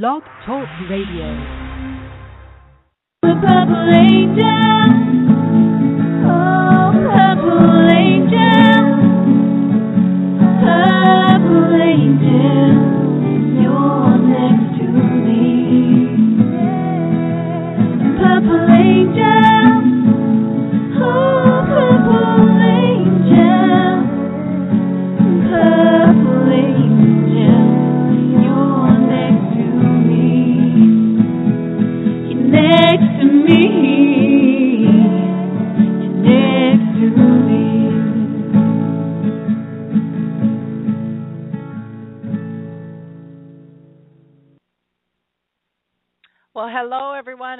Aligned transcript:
Blog 0.00 0.22
Talk 0.46 0.66
Radio. 0.88 1.28
The 3.20 3.34
purple 3.42 3.90
angel. 3.92 4.91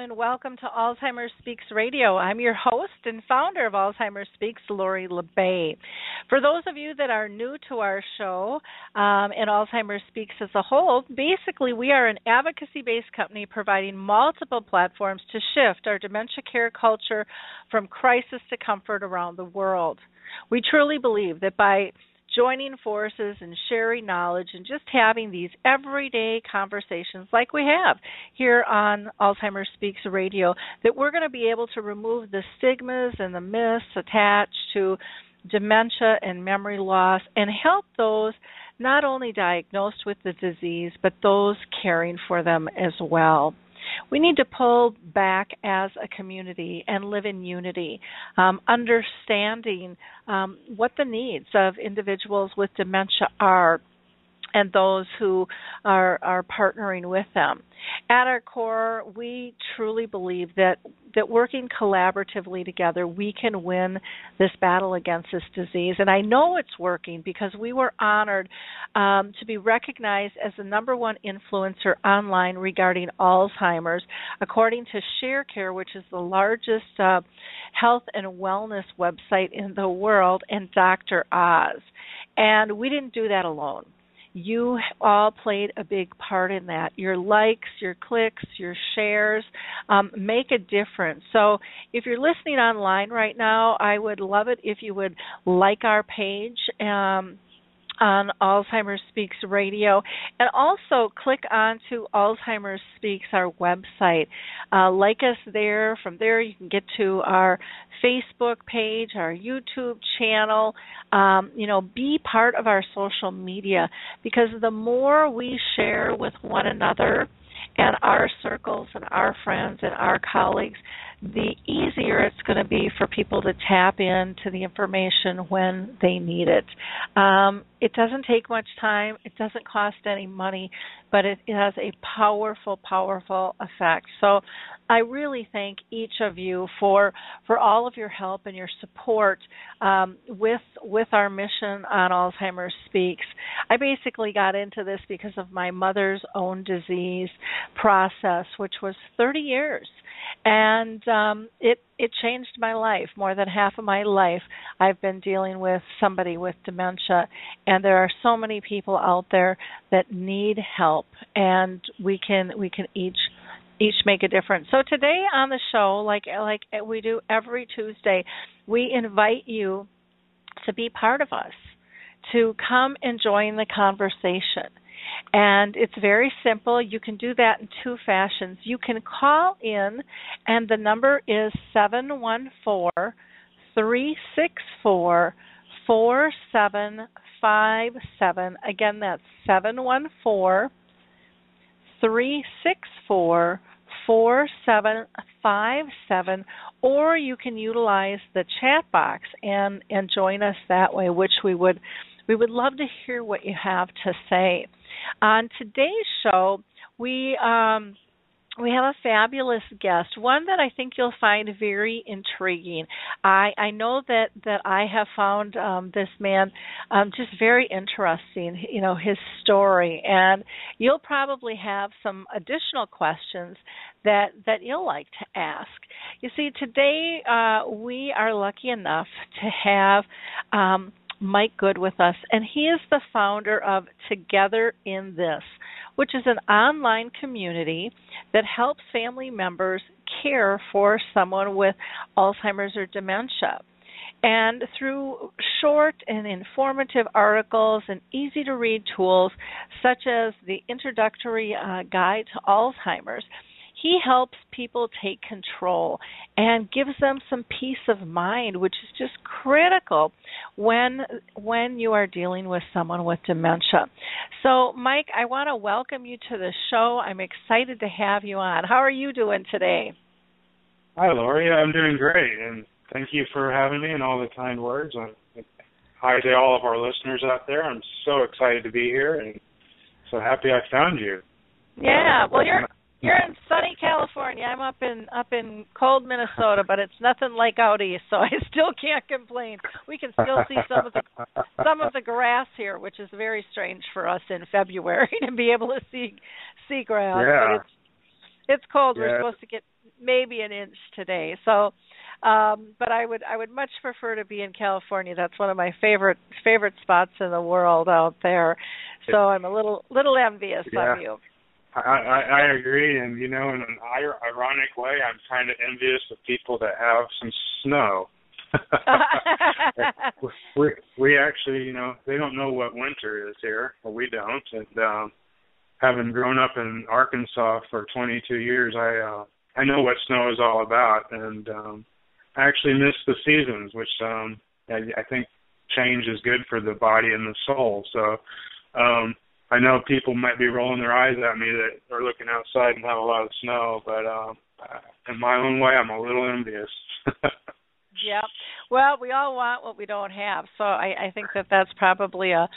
And 0.02 0.16
welcome 0.16 0.56
to 0.56 0.66
Alzheimer's 0.66 1.30
Speaks 1.38 1.62
Radio. 1.70 2.16
I'm 2.16 2.40
your 2.40 2.54
host 2.54 2.90
and 3.04 3.22
founder 3.28 3.66
of 3.66 3.74
Alzheimer's 3.74 4.26
Speaks, 4.34 4.60
Lori 4.68 5.06
La 5.06 5.22
Bey. 5.36 5.76
For 6.28 6.40
those 6.40 6.64
of 6.66 6.76
you 6.76 6.92
that 6.98 7.08
are 7.08 7.28
new 7.28 7.54
to 7.68 7.76
our 7.76 8.02
show 8.18 8.58
um, 8.96 9.30
and 9.36 9.48
Alzheimer's 9.48 10.02
Speaks 10.08 10.34
as 10.40 10.48
a 10.56 10.62
whole, 10.62 11.04
basically 11.14 11.72
we 11.72 11.92
are 11.92 12.08
an 12.08 12.18
advocacy-based 12.26 13.12
company 13.14 13.46
providing 13.46 13.96
multiple 13.96 14.60
platforms 14.60 15.22
to 15.30 15.38
shift 15.54 15.86
our 15.86 16.00
dementia 16.00 16.42
care 16.50 16.72
culture 16.72 17.24
from 17.70 17.86
crisis 17.86 18.40
to 18.50 18.56
comfort 18.56 19.04
around 19.04 19.38
the 19.38 19.44
world. 19.44 20.00
We 20.50 20.62
truly 20.68 20.98
believe 20.98 21.38
that 21.42 21.56
by 21.56 21.92
joining 22.34 22.76
forces 22.82 23.36
and 23.40 23.56
sharing 23.68 24.06
knowledge 24.06 24.48
and 24.54 24.66
just 24.66 24.84
having 24.90 25.30
these 25.30 25.50
everyday 25.64 26.40
conversations 26.50 27.28
like 27.32 27.52
we 27.52 27.62
have 27.62 27.96
here 28.34 28.64
on 28.64 29.10
Alzheimer's 29.20 29.68
Speaks 29.74 30.00
Radio 30.04 30.54
that 30.82 30.96
we're 30.96 31.10
going 31.10 31.22
to 31.22 31.30
be 31.30 31.50
able 31.50 31.66
to 31.68 31.82
remove 31.82 32.30
the 32.30 32.42
stigmas 32.58 33.14
and 33.18 33.34
the 33.34 33.40
myths 33.40 33.84
attached 33.96 34.52
to 34.74 34.96
dementia 35.50 36.16
and 36.22 36.44
memory 36.44 36.78
loss 36.78 37.20
and 37.36 37.50
help 37.62 37.84
those 37.96 38.32
not 38.78 39.04
only 39.04 39.32
diagnosed 39.32 40.04
with 40.06 40.16
the 40.24 40.32
disease 40.34 40.92
but 41.02 41.12
those 41.22 41.56
caring 41.82 42.18
for 42.28 42.42
them 42.42 42.68
as 42.76 42.92
well. 43.00 43.54
We 44.10 44.18
need 44.18 44.36
to 44.36 44.44
pull 44.44 44.94
back 45.14 45.50
as 45.64 45.90
a 46.02 46.08
community 46.08 46.84
and 46.86 47.04
live 47.04 47.24
in 47.24 47.44
unity, 47.44 48.00
um, 48.36 48.60
understanding 48.68 49.96
um, 50.28 50.58
what 50.76 50.92
the 50.96 51.04
needs 51.04 51.46
of 51.54 51.74
individuals 51.78 52.50
with 52.56 52.70
dementia 52.76 53.28
are 53.40 53.80
and 54.54 54.72
those 54.72 55.06
who 55.18 55.46
are 55.84 56.18
are 56.22 56.44
partnering 56.44 57.08
with 57.08 57.26
them. 57.34 57.62
At 58.08 58.26
our 58.26 58.40
core, 58.40 59.04
we 59.14 59.54
truly 59.76 60.06
believe 60.06 60.48
that 60.56 60.78
that 61.14 61.28
working 61.28 61.68
collaboratively 61.68 62.64
together, 62.64 63.06
we 63.06 63.34
can 63.38 63.62
win 63.62 63.98
this 64.38 64.50
battle 64.60 64.94
against 64.94 65.28
this 65.32 65.42
disease. 65.54 65.96
And 65.98 66.08
I 66.08 66.20
know 66.20 66.56
it's 66.56 66.78
working 66.78 67.22
because 67.24 67.52
we 67.58 67.72
were 67.72 67.92
honored 68.00 68.48
um, 68.94 69.32
to 69.40 69.46
be 69.46 69.56
recognized 69.56 70.34
as 70.44 70.52
the 70.56 70.64
number 70.64 70.96
one 70.96 71.16
influencer 71.24 71.94
online 72.04 72.56
regarding 72.56 73.08
Alzheimer's, 73.20 74.02
according 74.40 74.86
to 74.86 75.00
ShareCare, 75.22 75.74
which 75.74 75.90
is 75.94 76.04
the 76.10 76.18
largest 76.18 76.98
uh, 76.98 77.20
health 77.78 78.04
and 78.14 78.26
wellness 78.38 78.84
website 78.98 79.52
in 79.52 79.74
the 79.74 79.88
world, 79.88 80.42
and 80.48 80.70
Dr. 80.72 81.24
Oz. 81.32 81.80
And 82.36 82.72
we 82.78 82.88
didn't 82.88 83.12
do 83.12 83.28
that 83.28 83.44
alone 83.44 83.84
you 84.34 84.78
all 85.00 85.30
played 85.30 85.72
a 85.76 85.84
big 85.84 86.16
part 86.18 86.50
in 86.50 86.66
that. 86.66 86.92
Your 86.96 87.16
likes, 87.16 87.68
your 87.80 87.96
clicks, 88.00 88.42
your 88.58 88.74
shares 88.94 89.44
um, 89.88 90.10
make 90.16 90.50
a 90.50 90.58
difference. 90.58 91.22
So 91.32 91.58
if 91.92 92.06
you're 92.06 92.20
listening 92.20 92.56
online 92.56 93.10
right 93.10 93.36
now, 93.36 93.76
I 93.78 93.98
would 93.98 94.20
love 94.20 94.48
it 94.48 94.58
if 94.62 94.78
you 94.80 94.94
would 94.94 95.14
like 95.44 95.84
our 95.84 96.02
page. 96.02 96.58
Um, 96.80 97.38
on 98.00 98.30
Alzheimer's 98.40 99.00
Speaks 99.10 99.36
Radio, 99.46 100.02
and 100.40 100.50
also 100.54 101.12
click 101.22 101.40
on 101.52 101.78
to 101.88 102.06
Alzheimer's 102.12 102.80
Speaks, 102.96 103.26
our 103.32 103.52
website. 103.60 104.26
Uh, 104.72 104.90
like 104.90 105.18
us 105.18 105.36
there. 105.52 105.96
From 106.02 106.16
there, 106.18 106.40
you 106.40 106.54
can 106.56 106.68
get 106.68 106.82
to 106.96 107.20
our 107.24 107.60
Facebook 108.02 108.56
page, 108.66 109.10
our 109.16 109.34
YouTube 109.34 109.98
channel. 110.18 110.74
Um, 111.12 111.50
you 111.54 111.66
know, 111.66 111.80
be 111.80 112.18
part 112.30 112.54
of 112.54 112.66
our 112.66 112.82
social 112.94 113.30
media 113.30 113.88
because 114.22 114.48
the 114.60 114.70
more 114.70 115.28
we 115.30 115.58
share 115.76 116.14
with 116.18 116.34
one 116.42 116.66
another 116.66 117.28
and 117.76 117.96
our 118.02 118.30
circles 118.42 118.88
and 118.94 119.04
our 119.10 119.36
friends 119.44 119.78
and 119.82 119.92
our 119.94 120.20
colleagues, 120.30 120.78
the 121.22 121.54
easier 121.66 122.20
it's 122.20 122.42
going 122.46 122.56
to 122.56 122.68
be 122.68 122.90
for 122.98 123.06
people 123.06 123.42
to 123.42 123.52
tap 123.68 124.00
into 124.00 124.50
the 124.50 124.64
information 124.64 125.38
when 125.48 125.96
they 126.02 126.18
need 126.18 126.48
it. 126.48 126.64
Um, 127.16 127.62
it 127.80 127.92
doesn't 127.92 128.26
take 128.28 128.48
much 128.50 128.66
time, 128.80 129.16
it 129.24 129.32
doesn't 129.36 129.66
cost 129.66 129.96
any 130.04 130.26
money, 130.26 130.70
but 131.12 131.24
it, 131.24 131.38
it 131.46 131.54
has 131.54 131.74
a 131.78 131.92
powerful, 132.16 132.78
powerful 132.88 133.54
effect. 133.60 134.06
So 134.20 134.40
I 134.90 134.98
really 134.98 135.48
thank 135.52 135.78
each 135.92 136.14
of 136.20 136.38
you 136.38 136.66
for 136.80 137.12
for 137.46 137.56
all 137.56 137.86
of 137.86 137.96
your 137.96 138.08
help 138.08 138.42
and 138.46 138.56
your 138.56 138.68
support 138.80 139.38
um, 139.80 140.16
with 140.28 140.60
with 140.82 141.08
our 141.12 141.30
mission 141.30 141.84
on 141.90 142.10
Alzheimer's 142.10 142.74
Speaks. 142.86 143.24
I 143.70 143.76
basically 143.76 144.32
got 144.32 144.56
into 144.56 144.82
this 144.84 145.00
because 145.08 145.32
of 145.36 145.52
my 145.52 145.70
mother's 145.70 146.22
own 146.34 146.64
disease 146.64 147.30
process, 147.80 148.46
which 148.58 148.74
was 148.82 148.94
30 149.16 149.38
years 149.38 149.88
and 150.44 151.06
um 151.08 151.48
it 151.60 151.78
it 151.98 152.10
changed 152.22 152.56
my 152.58 152.74
life 152.74 153.08
more 153.16 153.34
than 153.34 153.48
half 153.48 153.74
of 153.78 153.84
my 153.84 154.02
life 154.02 154.42
i've 154.80 155.00
been 155.00 155.20
dealing 155.20 155.58
with 155.60 155.82
somebody 156.00 156.36
with 156.36 156.54
dementia 156.64 157.28
and 157.66 157.84
there 157.84 157.98
are 157.98 158.10
so 158.22 158.36
many 158.36 158.60
people 158.60 158.96
out 158.96 159.26
there 159.30 159.56
that 159.90 160.12
need 160.12 160.58
help 160.76 161.06
and 161.36 161.80
we 162.02 162.18
can 162.26 162.50
we 162.58 162.70
can 162.70 162.86
each 162.94 163.18
each 163.82 163.94
make 164.06 164.22
a 164.22 164.28
difference. 164.28 164.68
So 164.70 164.78
today 164.88 165.24
on 165.34 165.48
the 165.48 165.58
show 165.72 166.02
like 166.06 166.24
like 166.26 166.60
we 166.86 167.00
do 167.00 167.20
every 167.28 167.66
Tuesday, 167.74 168.24
we 168.66 168.90
invite 168.92 169.46
you 169.46 169.86
to 170.66 170.72
be 170.72 170.88
part 170.88 171.20
of 171.20 171.32
us, 171.32 171.52
to 172.32 172.54
come 172.68 172.96
and 173.02 173.20
join 173.22 173.56
the 173.56 173.66
conversation. 173.74 174.70
And 175.32 175.76
it's 175.76 175.94
very 176.00 176.32
simple. 176.44 176.82
You 176.82 177.00
can 177.00 177.16
do 177.16 177.34
that 177.34 177.60
in 177.60 177.68
two 177.82 177.96
fashions. 178.04 178.58
You 178.64 178.78
can 178.78 179.00
call 179.00 179.56
in, 179.62 180.02
and 180.46 180.68
the 180.68 180.76
number 180.76 181.22
is 181.26 181.50
714 181.72 182.90
364 183.74 185.34
4757. 185.86 188.56
Again, 188.68 189.00
that's 189.00 189.22
714 189.46 190.68
364 192.00 193.60
4757 194.06 196.44
or 196.82 197.16
you 197.16 197.36
can 197.36 197.56
utilize 197.56 198.18
the 198.34 198.44
chat 198.60 198.84
box 198.90 199.22
and 199.42 199.84
and 199.90 200.10
join 200.12 200.42
us 200.42 200.56
that 200.68 200.92
way 200.92 201.08
which 201.10 201.30
we 201.44 201.54
would 201.54 201.78
we 202.28 202.34
would 202.34 202.50
love 202.50 202.76
to 202.76 202.84
hear 203.06 203.22
what 203.22 203.44
you 203.44 203.54
have 203.62 203.86
to 204.04 204.12
say 204.28 204.66
on 205.20 205.48
today's 205.58 206.06
show, 206.22 206.62
we 206.98 207.36
um, 207.42 207.94
we 208.60 208.70
have 208.70 208.84
a 208.84 208.94
fabulous 209.02 209.62
guest, 209.80 210.18
one 210.18 210.44
that 210.46 210.60
I 210.60 210.70
think 210.76 210.94
you'll 210.98 211.14
find 211.18 211.48
very 211.58 212.04
intriguing. 212.06 212.86
I, 213.24 213.52
I 213.56 213.70
know 213.70 214.02
that, 214.08 214.26
that 214.44 214.60
I 214.66 214.84
have 214.92 215.06
found 215.16 215.56
um, 215.56 215.90
this 215.94 216.08
man 216.20 216.52
um, 216.90 217.10
just 217.16 217.30
very 217.38 217.66
interesting, 217.70 218.62
you 218.70 218.82
know, 218.82 218.94
his 218.94 219.16
story, 219.42 220.02
and 220.06 220.44
you'll 220.76 220.98
probably 220.98 221.56
have 221.56 221.90
some 222.02 222.26
additional 222.34 222.86
questions 222.90 223.56
that 224.04 224.32
that 224.46 224.62
you'll 224.62 224.84
like 224.84 225.06
to 225.18 225.40
ask. 225.40 225.68
You 226.20 226.28
see, 226.36 226.50
today 226.58 227.22
uh, 227.28 227.70
we 227.70 228.12
are 228.16 228.34
lucky 228.34 228.68
enough 228.68 229.06
to 229.40 229.48
have. 229.64 230.04
Um, 230.52 230.92
Mike 231.22 231.56
Good 231.56 231.78
with 231.78 231.98
us, 232.00 232.16
and 232.32 232.44
he 232.52 232.62
is 232.62 232.80
the 232.90 233.00
founder 233.12 233.62
of 233.62 233.84
Together 234.08 234.74
in 234.84 235.14
This, 235.16 235.42
which 235.94 236.10
is 236.14 236.24
an 236.26 236.38
online 236.52 237.10
community 237.20 237.92
that 238.32 238.44
helps 238.44 238.80
family 238.92 239.30
members 239.30 239.82
care 240.22 240.60
for 240.72 241.00
someone 241.14 241.54
with 241.54 241.76
Alzheimer's 242.18 242.76
or 242.76 242.86
dementia. 242.86 243.60
And 244.24 244.64
through 244.78 245.30
short 245.60 245.94
and 246.06 246.26
informative 246.26 247.06
articles 247.14 247.82
and 247.88 248.00
easy 248.12 248.44
to 248.44 248.56
read 248.56 248.82
tools, 248.96 249.32
such 249.82 250.06
as 250.06 250.32
the 250.46 250.62
Introductory 250.68 251.54
uh, 251.54 251.82
Guide 251.90 252.26
to 252.34 252.40
Alzheimer's, 252.48 253.24
he 253.82 253.98
helps 254.02 254.38
people 254.52 254.88
take 255.04 255.20
control 255.22 255.98
and 256.36 256.70
gives 256.70 256.92
them 257.00 257.18
some 257.28 257.44
peace 257.60 257.76
of 257.88 258.06
mind 258.06 258.56
which 258.56 258.74
is 258.82 258.96
just 258.96 259.12
critical 259.24 260.12
when 260.56 261.00
when 261.34 261.78
you 261.78 261.92
are 261.92 262.06
dealing 262.06 262.48
with 262.48 262.62
someone 262.72 263.04
with 263.04 263.18
dementia. 263.26 263.86
So 264.42 264.72
mike 264.74 265.06
i 265.16 265.24
want 265.24 265.48
to 265.48 265.56
welcome 265.56 266.06
you 266.06 266.16
to 266.30 266.38
the 266.38 266.52
show. 266.70 267.00
I'm 267.04 267.20
excited 267.20 267.80
to 267.80 267.88
have 267.88 268.24
you 268.24 268.36
on. 268.36 268.64
How 268.64 268.76
are 268.76 268.90
you 268.90 269.12
doing 269.12 269.44
today? 269.50 269.92
Hi 270.96 271.12
lori. 271.12 271.50
I'm 271.50 271.72
doing 271.72 271.96
great 271.96 272.38
and 272.38 272.64
thank 272.92 273.08
you 273.12 273.24
for 273.32 273.52
having 273.52 273.82
me 273.82 273.90
and 273.90 274.02
all 274.02 274.20
the 274.20 274.28
kind 274.34 274.62
words. 274.62 274.94
Hi 276.00 276.20
to 276.20 276.34
all 276.34 276.56
of 276.56 276.64
our 276.64 276.78
listeners 276.78 277.22
out 277.24 277.46
there. 277.46 277.64
I'm 277.64 277.80
so 278.04 278.22
excited 278.22 278.62
to 278.64 278.70
be 278.70 278.84
here 278.84 279.20
and 279.20 279.40
so 280.10 280.20
happy 280.20 280.50
i 280.50 280.60
found 280.70 281.00
you. 281.00 281.20
Yeah 281.76 282.26
well 282.30 282.44
you're 282.44 282.68
you're 283.02 283.16
in 283.16 283.34
sunny 283.48 283.76
California. 283.80 284.44
I'm 284.44 284.60
up 284.60 284.76
in 284.80 285.06
up 285.14 285.32
in 285.32 285.64
cold 285.78 286.06
Minnesota, 286.06 286.62
but 286.66 286.78
it's 286.78 286.92
nothing 287.00 287.32
like 287.36 287.58
out 287.58 287.82
east, 287.82 288.04
so 288.08 288.16
I 288.28 288.30
still 288.50 288.72
can't 288.80 289.06
complain. 289.08 289.58
We 289.88 289.98
can 289.98 290.12
still 290.12 290.44
see 290.48 290.56
some 290.68 290.86
of 290.86 290.92
the 290.92 291.02
some 291.64 291.80
of 291.80 291.92
the 291.92 292.00
grass 292.00 292.46
here, 292.56 292.78
which 292.78 292.98
is 293.00 293.08
very 293.14 293.44
strange 293.50 293.82
for 293.92 294.08
us 294.08 294.22
in 294.30 294.44
February 294.50 295.10
to 295.26 295.32
be 295.32 295.50
able 295.50 295.68
to 295.68 295.80
see 295.90 296.14
see 296.68 296.84
grass. 296.84 297.16
Yeah. 297.26 297.46
But 297.48 297.54
it's 297.56 297.70
it's 298.48 298.64
cold. 298.72 298.96
Yeah. 298.96 299.02
We're 299.02 299.18
supposed 299.18 299.40
to 299.40 299.46
get 299.46 299.62
maybe 300.00 300.40
an 300.40 300.52
inch 300.52 300.76
today. 300.94 301.36
So 301.44 301.72
um 302.22 302.68
but 302.78 302.92
I 302.92 303.04
would 303.04 303.22
I 303.24 303.36
would 303.36 303.50
much 303.50 303.70
prefer 303.82 304.14
to 304.14 304.24
be 304.24 304.42
in 304.42 304.52
California. 304.52 305.14
That's 305.16 305.36
one 305.38 305.50
of 305.50 305.56
my 305.56 305.72
favorite 305.80 306.18
favorite 306.44 306.74
spots 306.82 307.12
in 307.20 307.30
the 307.30 307.42
world 307.42 307.88
out 307.88 308.14
there. 308.22 308.56
So 309.10 309.16
I'm 309.16 309.44
a 309.44 309.52
little 309.52 309.84
little 309.90 310.16
envious 310.16 310.64
Yeah. 310.72 310.94
of 310.94 311.00
you. 311.00 311.16
I, 311.74 311.80
I 311.80 312.20
I 312.20 312.40
agree, 312.58 313.00
and 313.00 313.18
you 313.18 313.28
know, 313.28 313.50
in 313.50 313.62
an 313.62 313.78
ir- 314.00 314.18
ironic 314.26 314.76
way, 314.76 314.98
I'm 315.06 315.18
kind 315.28 315.50
of 315.50 315.56
envious 315.66 316.00
of 316.10 316.18
people 316.26 316.58
that 316.58 316.74
have 316.78 317.06
some 317.20 317.32
snow. 317.62 318.08
we 320.56 320.70
we 320.98 321.18
actually, 321.18 321.64
you 321.64 321.72
know, 321.72 321.94
they 322.06 322.16
don't 322.16 322.36
know 322.36 322.52
what 322.52 322.74
winter 322.74 323.28
is 323.28 323.36
here, 323.40 323.74
but 323.82 323.94
we 323.94 324.08
don't. 324.10 324.44
And 324.52 324.78
um 324.78 325.12
having 325.78 326.12
grown 326.12 326.38
up 326.38 326.52
in 326.56 326.84
Arkansas 326.90 327.60
for 327.70 327.86
22 327.94 328.36
years, 328.36 328.74
I 328.76 328.98
uh 328.98 329.24
I 329.56 329.64
know 329.64 329.82
what 329.82 329.96
snow 330.06 330.30
is 330.30 330.38
all 330.40 330.62
about, 330.62 331.04
and 331.10 331.48
um 331.48 331.84
I 332.36 332.46
actually 332.46 332.74
miss 332.74 332.94
the 333.06 333.14
seasons, 333.24 333.72
which 333.74 333.88
um 334.04 334.38
I, 334.68 335.00
I 335.00 335.02
think 335.08 335.26
change 335.74 336.04
is 336.06 336.20
good 336.22 336.40
for 336.50 336.60
the 336.60 336.74
body 336.74 337.14
and 337.14 337.26
the 337.26 337.34
soul. 337.46 337.84
So 337.92 338.16
um 338.78 339.14
I 339.52 339.58
know 339.58 339.80
people 339.86 340.14
might 340.14 340.38
be 340.38 340.46
rolling 340.46 340.80
their 340.80 340.96
eyes 340.96 341.16
at 341.18 341.38
me 341.38 341.46
that 341.52 341.94
are 341.94 342.02
looking 342.02 342.26
outside 342.30 342.76
and 342.76 342.84
have 342.84 342.96
a 342.96 343.00
lot 343.00 343.22
of 343.22 343.30
snow, 343.42 343.82
but 343.84 344.06
um 344.06 344.36
in 345.08 345.20
my 345.20 345.36
own 345.36 345.60
way 345.60 345.72
I'm 345.72 345.90
a 345.90 346.00
little 346.00 346.28
envious. 346.28 346.70
Yep. 348.04 348.24
Well, 348.70 348.96
we 349.00 349.12
all 349.12 349.36
want 349.36 349.62
what 349.62 349.76
we 349.76 349.86
don't 349.86 350.10
have, 350.10 350.46
so 350.56 350.64
I, 350.64 351.08
I 351.08 351.10
think 351.12 351.28
that 351.34 351.46
that's 351.50 351.70
probably 351.76 352.32
a 352.32 352.48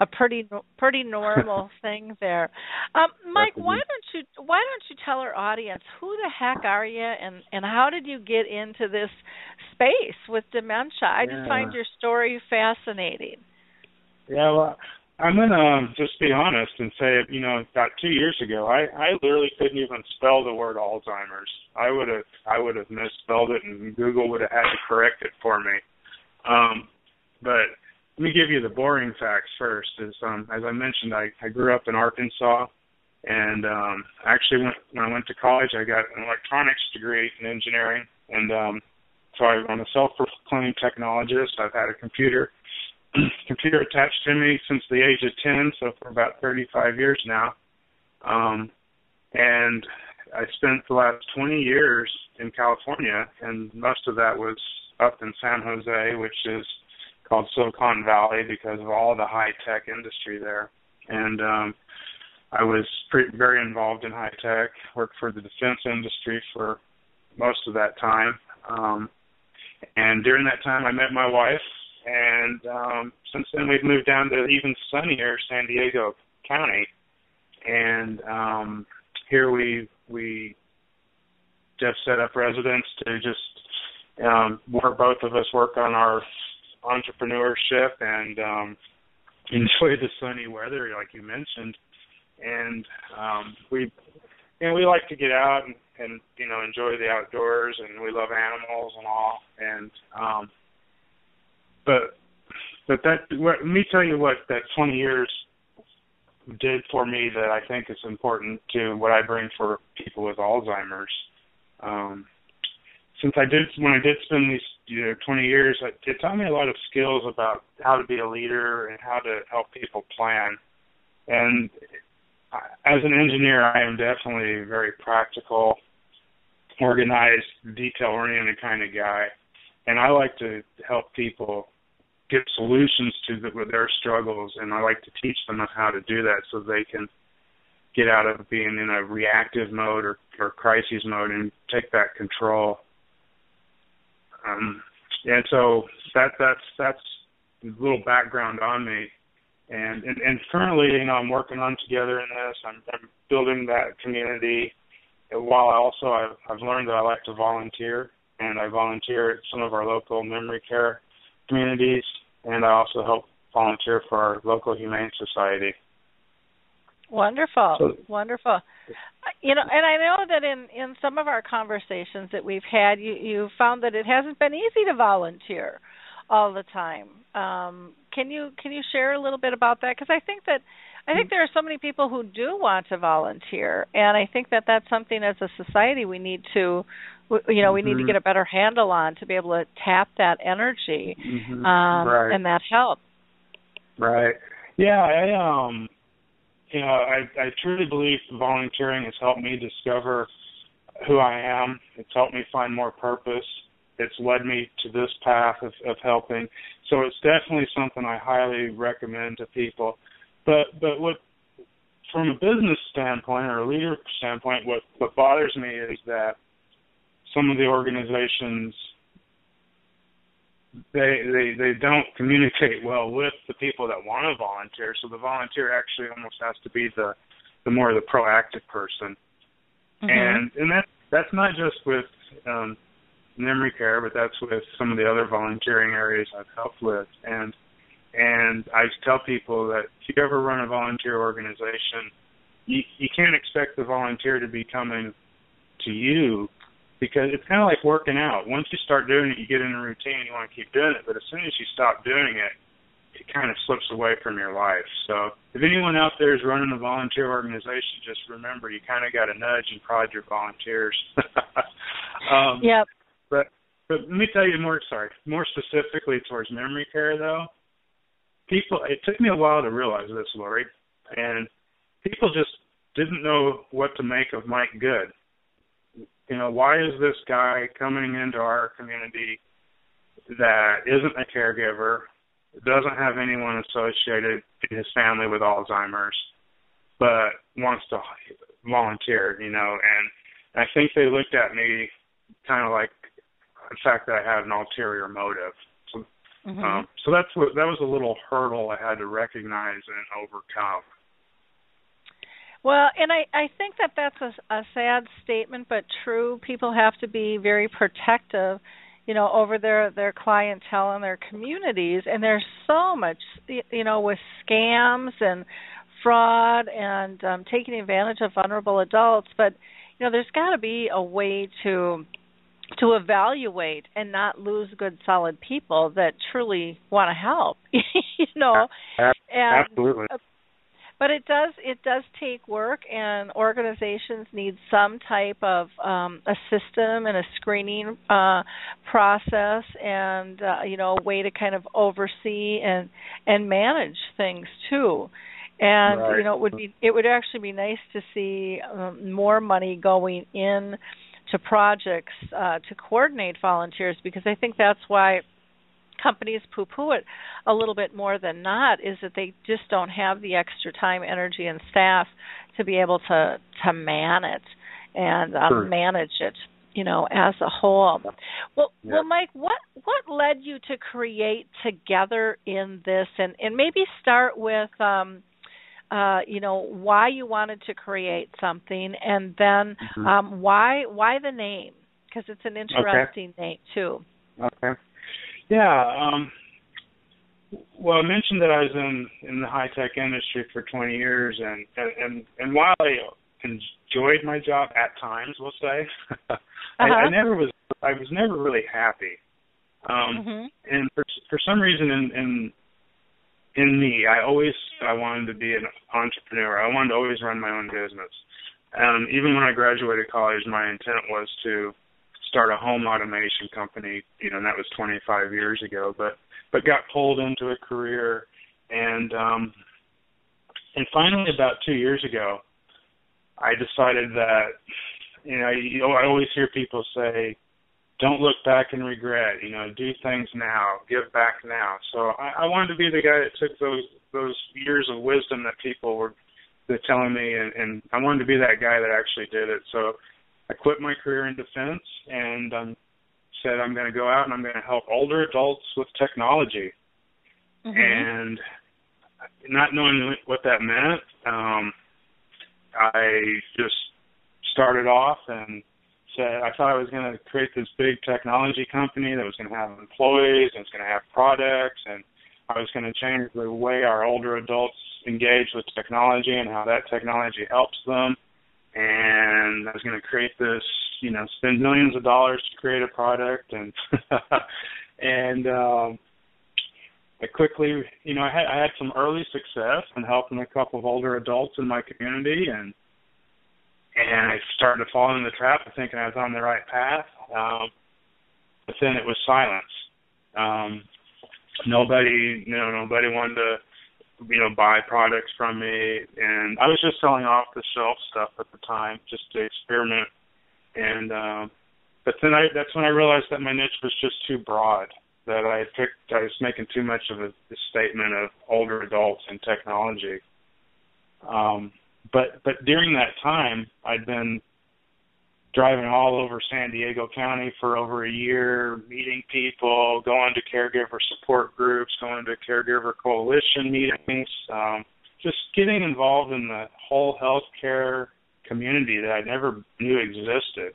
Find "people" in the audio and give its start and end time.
109.96-110.24, 119.72-120.04, 131.14-131.68, 181.78-182.08, 209.46-209.98, 223.54-223.86, 239.18-239.66, 268.48-268.80, 272.04-272.28, 306.42-306.72, 325.38-325.92, 426.52-426.84, 435.62-435.96, 519.30-520.02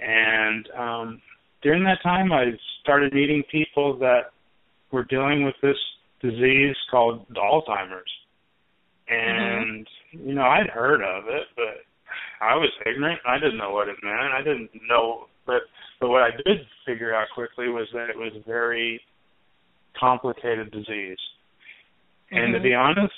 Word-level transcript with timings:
And 0.00 0.68
um, 0.76 1.22
during 1.62 1.84
that 1.84 2.02
time, 2.02 2.32
I 2.32 2.52
started 2.82 3.14
meeting 3.14 3.42
people 3.50 3.96
that 3.98 4.32
were 4.90 5.04
dealing 5.04 5.44
with 5.44 5.54
this 5.62 5.76
disease 6.20 6.76
called 6.90 7.26
Alzheimer's. 7.34 8.10
And 9.08 9.86
mm-hmm. 9.86 10.28
you 10.28 10.34
know, 10.34 10.42
I'd 10.42 10.68
heard 10.68 11.02
of 11.02 11.24
it, 11.28 11.46
but 11.54 11.84
I 12.40 12.54
was 12.54 12.70
ignorant. 12.84 13.20
I 13.26 13.38
didn't 13.38 13.58
know 13.58 13.72
what 13.72 13.88
it 13.88 13.96
meant. 14.02 14.32
I 14.34 14.42
didn't 14.42 14.70
know, 14.88 15.26
but 15.46 15.62
but 16.00 16.08
what 16.08 16.22
I 16.22 16.30
did 16.44 16.58
figure 16.84 17.14
out 17.14 17.28
quickly 17.34 17.68
was 17.68 17.88
that 17.92 18.10
it 18.10 18.16
was 18.16 18.32
a 18.36 18.46
very 18.46 19.00
complicated 19.98 20.70
disease. 20.70 21.18
Mm-hmm. 22.32 22.36
And 22.36 22.54
to 22.54 22.60
be 22.60 22.70
Mm-hmm. 22.70 23.00
honest, 23.00 23.14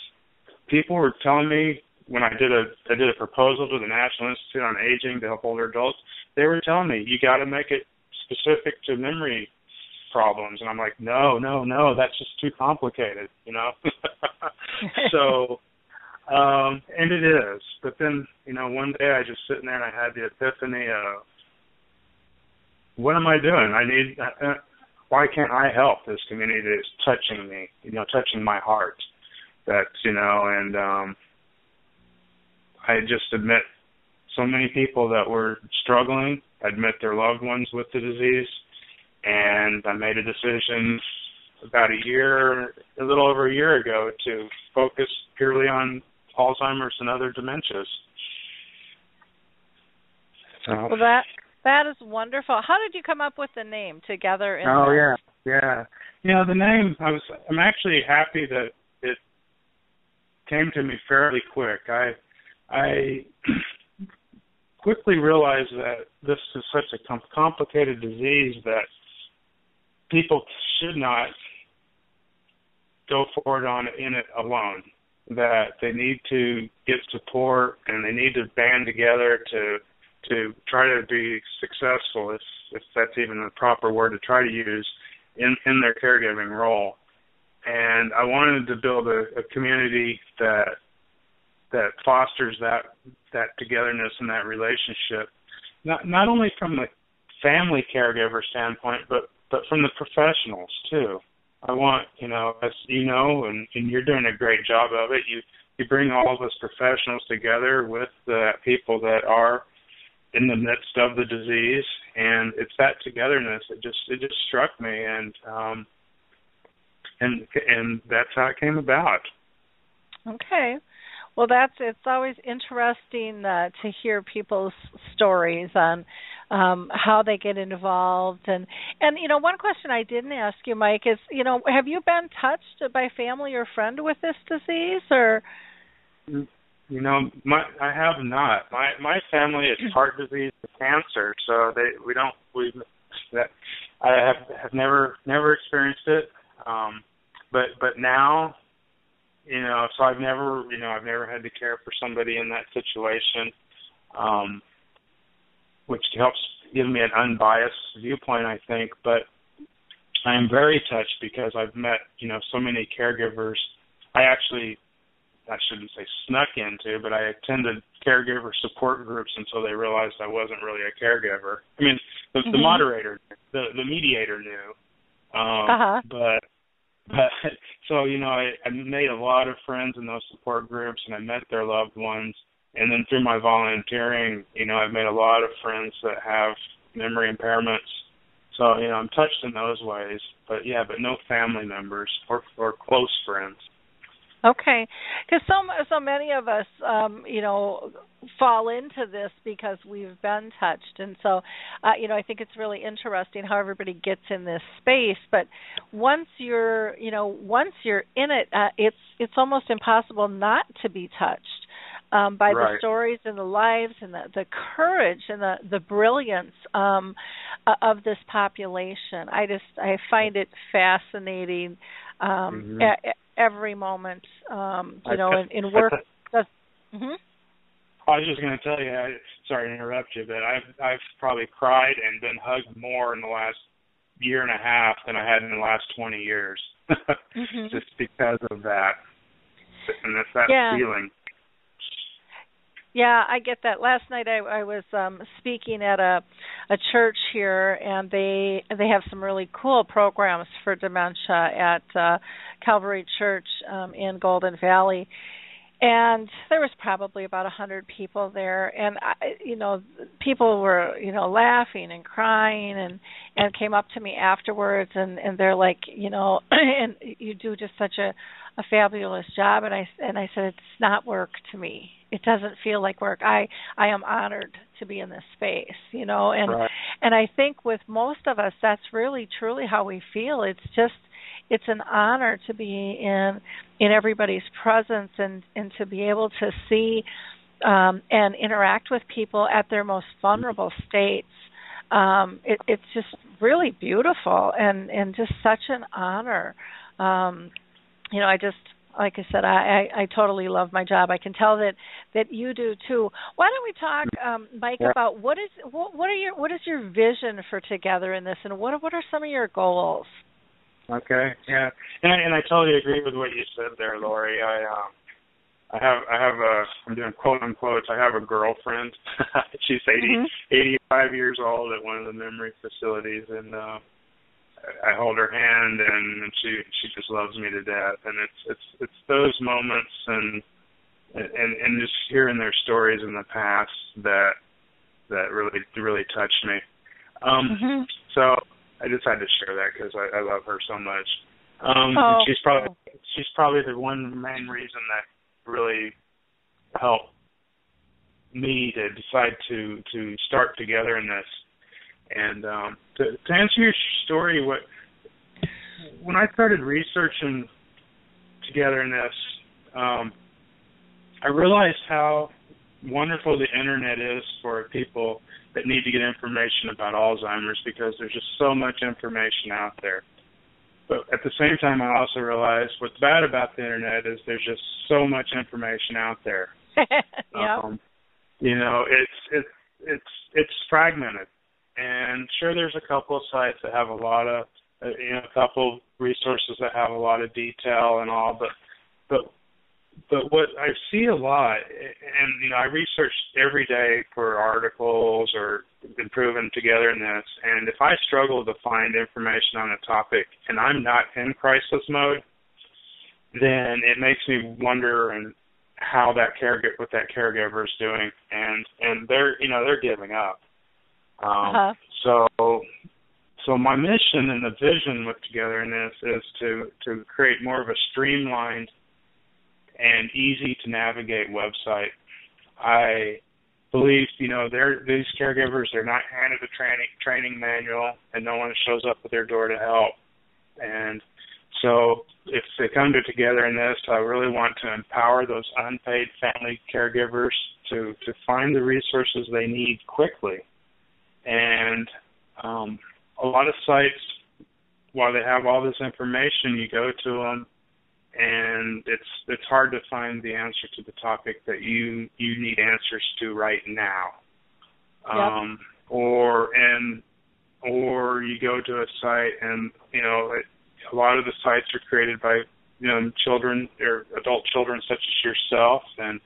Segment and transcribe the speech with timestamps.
[0.68, 4.30] people were telling me when I did a I did a proposal to the National
[4.30, 5.98] Institute on Aging to help older adults.
[6.37, 7.82] They were telling me you got to make it
[8.25, 9.48] specific to memory
[10.12, 13.72] problems, and I'm like, no, no, no, that's just too complicated, you know.
[15.12, 15.60] so
[16.32, 17.62] um, and it is.
[17.82, 20.87] But then, you know, one day I just sitting there and I had the epiphany
[20.87, 21.23] of,
[22.97, 23.73] what am I doing?
[23.75, 24.18] I need.
[24.18, 24.54] Uh,
[25.08, 27.68] why can't I help this community that's touching me?
[27.82, 28.97] You know, touching my heart.
[29.66, 31.16] That you know, and um,
[32.87, 33.62] I just admit
[34.35, 38.49] so many people that were struggling admit their loved ones with the disease,
[39.25, 41.00] and I made a decision
[41.66, 46.02] about a year, a little over a year ago, to focus purely on
[46.38, 47.87] Alzheimer's and other dementias.
[50.66, 51.25] So, Well, that
[51.64, 52.61] that is wonderful.
[52.66, 55.21] How did you come up with the name Together in oh This?
[55.45, 55.85] yeah, yeah.
[56.23, 56.97] You know the name.
[57.00, 57.23] I was.
[57.49, 58.68] I'm actually happy that
[59.02, 59.18] it
[60.49, 61.80] came to me fairly quick.
[61.88, 62.12] I
[62.71, 63.25] I
[64.78, 68.85] quickly realized that this is such a com- complicated disease that
[70.11, 70.42] people
[70.81, 71.29] should not
[73.09, 74.83] go forward on in it alone.
[75.31, 79.79] That they need to get support and they need to band together to
[80.29, 82.41] to try to be successful, if
[82.73, 84.87] if that's even the proper word to try to use,
[85.37, 86.97] in in their caregiving role.
[87.67, 90.69] And I wanted to build a, a community that
[91.73, 92.97] that fosters that
[93.33, 95.29] that togetherness and that relationship,
[95.85, 96.87] not not only from the
[97.43, 101.19] family caregiver standpoint, but but from the professionals too.
[101.62, 105.11] I want, you know, as you know, and, and you're doing a great job of
[105.12, 105.23] it.
[105.29, 105.40] You
[105.79, 109.62] you bring all of us professionals together with the people that are
[110.35, 111.85] in the midst of the disease,
[112.16, 115.87] and it's that togetherness It just it just struck me, and um,
[117.21, 119.21] and and that's how it came about.
[120.27, 120.77] Okay.
[121.37, 124.73] Well, that's it's always interesting uh, to hear people's
[125.14, 126.05] stories on
[126.50, 128.66] um, how they get involved, and
[129.00, 132.00] and you know one question I didn't ask you, Mike, is you know have you
[132.04, 135.42] been touched by family or friend with this disease, or
[136.88, 138.72] You know, my I have not.
[138.72, 142.72] My my family is heart disease and cancer, so they we don't we
[143.32, 143.50] that
[144.00, 146.30] I have have never never experienced it.
[146.66, 147.02] Um
[147.52, 148.54] but but now
[149.46, 152.48] you know, so I've never you know, I've never had to care for somebody in
[152.48, 153.52] that situation.
[154.18, 154.62] Um
[155.88, 156.38] which helps
[156.72, 159.22] give me an unbiased viewpoint I think, but
[160.24, 163.57] I am very touched because I've met, you know, so many caregivers.
[164.14, 164.79] I actually
[165.51, 170.27] I shouldn't say snuck into, but I attended caregiver support groups until they realized I
[170.27, 171.59] wasn't really a caregiver.
[171.79, 171.98] I mean,
[172.35, 172.62] the, the Mhm.
[172.62, 173.18] moderator,
[173.53, 174.74] the the mediator knew,
[175.38, 176.03] um, Uh-huh.
[176.05, 176.44] but
[177.09, 177.31] but
[177.88, 181.14] so you know, I, I made a lot of friends in those support groups, and
[181.14, 182.37] I met their loved ones.
[182.74, 186.54] And then through my volunteering, you know, I've made a lot of friends that have
[186.94, 187.78] memory impairments.
[188.57, 190.20] So you know, I'm touched in those ways.
[190.48, 193.57] But yeah, but no family members or or close friends.
[194.44, 194.87] Okay,
[195.26, 195.54] because so
[195.88, 197.90] so many of us, um, you know,
[198.38, 201.40] fall into this because we've been touched, and so,
[201.83, 205.18] uh, you know, I think it's really interesting how everybody gets in this space.
[205.33, 205.48] But
[205.92, 210.88] once you're, you know, once you're in it, uh, it's it's almost impossible not to
[210.88, 211.58] be touched
[212.12, 216.53] um, by the stories and the lives and the, the courage and the the brilliance
[216.75, 217.14] um,
[217.83, 219.29] of this population.
[219.31, 221.77] I just I find it fascinating
[222.21, 222.83] um Mhm.
[222.83, 225.92] e- e- every moment um you I- know in, in work
[226.33, 226.47] does
[226.92, 227.16] mhm
[228.09, 228.90] I was just going to tell you.
[228.90, 229.12] I,
[229.47, 233.29] sorry to interrupt you, but I've I've probably cried and been hugged more in the
[233.29, 233.59] last
[234.18, 236.59] year and a half than I had in the last twenty years,
[237.37, 237.71] Mhm.
[237.71, 238.92] just because of that,
[240.03, 240.75] and it's that Yeah.
[240.77, 241.11] feeling.
[242.98, 243.80] Yeah, I get that.
[243.80, 246.20] Last night I, I was um speaking at a
[246.68, 252.18] a church here and they they have some really cool programs for dementia at uh
[252.64, 255.08] Calvary Church um in Golden Valley.
[255.80, 259.80] And there was probably about a hundred people there and I you know,
[260.20, 262.98] people were, you know, laughing and crying and
[263.37, 267.54] and came up to me afterwards and and they're like, you know, and you do
[267.54, 268.12] just such a
[268.58, 271.92] a fabulous job and I and I said it's not work to me.
[272.11, 273.21] It doesn't feel like work.
[273.23, 276.71] I I am honored to be in this space, you know, and right.
[277.03, 280.42] and I think with most of us that's really truly how we feel.
[280.42, 280.94] It's just
[281.51, 283.40] it's an honor to be in
[283.81, 287.03] in everybody's presence and and to be able to see
[287.64, 291.29] um and interact with people at their most vulnerable states.
[291.90, 293.09] Um it it's just
[293.40, 296.55] really beautiful and and just such an honor.
[296.99, 297.51] Um
[298.11, 298.57] you know, I just
[298.98, 301.11] like I said, I, I I totally love my job.
[301.11, 301.74] I can tell that
[302.14, 303.08] that you do too.
[303.37, 304.90] Why don't we talk, um, Mike, Yeah.
[304.90, 308.37] about what is what what are your what is your vision for together in this,
[308.44, 310.06] and what what are some of your goals?
[310.90, 311.68] Okay, yeah,
[312.02, 314.42] and I, and I totally agree with what you said there, Lori.
[314.42, 314.90] I um,
[315.70, 317.84] I have I have a I'm doing quote unquote.
[317.90, 318.92] I have a girlfriend.
[319.68, 320.26] She's eighty Mhm.
[320.50, 323.78] eighty five years old at one of the memory facilities, and uh,
[324.87, 327.99] I hold her hand, and she she just loves me to death.
[328.05, 330.42] And it's it's it's those moments and
[331.14, 334.33] and and just hearing their stories in the past that
[335.09, 336.61] that really really touched me.
[337.23, 337.87] Um, Mhm.
[338.14, 338.37] so
[338.81, 341.09] I just had to share that because I, I love her so much.
[341.61, 342.77] Um, Oh, she's probably
[343.16, 345.92] she's probably the one main reason that really
[346.79, 347.11] helped
[348.33, 351.27] me to decide to to start together in this.
[352.14, 354.61] And um, to, to answer your story, what
[356.03, 357.49] when I started researching
[358.47, 359.12] togetherness,
[359.75, 360.12] um,
[361.23, 362.31] I realized how
[362.85, 365.21] wonderful the internet is for people
[365.55, 370.03] that need to get information about Alzheimer's because there's just so much information out there.
[370.88, 374.44] But at the same time, I also realized what's bad about the internet is there's
[374.47, 376.49] just so much information out there.
[377.35, 377.59] yeah.
[377.62, 377.79] Um,
[378.40, 379.49] you know, it's it's
[379.81, 381.27] it's it's fragmented,
[381.79, 384.47] and sure, there's a couple of sites that have a lot of,
[384.83, 388.37] uh, you know, a couple of resources that have a lot of detail and all,
[388.38, 388.49] but
[389.09, 389.33] but
[390.11, 395.31] but what I see a lot, and you know, I research every day for articles
[395.35, 395.64] or
[395.99, 400.59] improving together in this, and if I struggle to find information on a topic and
[400.59, 402.23] I'm not in crisis mode,
[403.35, 405.35] then it makes me wonder and
[405.77, 410.11] how that caregiver what that caregiver is doing and and they're you know they're giving
[410.11, 410.41] up
[411.22, 411.74] um Uh-huh.
[412.04, 412.61] so
[413.46, 417.61] so my mission and the vision with together in this is to to create more
[417.61, 418.70] of a streamlined
[419.78, 421.92] and easy to navigate website
[422.61, 423.18] i
[423.72, 428.37] believe you know they're these caregivers they're not handed a training training manual and no
[428.37, 429.92] one shows up at their door to help
[430.61, 431.00] and
[431.62, 436.07] so if they come to together in this, I really want to empower those unpaid
[436.20, 437.31] family caregivers
[437.70, 440.38] to to find the resources they need quickly.
[441.29, 441.88] And
[442.43, 442.79] um,
[443.23, 444.01] a lot of sites,
[444.93, 447.47] while they have all this information, you go to them,
[448.19, 452.59] and it's it's hard to find the answer to the topic that you you need
[452.59, 454.07] answers to right now.
[455.07, 455.17] Yep.
[455.17, 455.59] Um,
[455.91, 457.03] or and
[457.62, 460.47] or you go to a site and you know it,
[460.93, 462.41] a lot of the sites are created by
[462.81, 466.21] you know children or adult children such as yourself and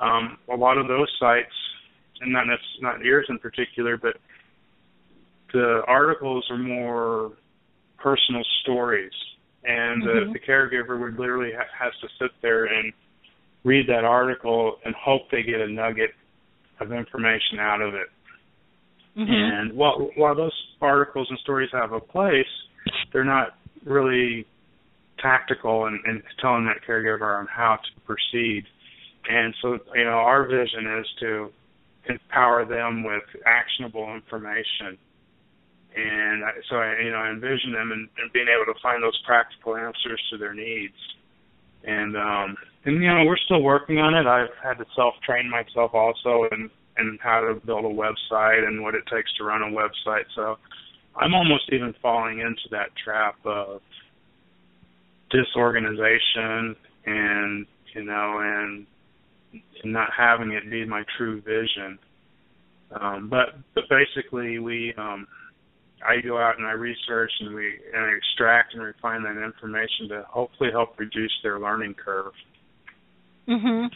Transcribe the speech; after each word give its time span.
um 0.00 0.38
a 0.52 0.56
lot 0.56 0.78
of 0.78 0.88
those 0.88 1.08
sites 1.20 1.52
and 2.20 2.32
not 2.32 2.46
nec- 2.46 2.80
not 2.80 3.00
yours 3.00 3.26
in 3.28 3.38
particular 3.38 3.96
but 3.96 4.16
the 5.52 5.82
articles 5.86 6.44
are 6.50 6.58
more 6.58 7.32
personal 7.98 8.42
stories 8.62 9.12
and 9.64 10.02
Mhm. 10.02 10.26
the, 10.26 10.32
the 10.32 10.38
caregiver 10.38 11.00
would 11.00 11.18
literally 11.18 11.52
ha- 11.52 11.66
has 11.76 11.92
to 12.00 12.08
sit 12.18 12.30
there 12.42 12.64
and 12.66 12.92
read 13.64 13.86
that 13.88 14.04
article 14.04 14.78
and 14.84 14.94
hope 14.94 15.30
they 15.30 15.42
get 15.42 15.60
a 15.60 15.66
nugget 15.68 16.14
of 16.80 16.92
information 16.92 17.58
out 17.58 17.80
of 17.80 17.94
it 17.94 18.08
Mhm. 19.16 19.30
and 19.30 19.72
while 19.72 20.10
while 20.16 20.34
those 20.34 20.52
articles 20.82 21.28
and 21.30 21.38
stories 21.38 21.70
have 21.72 21.92
a 21.92 22.00
place, 22.00 22.46
they're 23.12 23.24
not 23.24 23.54
really 23.84 24.44
tactical 25.18 25.86
in 25.86 26.22
telling 26.38 26.66
that 26.66 26.82
caregiver 26.86 27.38
on 27.38 27.46
how 27.46 27.76
to 27.76 28.00
proceed. 28.02 28.66
And 29.28 29.54
so, 29.62 29.78
you 29.94 30.04
know, 30.04 30.18
our 30.18 30.44
vision 30.44 30.86
is 30.98 31.06
to 31.20 31.50
empower 32.08 32.64
them 32.64 33.04
with 33.04 33.24
actionable 33.44 34.14
information. 34.14 34.98
And 35.96 36.44
I, 36.44 36.50
so, 36.68 36.76
I, 36.76 37.00
you 37.02 37.10
know, 37.10 37.18
I 37.18 37.30
envision 37.30 37.72
them 37.72 37.90
and, 37.92 38.08
and 38.18 38.32
being 38.32 38.46
able 38.48 38.72
to 38.72 38.78
find 38.82 39.02
those 39.02 39.18
practical 39.24 39.76
answers 39.76 40.20
to 40.30 40.38
their 40.38 40.54
needs. 40.54 40.94
And 41.84 42.16
um, 42.16 42.56
and 42.84 43.02
you 43.02 43.08
know, 43.08 43.24
we're 43.24 43.36
still 43.36 43.62
working 43.62 43.98
on 43.98 44.14
it. 44.14 44.26
I've 44.26 44.54
had 44.62 44.78
to 44.78 44.84
self 44.96 45.14
train 45.24 45.48
myself 45.48 45.92
also, 45.94 46.48
and 46.50 46.68
and 46.96 47.18
how 47.20 47.40
to 47.40 47.54
build 47.66 47.84
a 47.84 47.88
website 47.88 48.66
and 48.66 48.82
what 48.82 48.94
it 48.94 49.04
takes 49.06 49.32
to 49.36 49.44
run 49.44 49.62
a 49.62 49.66
website. 49.66 50.24
So 50.34 50.56
I'm 51.14 51.34
almost 51.34 51.70
even 51.72 51.94
falling 52.02 52.40
into 52.40 52.68
that 52.70 52.88
trap 53.02 53.36
of 53.44 53.80
disorganization 55.30 56.76
and 57.04 57.66
you 57.94 58.04
know 58.04 58.38
and, 58.40 58.86
and 59.52 59.92
not 59.92 60.10
having 60.16 60.52
it 60.52 60.70
be 60.70 60.84
my 60.84 61.04
true 61.16 61.40
vision. 61.40 61.98
Um, 63.00 63.28
but 63.28 63.58
but 63.74 63.84
basically 63.88 64.58
we 64.58 64.94
um, 64.96 65.26
I 66.06 66.20
go 66.20 66.38
out 66.38 66.58
and 66.58 66.66
I 66.66 66.72
research 66.72 67.32
and 67.40 67.54
we 67.54 67.78
and 67.94 68.04
I 68.04 68.10
extract 68.16 68.74
and 68.74 68.82
refine 68.82 69.22
that 69.22 69.42
information 69.42 70.08
to 70.10 70.24
hopefully 70.28 70.70
help 70.70 70.98
reduce 70.98 71.32
their 71.42 71.58
learning 71.58 71.94
curve. 71.94 72.32
Mhm. 73.48 73.90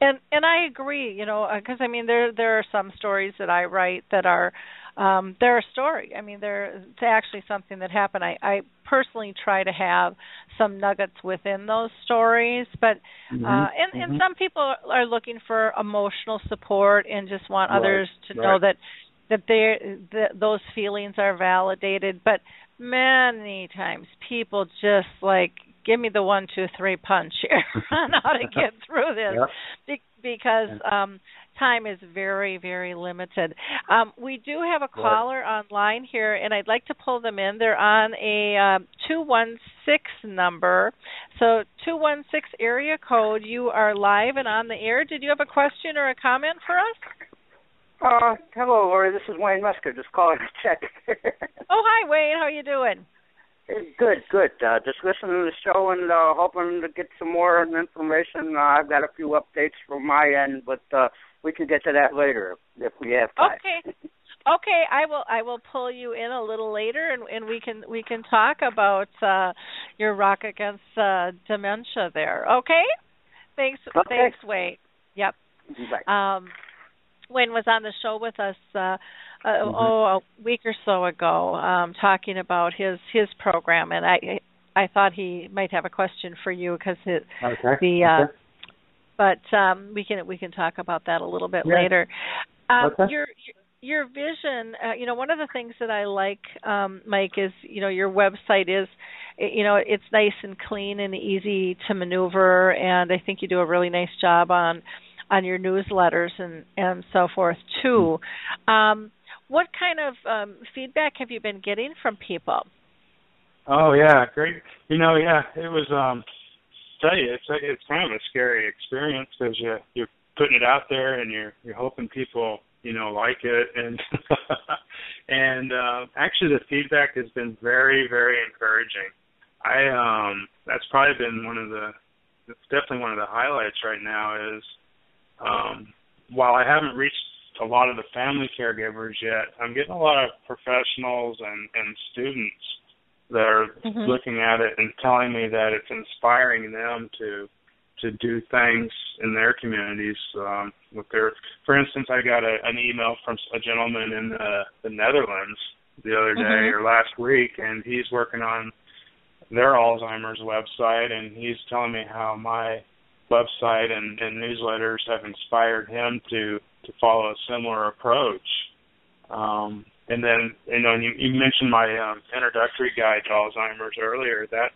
And 0.00 0.18
and 0.32 0.46
I 0.46 0.64
agree, 0.64 1.12
you 1.12 1.26
know, 1.26 1.48
because 1.54 1.78
I 1.80 1.86
mean 1.86 2.06
there 2.06 2.32
there 2.32 2.58
are 2.58 2.64
some 2.72 2.92
stories 2.96 3.34
that 3.38 3.50
I 3.50 3.64
write 3.64 4.04
that 4.10 4.26
are 4.26 4.52
um 4.96 5.36
they're 5.40 5.58
a 5.58 5.62
story. 5.72 6.12
I 6.16 6.20
mean 6.20 6.40
they're 6.40 6.76
it's 6.76 7.02
actually 7.02 7.42
something 7.48 7.78
that 7.80 7.90
happened. 7.90 8.24
I 8.24 8.36
I 8.42 8.60
personally 8.84 9.34
try 9.44 9.62
to 9.64 9.72
have 9.72 10.14
some 10.58 10.78
nuggets 10.80 11.14
within 11.22 11.66
those 11.66 11.90
stories, 12.04 12.66
but 12.80 12.98
Mm-hmm. 13.32 13.44
uh 13.44 13.68
and 13.76 13.92
and 13.98 14.12
some 14.18 14.34
people 14.34 14.74
are 14.90 15.06
looking 15.06 15.38
for 15.46 15.72
emotional 15.78 16.40
support 16.48 17.06
and 17.10 17.28
just 17.28 17.48
want 17.50 17.70
Right, 17.70 17.72
others 17.72 18.08
to 18.28 18.34
know 18.40 18.58
that 18.60 18.76
that 19.30 19.42
they 19.48 19.76
that 20.12 20.38
those 20.38 20.60
feelings 20.74 21.14
are 21.18 21.36
validated, 21.36 22.20
but 22.24 22.40
many 22.78 23.68
times 23.74 24.06
people 24.28 24.66
just 24.80 25.08
like 25.22 25.52
give 25.86 25.98
me 26.00 26.08
the 26.12 26.22
one 26.22 26.46
two 26.54 26.66
three 26.76 26.96
punch 26.96 27.32
here 27.42 27.62
on 27.92 28.10
how 28.22 28.32
to 28.32 28.44
get 28.46 28.72
through 28.86 29.14
this 29.14 29.38
Yep. 29.46 29.54
be- 29.86 30.02
because 30.22 30.70
um 30.90 31.20
time 31.58 31.86
is 31.86 31.98
very 32.12 32.58
very 32.58 32.94
limited 32.94 33.54
um 33.90 34.12
we 34.20 34.40
do 34.44 34.60
have 34.60 34.82
a 34.82 34.88
caller 34.88 35.44
online 35.44 36.04
here 36.04 36.34
and 36.34 36.52
i'd 36.54 36.68
like 36.68 36.84
to 36.86 36.94
pull 36.94 37.20
them 37.20 37.38
in 37.38 37.58
they're 37.58 37.76
on 37.76 38.12
a 38.14 38.56
um 38.56 38.86
216 39.08 40.34
number 40.34 40.92
so 41.38 41.62
216 41.84 42.42
area 42.60 42.96
code 42.98 43.42
you 43.44 43.68
are 43.68 43.94
live 43.94 44.36
and 44.36 44.48
on 44.48 44.68
the 44.68 44.74
air 44.74 45.04
did 45.04 45.22
you 45.22 45.28
have 45.28 45.40
a 45.40 45.46
question 45.50 45.96
or 45.96 46.10
a 46.10 46.14
comment 46.14 46.58
for 46.66 46.78
us 46.78 46.96
Uh, 48.02 48.34
hello, 48.54 48.88
Lori. 48.88 49.10
This 49.12 49.22
is 49.28 49.36
Wayne 49.38 49.62
Musker, 49.62 49.94
Just 49.94 50.12
calling 50.12 50.36
to 50.36 50.50
check. 50.62 50.82
oh 51.70 51.82
hi 51.86 52.08
wayne 52.08 52.36
how 52.36 52.42
are 52.42 52.50
you 52.50 52.62
doing 52.62 53.06
good, 53.98 54.22
good. 54.30 54.50
Uh, 54.64 54.78
just 54.84 54.98
listening 55.04 55.40
to 55.44 55.50
the 55.50 55.52
show 55.64 55.90
and 55.90 56.10
uh, 56.10 56.34
hoping 56.36 56.80
to 56.82 56.88
get 56.88 57.08
some 57.18 57.32
more 57.32 57.62
information. 57.62 58.54
Uh, 58.56 58.60
I've 58.60 58.88
got 58.88 59.04
a 59.04 59.08
few 59.16 59.38
updates 59.40 59.78
from 59.86 60.06
my 60.06 60.28
end, 60.28 60.62
but 60.66 60.82
uh, 60.92 61.08
we 61.44 61.52
can 61.52 61.66
get 61.66 61.84
to 61.84 61.92
that 61.92 62.16
later 62.16 62.56
if 62.78 62.92
we 63.00 63.12
have 63.12 63.34
time. 63.36 63.58
Okay. 63.84 63.94
Okay, 64.46 64.82
I 64.90 65.06
will 65.06 65.24
I 65.28 65.42
will 65.42 65.58
pull 65.72 65.90
you 65.90 66.12
in 66.12 66.30
a 66.30 66.42
little 66.42 66.72
later 66.72 67.10
and 67.12 67.22
and 67.30 67.46
we 67.46 67.60
can 67.60 67.82
we 67.88 68.02
can 68.02 68.22
talk 68.24 68.58
about 68.60 69.08
uh 69.22 69.52
your 69.98 70.14
rock 70.14 70.44
against 70.44 70.82
uh 70.96 71.30
dementia 71.46 72.10
there. 72.12 72.46
Okay? 72.58 72.82
Thanks 73.56 73.80
Okay. 73.96 74.02
thanks 74.08 74.38
Wayne. 74.44 74.76
Yep. 75.14 75.34
Um 76.08 76.48
Wayne 77.30 77.52
was 77.52 77.64
on 77.66 77.82
the 77.82 77.92
show 78.02 78.18
with 78.20 78.38
us 78.38 78.56
uh, 78.74 78.78
uh 78.78 78.98
Mhm. 79.44 79.74
oh 79.74 80.04
a 80.18 80.42
week 80.44 80.60
or 80.66 80.74
so 80.84 81.04
ago 81.06 81.54
um 81.54 81.94
talking 82.00 82.38
about 82.38 82.74
his 82.74 82.98
his 83.12 83.28
program 83.38 83.92
and 83.92 84.04
I 84.04 84.40
I 84.76 84.88
thought 84.88 85.14
he 85.14 85.48
might 85.52 85.70
have 85.72 85.86
a 85.86 85.90
question 85.90 86.36
for 86.44 86.52
you 86.52 86.76
cuz 86.84 86.98
Okay. 87.06 87.76
the 87.80 88.04
uh 88.04 88.22
okay. 88.24 88.32
But 89.16 89.38
um 89.56 89.92
we 89.94 90.04
can 90.04 90.26
we 90.26 90.38
can 90.38 90.50
talk 90.50 90.74
about 90.78 91.04
that 91.06 91.20
a 91.20 91.26
little 91.26 91.48
bit 91.48 91.64
Yeah. 91.64 91.74
later. 91.74 92.06
Um 92.70 92.92
Okay. 92.92 93.04
your 93.08 93.26
your 93.82 94.06
vision, 94.06 94.74
uh, 94.82 94.94
you 94.94 95.04
know, 95.04 95.14
one 95.14 95.30
of 95.30 95.38
the 95.38 95.48
things 95.52 95.74
that 95.80 95.90
I 95.90 96.06
like 96.06 96.40
um 96.66 97.02
Mike 97.06 97.32
is, 97.36 97.52
you 97.62 97.80
know, 97.80 97.88
your 97.88 98.10
website 98.10 98.68
is 98.68 98.88
you 99.38 99.64
know, 99.64 99.76
it's 99.84 100.02
nice 100.12 100.32
and 100.42 100.56
clean 100.58 101.00
and 101.00 101.14
easy 101.14 101.76
to 101.88 101.94
maneuver 101.94 102.72
and 102.74 103.12
I 103.12 103.22
think 103.24 103.42
you 103.42 103.48
do 103.48 103.58
a 103.60 103.66
really 103.66 103.90
nice 103.90 104.08
job 104.20 104.50
on 104.50 104.82
on 105.30 105.44
your 105.44 105.58
newsletters 105.58 106.30
and 106.38 106.64
and 106.76 107.04
so 107.12 107.28
forth 107.34 107.58
too. 107.82 108.18
Um 108.68 109.10
what 109.48 109.66
kind 109.78 109.98
of 110.00 110.14
um 110.30 110.56
feedback 110.74 111.14
have 111.18 111.30
you 111.30 111.40
been 111.40 111.60
getting 111.64 111.92
from 112.02 112.16
people? 112.16 112.62
Oh 113.66 113.92
yeah, 113.92 114.24
great. 114.34 114.62
You 114.88 114.98
know, 114.98 115.16
yeah, 115.16 115.42
it 115.56 115.68
was. 115.68 115.86
um 115.90 116.22
Tell 117.04 117.18
you, 117.18 117.34
it's 117.34 117.44
it's 117.60 117.82
kind 117.86 118.10
of 118.10 118.16
a 118.16 118.20
scary 118.30 118.66
experience 118.66 119.28
because 119.38 119.60
you 119.60 119.76
you're 119.92 120.08
putting 120.38 120.56
it 120.56 120.64
out 120.64 120.84
there 120.88 121.20
and 121.20 121.30
you're 121.30 121.52
you're 121.62 121.76
hoping 121.76 122.08
people 122.08 122.60
you 122.82 122.94
know 122.94 123.12
like 123.12 123.44
it 123.44 123.68
and 123.76 124.00
and 125.28 125.70
uh, 125.70 126.06
actually 126.16 126.56
the 126.56 126.64
feedback 126.70 127.14
has 127.14 127.28
been 127.34 127.58
very 127.60 128.08
very 128.08 128.38
encouraging. 128.40 129.12
I 129.62 129.84
um 129.92 130.48
that's 130.66 130.84
probably 130.90 131.18
been 131.18 131.44
one 131.44 131.58
of 131.58 131.68
the 131.68 131.90
it's 132.48 132.68
definitely 132.70 133.00
one 133.00 133.12
of 133.12 133.18
the 133.18 133.28
highlights 133.28 133.76
right 133.84 134.00
now 134.02 134.56
is 134.56 134.62
um 135.44 135.92
while 136.32 136.54
I 136.54 136.64
haven't 136.64 136.96
reached 136.96 137.16
a 137.60 137.66
lot 137.66 137.90
of 137.90 137.96
the 137.96 138.08
family 138.14 138.48
caregivers 138.58 139.12
yet, 139.20 139.52
I'm 139.60 139.74
getting 139.74 139.92
a 139.92 139.98
lot 139.98 140.24
of 140.24 140.30
professionals 140.46 141.36
and 141.38 141.68
and 141.74 141.96
students 142.12 142.64
that 143.34 143.46
are 143.46 143.66
Mhm. 143.84 144.06
looking 144.06 144.40
at 144.40 144.60
it 144.60 144.78
and 144.78 144.92
telling 145.02 145.32
me 145.32 145.48
that 145.48 145.72
it's 145.74 145.90
inspiring 145.90 146.70
them 146.72 147.10
to 147.18 147.48
to 147.98 148.10
do 148.12 148.40
things 148.50 148.90
in 149.22 149.34
their 149.34 149.52
communities 149.54 150.16
um 150.36 150.72
with 150.92 151.08
their 151.10 151.32
for 151.66 151.76
instance 151.78 152.08
I 152.10 152.22
got 152.22 152.42
a, 152.44 152.58
an 152.64 152.78
email 152.78 153.16
from 153.24 153.36
a 153.52 153.58
gentleman 153.58 154.12
in 154.12 154.28
the, 154.30 154.64
the 154.82 154.90
Netherlands 154.90 155.58
the 156.02 156.16
other 156.18 156.34
day 156.34 156.42
Mhm. 156.70 156.72
or 156.74 156.82
last 156.82 157.18
week 157.18 157.58
and 157.58 157.84
he's 157.84 158.10
working 158.10 158.42
on 158.42 158.72
their 159.50 159.72
Alzheimer's 159.74 160.40
website 160.40 161.12
and 161.12 161.36
he's 161.36 161.58
telling 161.68 161.92
me 161.92 162.04
how 162.08 162.34
my 162.36 162.82
website 163.30 163.90
and, 163.92 164.18
and 164.20 164.42
newsletters 164.42 165.02
have 165.06 165.24
inspired 165.24 165.88
him 165.88 166.20
to 166.30 166.60
to 166.84 166.92
follow 167.00 167.30
a 167.30 167.34
similar 167.48 167.88
approach. 167.88 168.48
Um, 169.30 169.86
and 170.08 170.22
then 170.22 170.54
you 170.66 170.80
know 170.80 170.94
you, 170.94 171.12
you 171.16 171.32
mentioned 171.32 171.70
my 171.70 171.96
um, 171.98 172.20
introductory 172.34 172.92
guide 172.96 173.22
to 173.26 173.30
Alzheimer's 173.30 173.96
earlier. 174.00 174.46
That 174.50 174.70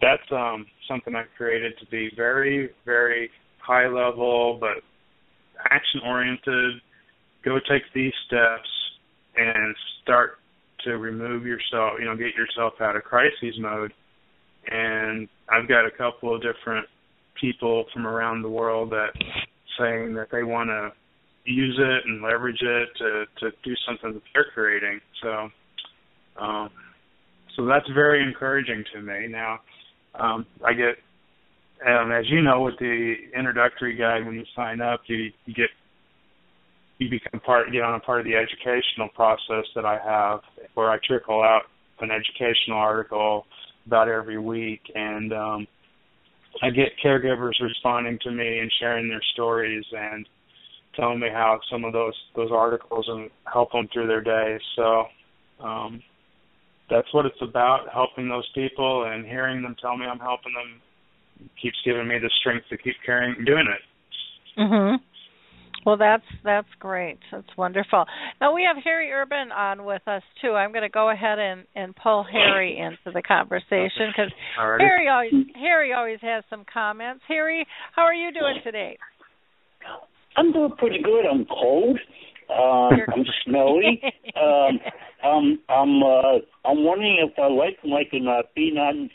that's 0.00 0.30
um, 0.32 0.66
something 0.88 1.14
I 1.14 1.24
created 1.36 1.74
to 1.80 1.86
be 1.86 2.10
very 2.16 2.70
very 2.84 3.30
high 3.58 3.86
level 3.86 4.58
but 4.60 4.82
action 5.70 6.00
oriented. 6.04 6.80
Go 7.44 7.58
take 7.70 7.82
these 7.94 8.12
steps 8.26 8.68
and 9.36 9.74
start 10.02 10.38
to 10.84 10.96
remove 10.98 11.46
yourself, 11.46 11.94
you 11.98 12.04
know, 12.04 12.16
get 12.16 12.34
yourself 12.34 12.74
out 12.80 12.96
of 12.96 13.04
crisis 13.04 13.54
mode. 13.58 13.92
And 14.70 15.28
I've 15.48 15.68
got 15.68 15.86
a 15.86 15.90
couple 15.90 16.34
of 16.34 16.42
different 16.42 16.86
people 17.40 17.84
from 17.92 18.06
around 18.06 18.42
the 18.42 18.48
world 18.48 18.90
that 18.90 19.10
saying 19.78 20.14
that 20.14 20.28
they 20.30 20.42
want 20.42 20.68
to 20.68 20.92
use 21.48 21.78
it 21.78 22.06
and 22.06 22.22
leverage 22.22 22.60
it 22.60 22.88
to 22.98 23.24
to 23.40 23.56
do 23.64 23.74
something 23.86 24.14
that 24.14 24.22
they're 24.34 24.46
creating. 24.54 25.00
So, 25.22 25.48
um, 26.40 26.70
so 27.56 27.64
that's 27.66 27.88
very 27.94 28.22
encouraging 28.22 28.84
to 28.94 29.02
me. 29.02 29.28
Now, 29.28 29.60
um, 30.14 30.46
I 30.64 30.74
get, 30.74 30.96
um, 31.86 32.12
as 32.12 32.24
you 32.28 32.42
know, 32.42 32.62
with 32.62 32.78
the 32.78 33.14
introductory 33.36 33.96
guide, 33.96 34.26
when 34.26 34.34
you 34.34 34.44
sign 34.54 34.80
up, 34.80 35.00
you, 35.06 35.30
you 35.46 35.54
get 35.54 35.70
you 36.98 37.08
become 37.08 37.40
part 37.40 37.72
get 37.72 37.82
on 37.82 37.94
a 37.94 38.00
part 38.00 38.20
of 38.20 38.26
the 38.26 38.34
educational 38.34 39.08
process 39.14 39.64
that 39.74 39.84
I 39.84 39.98
have, 40.04 40.40
where 40.74 40.90
I 40.90 40.98
trickle 41.06 41.42
out 41.42 41.62
an 42.00 42.10
educational 42.10 42.78
article 42.78 43.46
about 43.86 44.08
every 44.08 44.38
week, 44.38 44.82
and 44.94 45.32
um, 45.32 45.66
I 46.62 46.70
get 46.70 46.88
caregivers 47.02 47.54
responding 47.60 48.18
to 48.22 48.30
me 48.30 48.58
and 48.58 48.70
sharing 48.80 49.08
their 49.08 49.22
stories 49.32 49.84
and 49.92 50.28
telling 50.98 51.20
me 51.20 51.28
how 51.32 51.60
some 51.70 51.84
of 51.84 51.92
those 51.92 52.14
those 52.34 52.50
articles 52.52 53.06
and 53.08 53.30
help 53.50 53.72
them 53.72 53.88
through 53.92 54.06
their 54.08 54.20
day. 54.20 54.58
So 54.76 55.04
um, 55.64 56.02
that's 56.90 57.12
what 57.12 57.26
it's 57.26 57.40
about, 57.40 57.86
helping 57.92 58.28
those 58.28 58.48
people 58.54 59.04
and 59.10 59.24
hearing 59.24 59.62
them 59.62 59.76
tell 59.80 59.96
me 59.96 60.06
I'm 60.06 60.18
helping 60.18 60.52
them 60.54 60.80
keeps 61.60 61.76
giving 61.84 62.08
me 62.08 62.18
the 62.18 62.30
strength 62.40 62.66
to 62.70 62.76
keep 62.76 62.96
carrying 63.04 63.44
doing 63.44 63.66
it. 63.68 64.60
Mhm. 64.60 64.98
Well, 65.86 65.96
that's 65.96 66.24
that's 66.42 66.68
great. 66.80 67.18
That's 67.30 67.56
wonderful. 67.56 68.04
Now 68.40 68.52
we 68.54 68.64
have 68.64 68.82
Harry 68.82 69.12
Urban 69.12 69.52
on 69.52 69.84
with 69.84 70.02
us 70.08 70.22
too. 70.42 70.52
I'm 70.52 70.72
going 70.72 70.82
to 70.82 70.88
go 70.88 71.10
ahead 71.10 71.38
and 71.38 71.64
and 71.76 71.94
pull 71.94 72.24
Harry 72.24 72.78
into 72.78 73.12
the 73.14 73.22
conversation 73.22 74.08
because 74.08 74.32
Harry 74.56 75.08
always 75.08 75.32
Harry 75.54 75.92
always 75.92 76.18
has 76.20 76.44
some 76.50 76.64
comments. 76.72 77.22
Harry, 77.28 77.66
how 77.94 78.02
are 78.02 78.14
you 78.14 78.32
doing 78.32 78.56
today? 78.64 78.98
I'm 80.38 80.52
doing 80.52 80.70
pretty 80.78 81.02
good. 81.02 81.26
I'm 81.26 81.44
cold. 81.46 81.98
Uh, 82.48 82.88
I'm 83.12 83.24
smelly. 83.44 84.00
um, 84.40 84.78
I'm 85.22 85.58
I'm 85.68 86.02
uh, 86.02 86.38
I'm 86.64 86.84
wondering 86.84 87.18
if 87.28 87.36
I 87.38 87.48
like 87.48 87.78
like 87.82 88.08
in 88.12 88.28
uh, 88.28 88.42
being 88.54 88.78
out 88.78 88.94
in, 88.94 89.10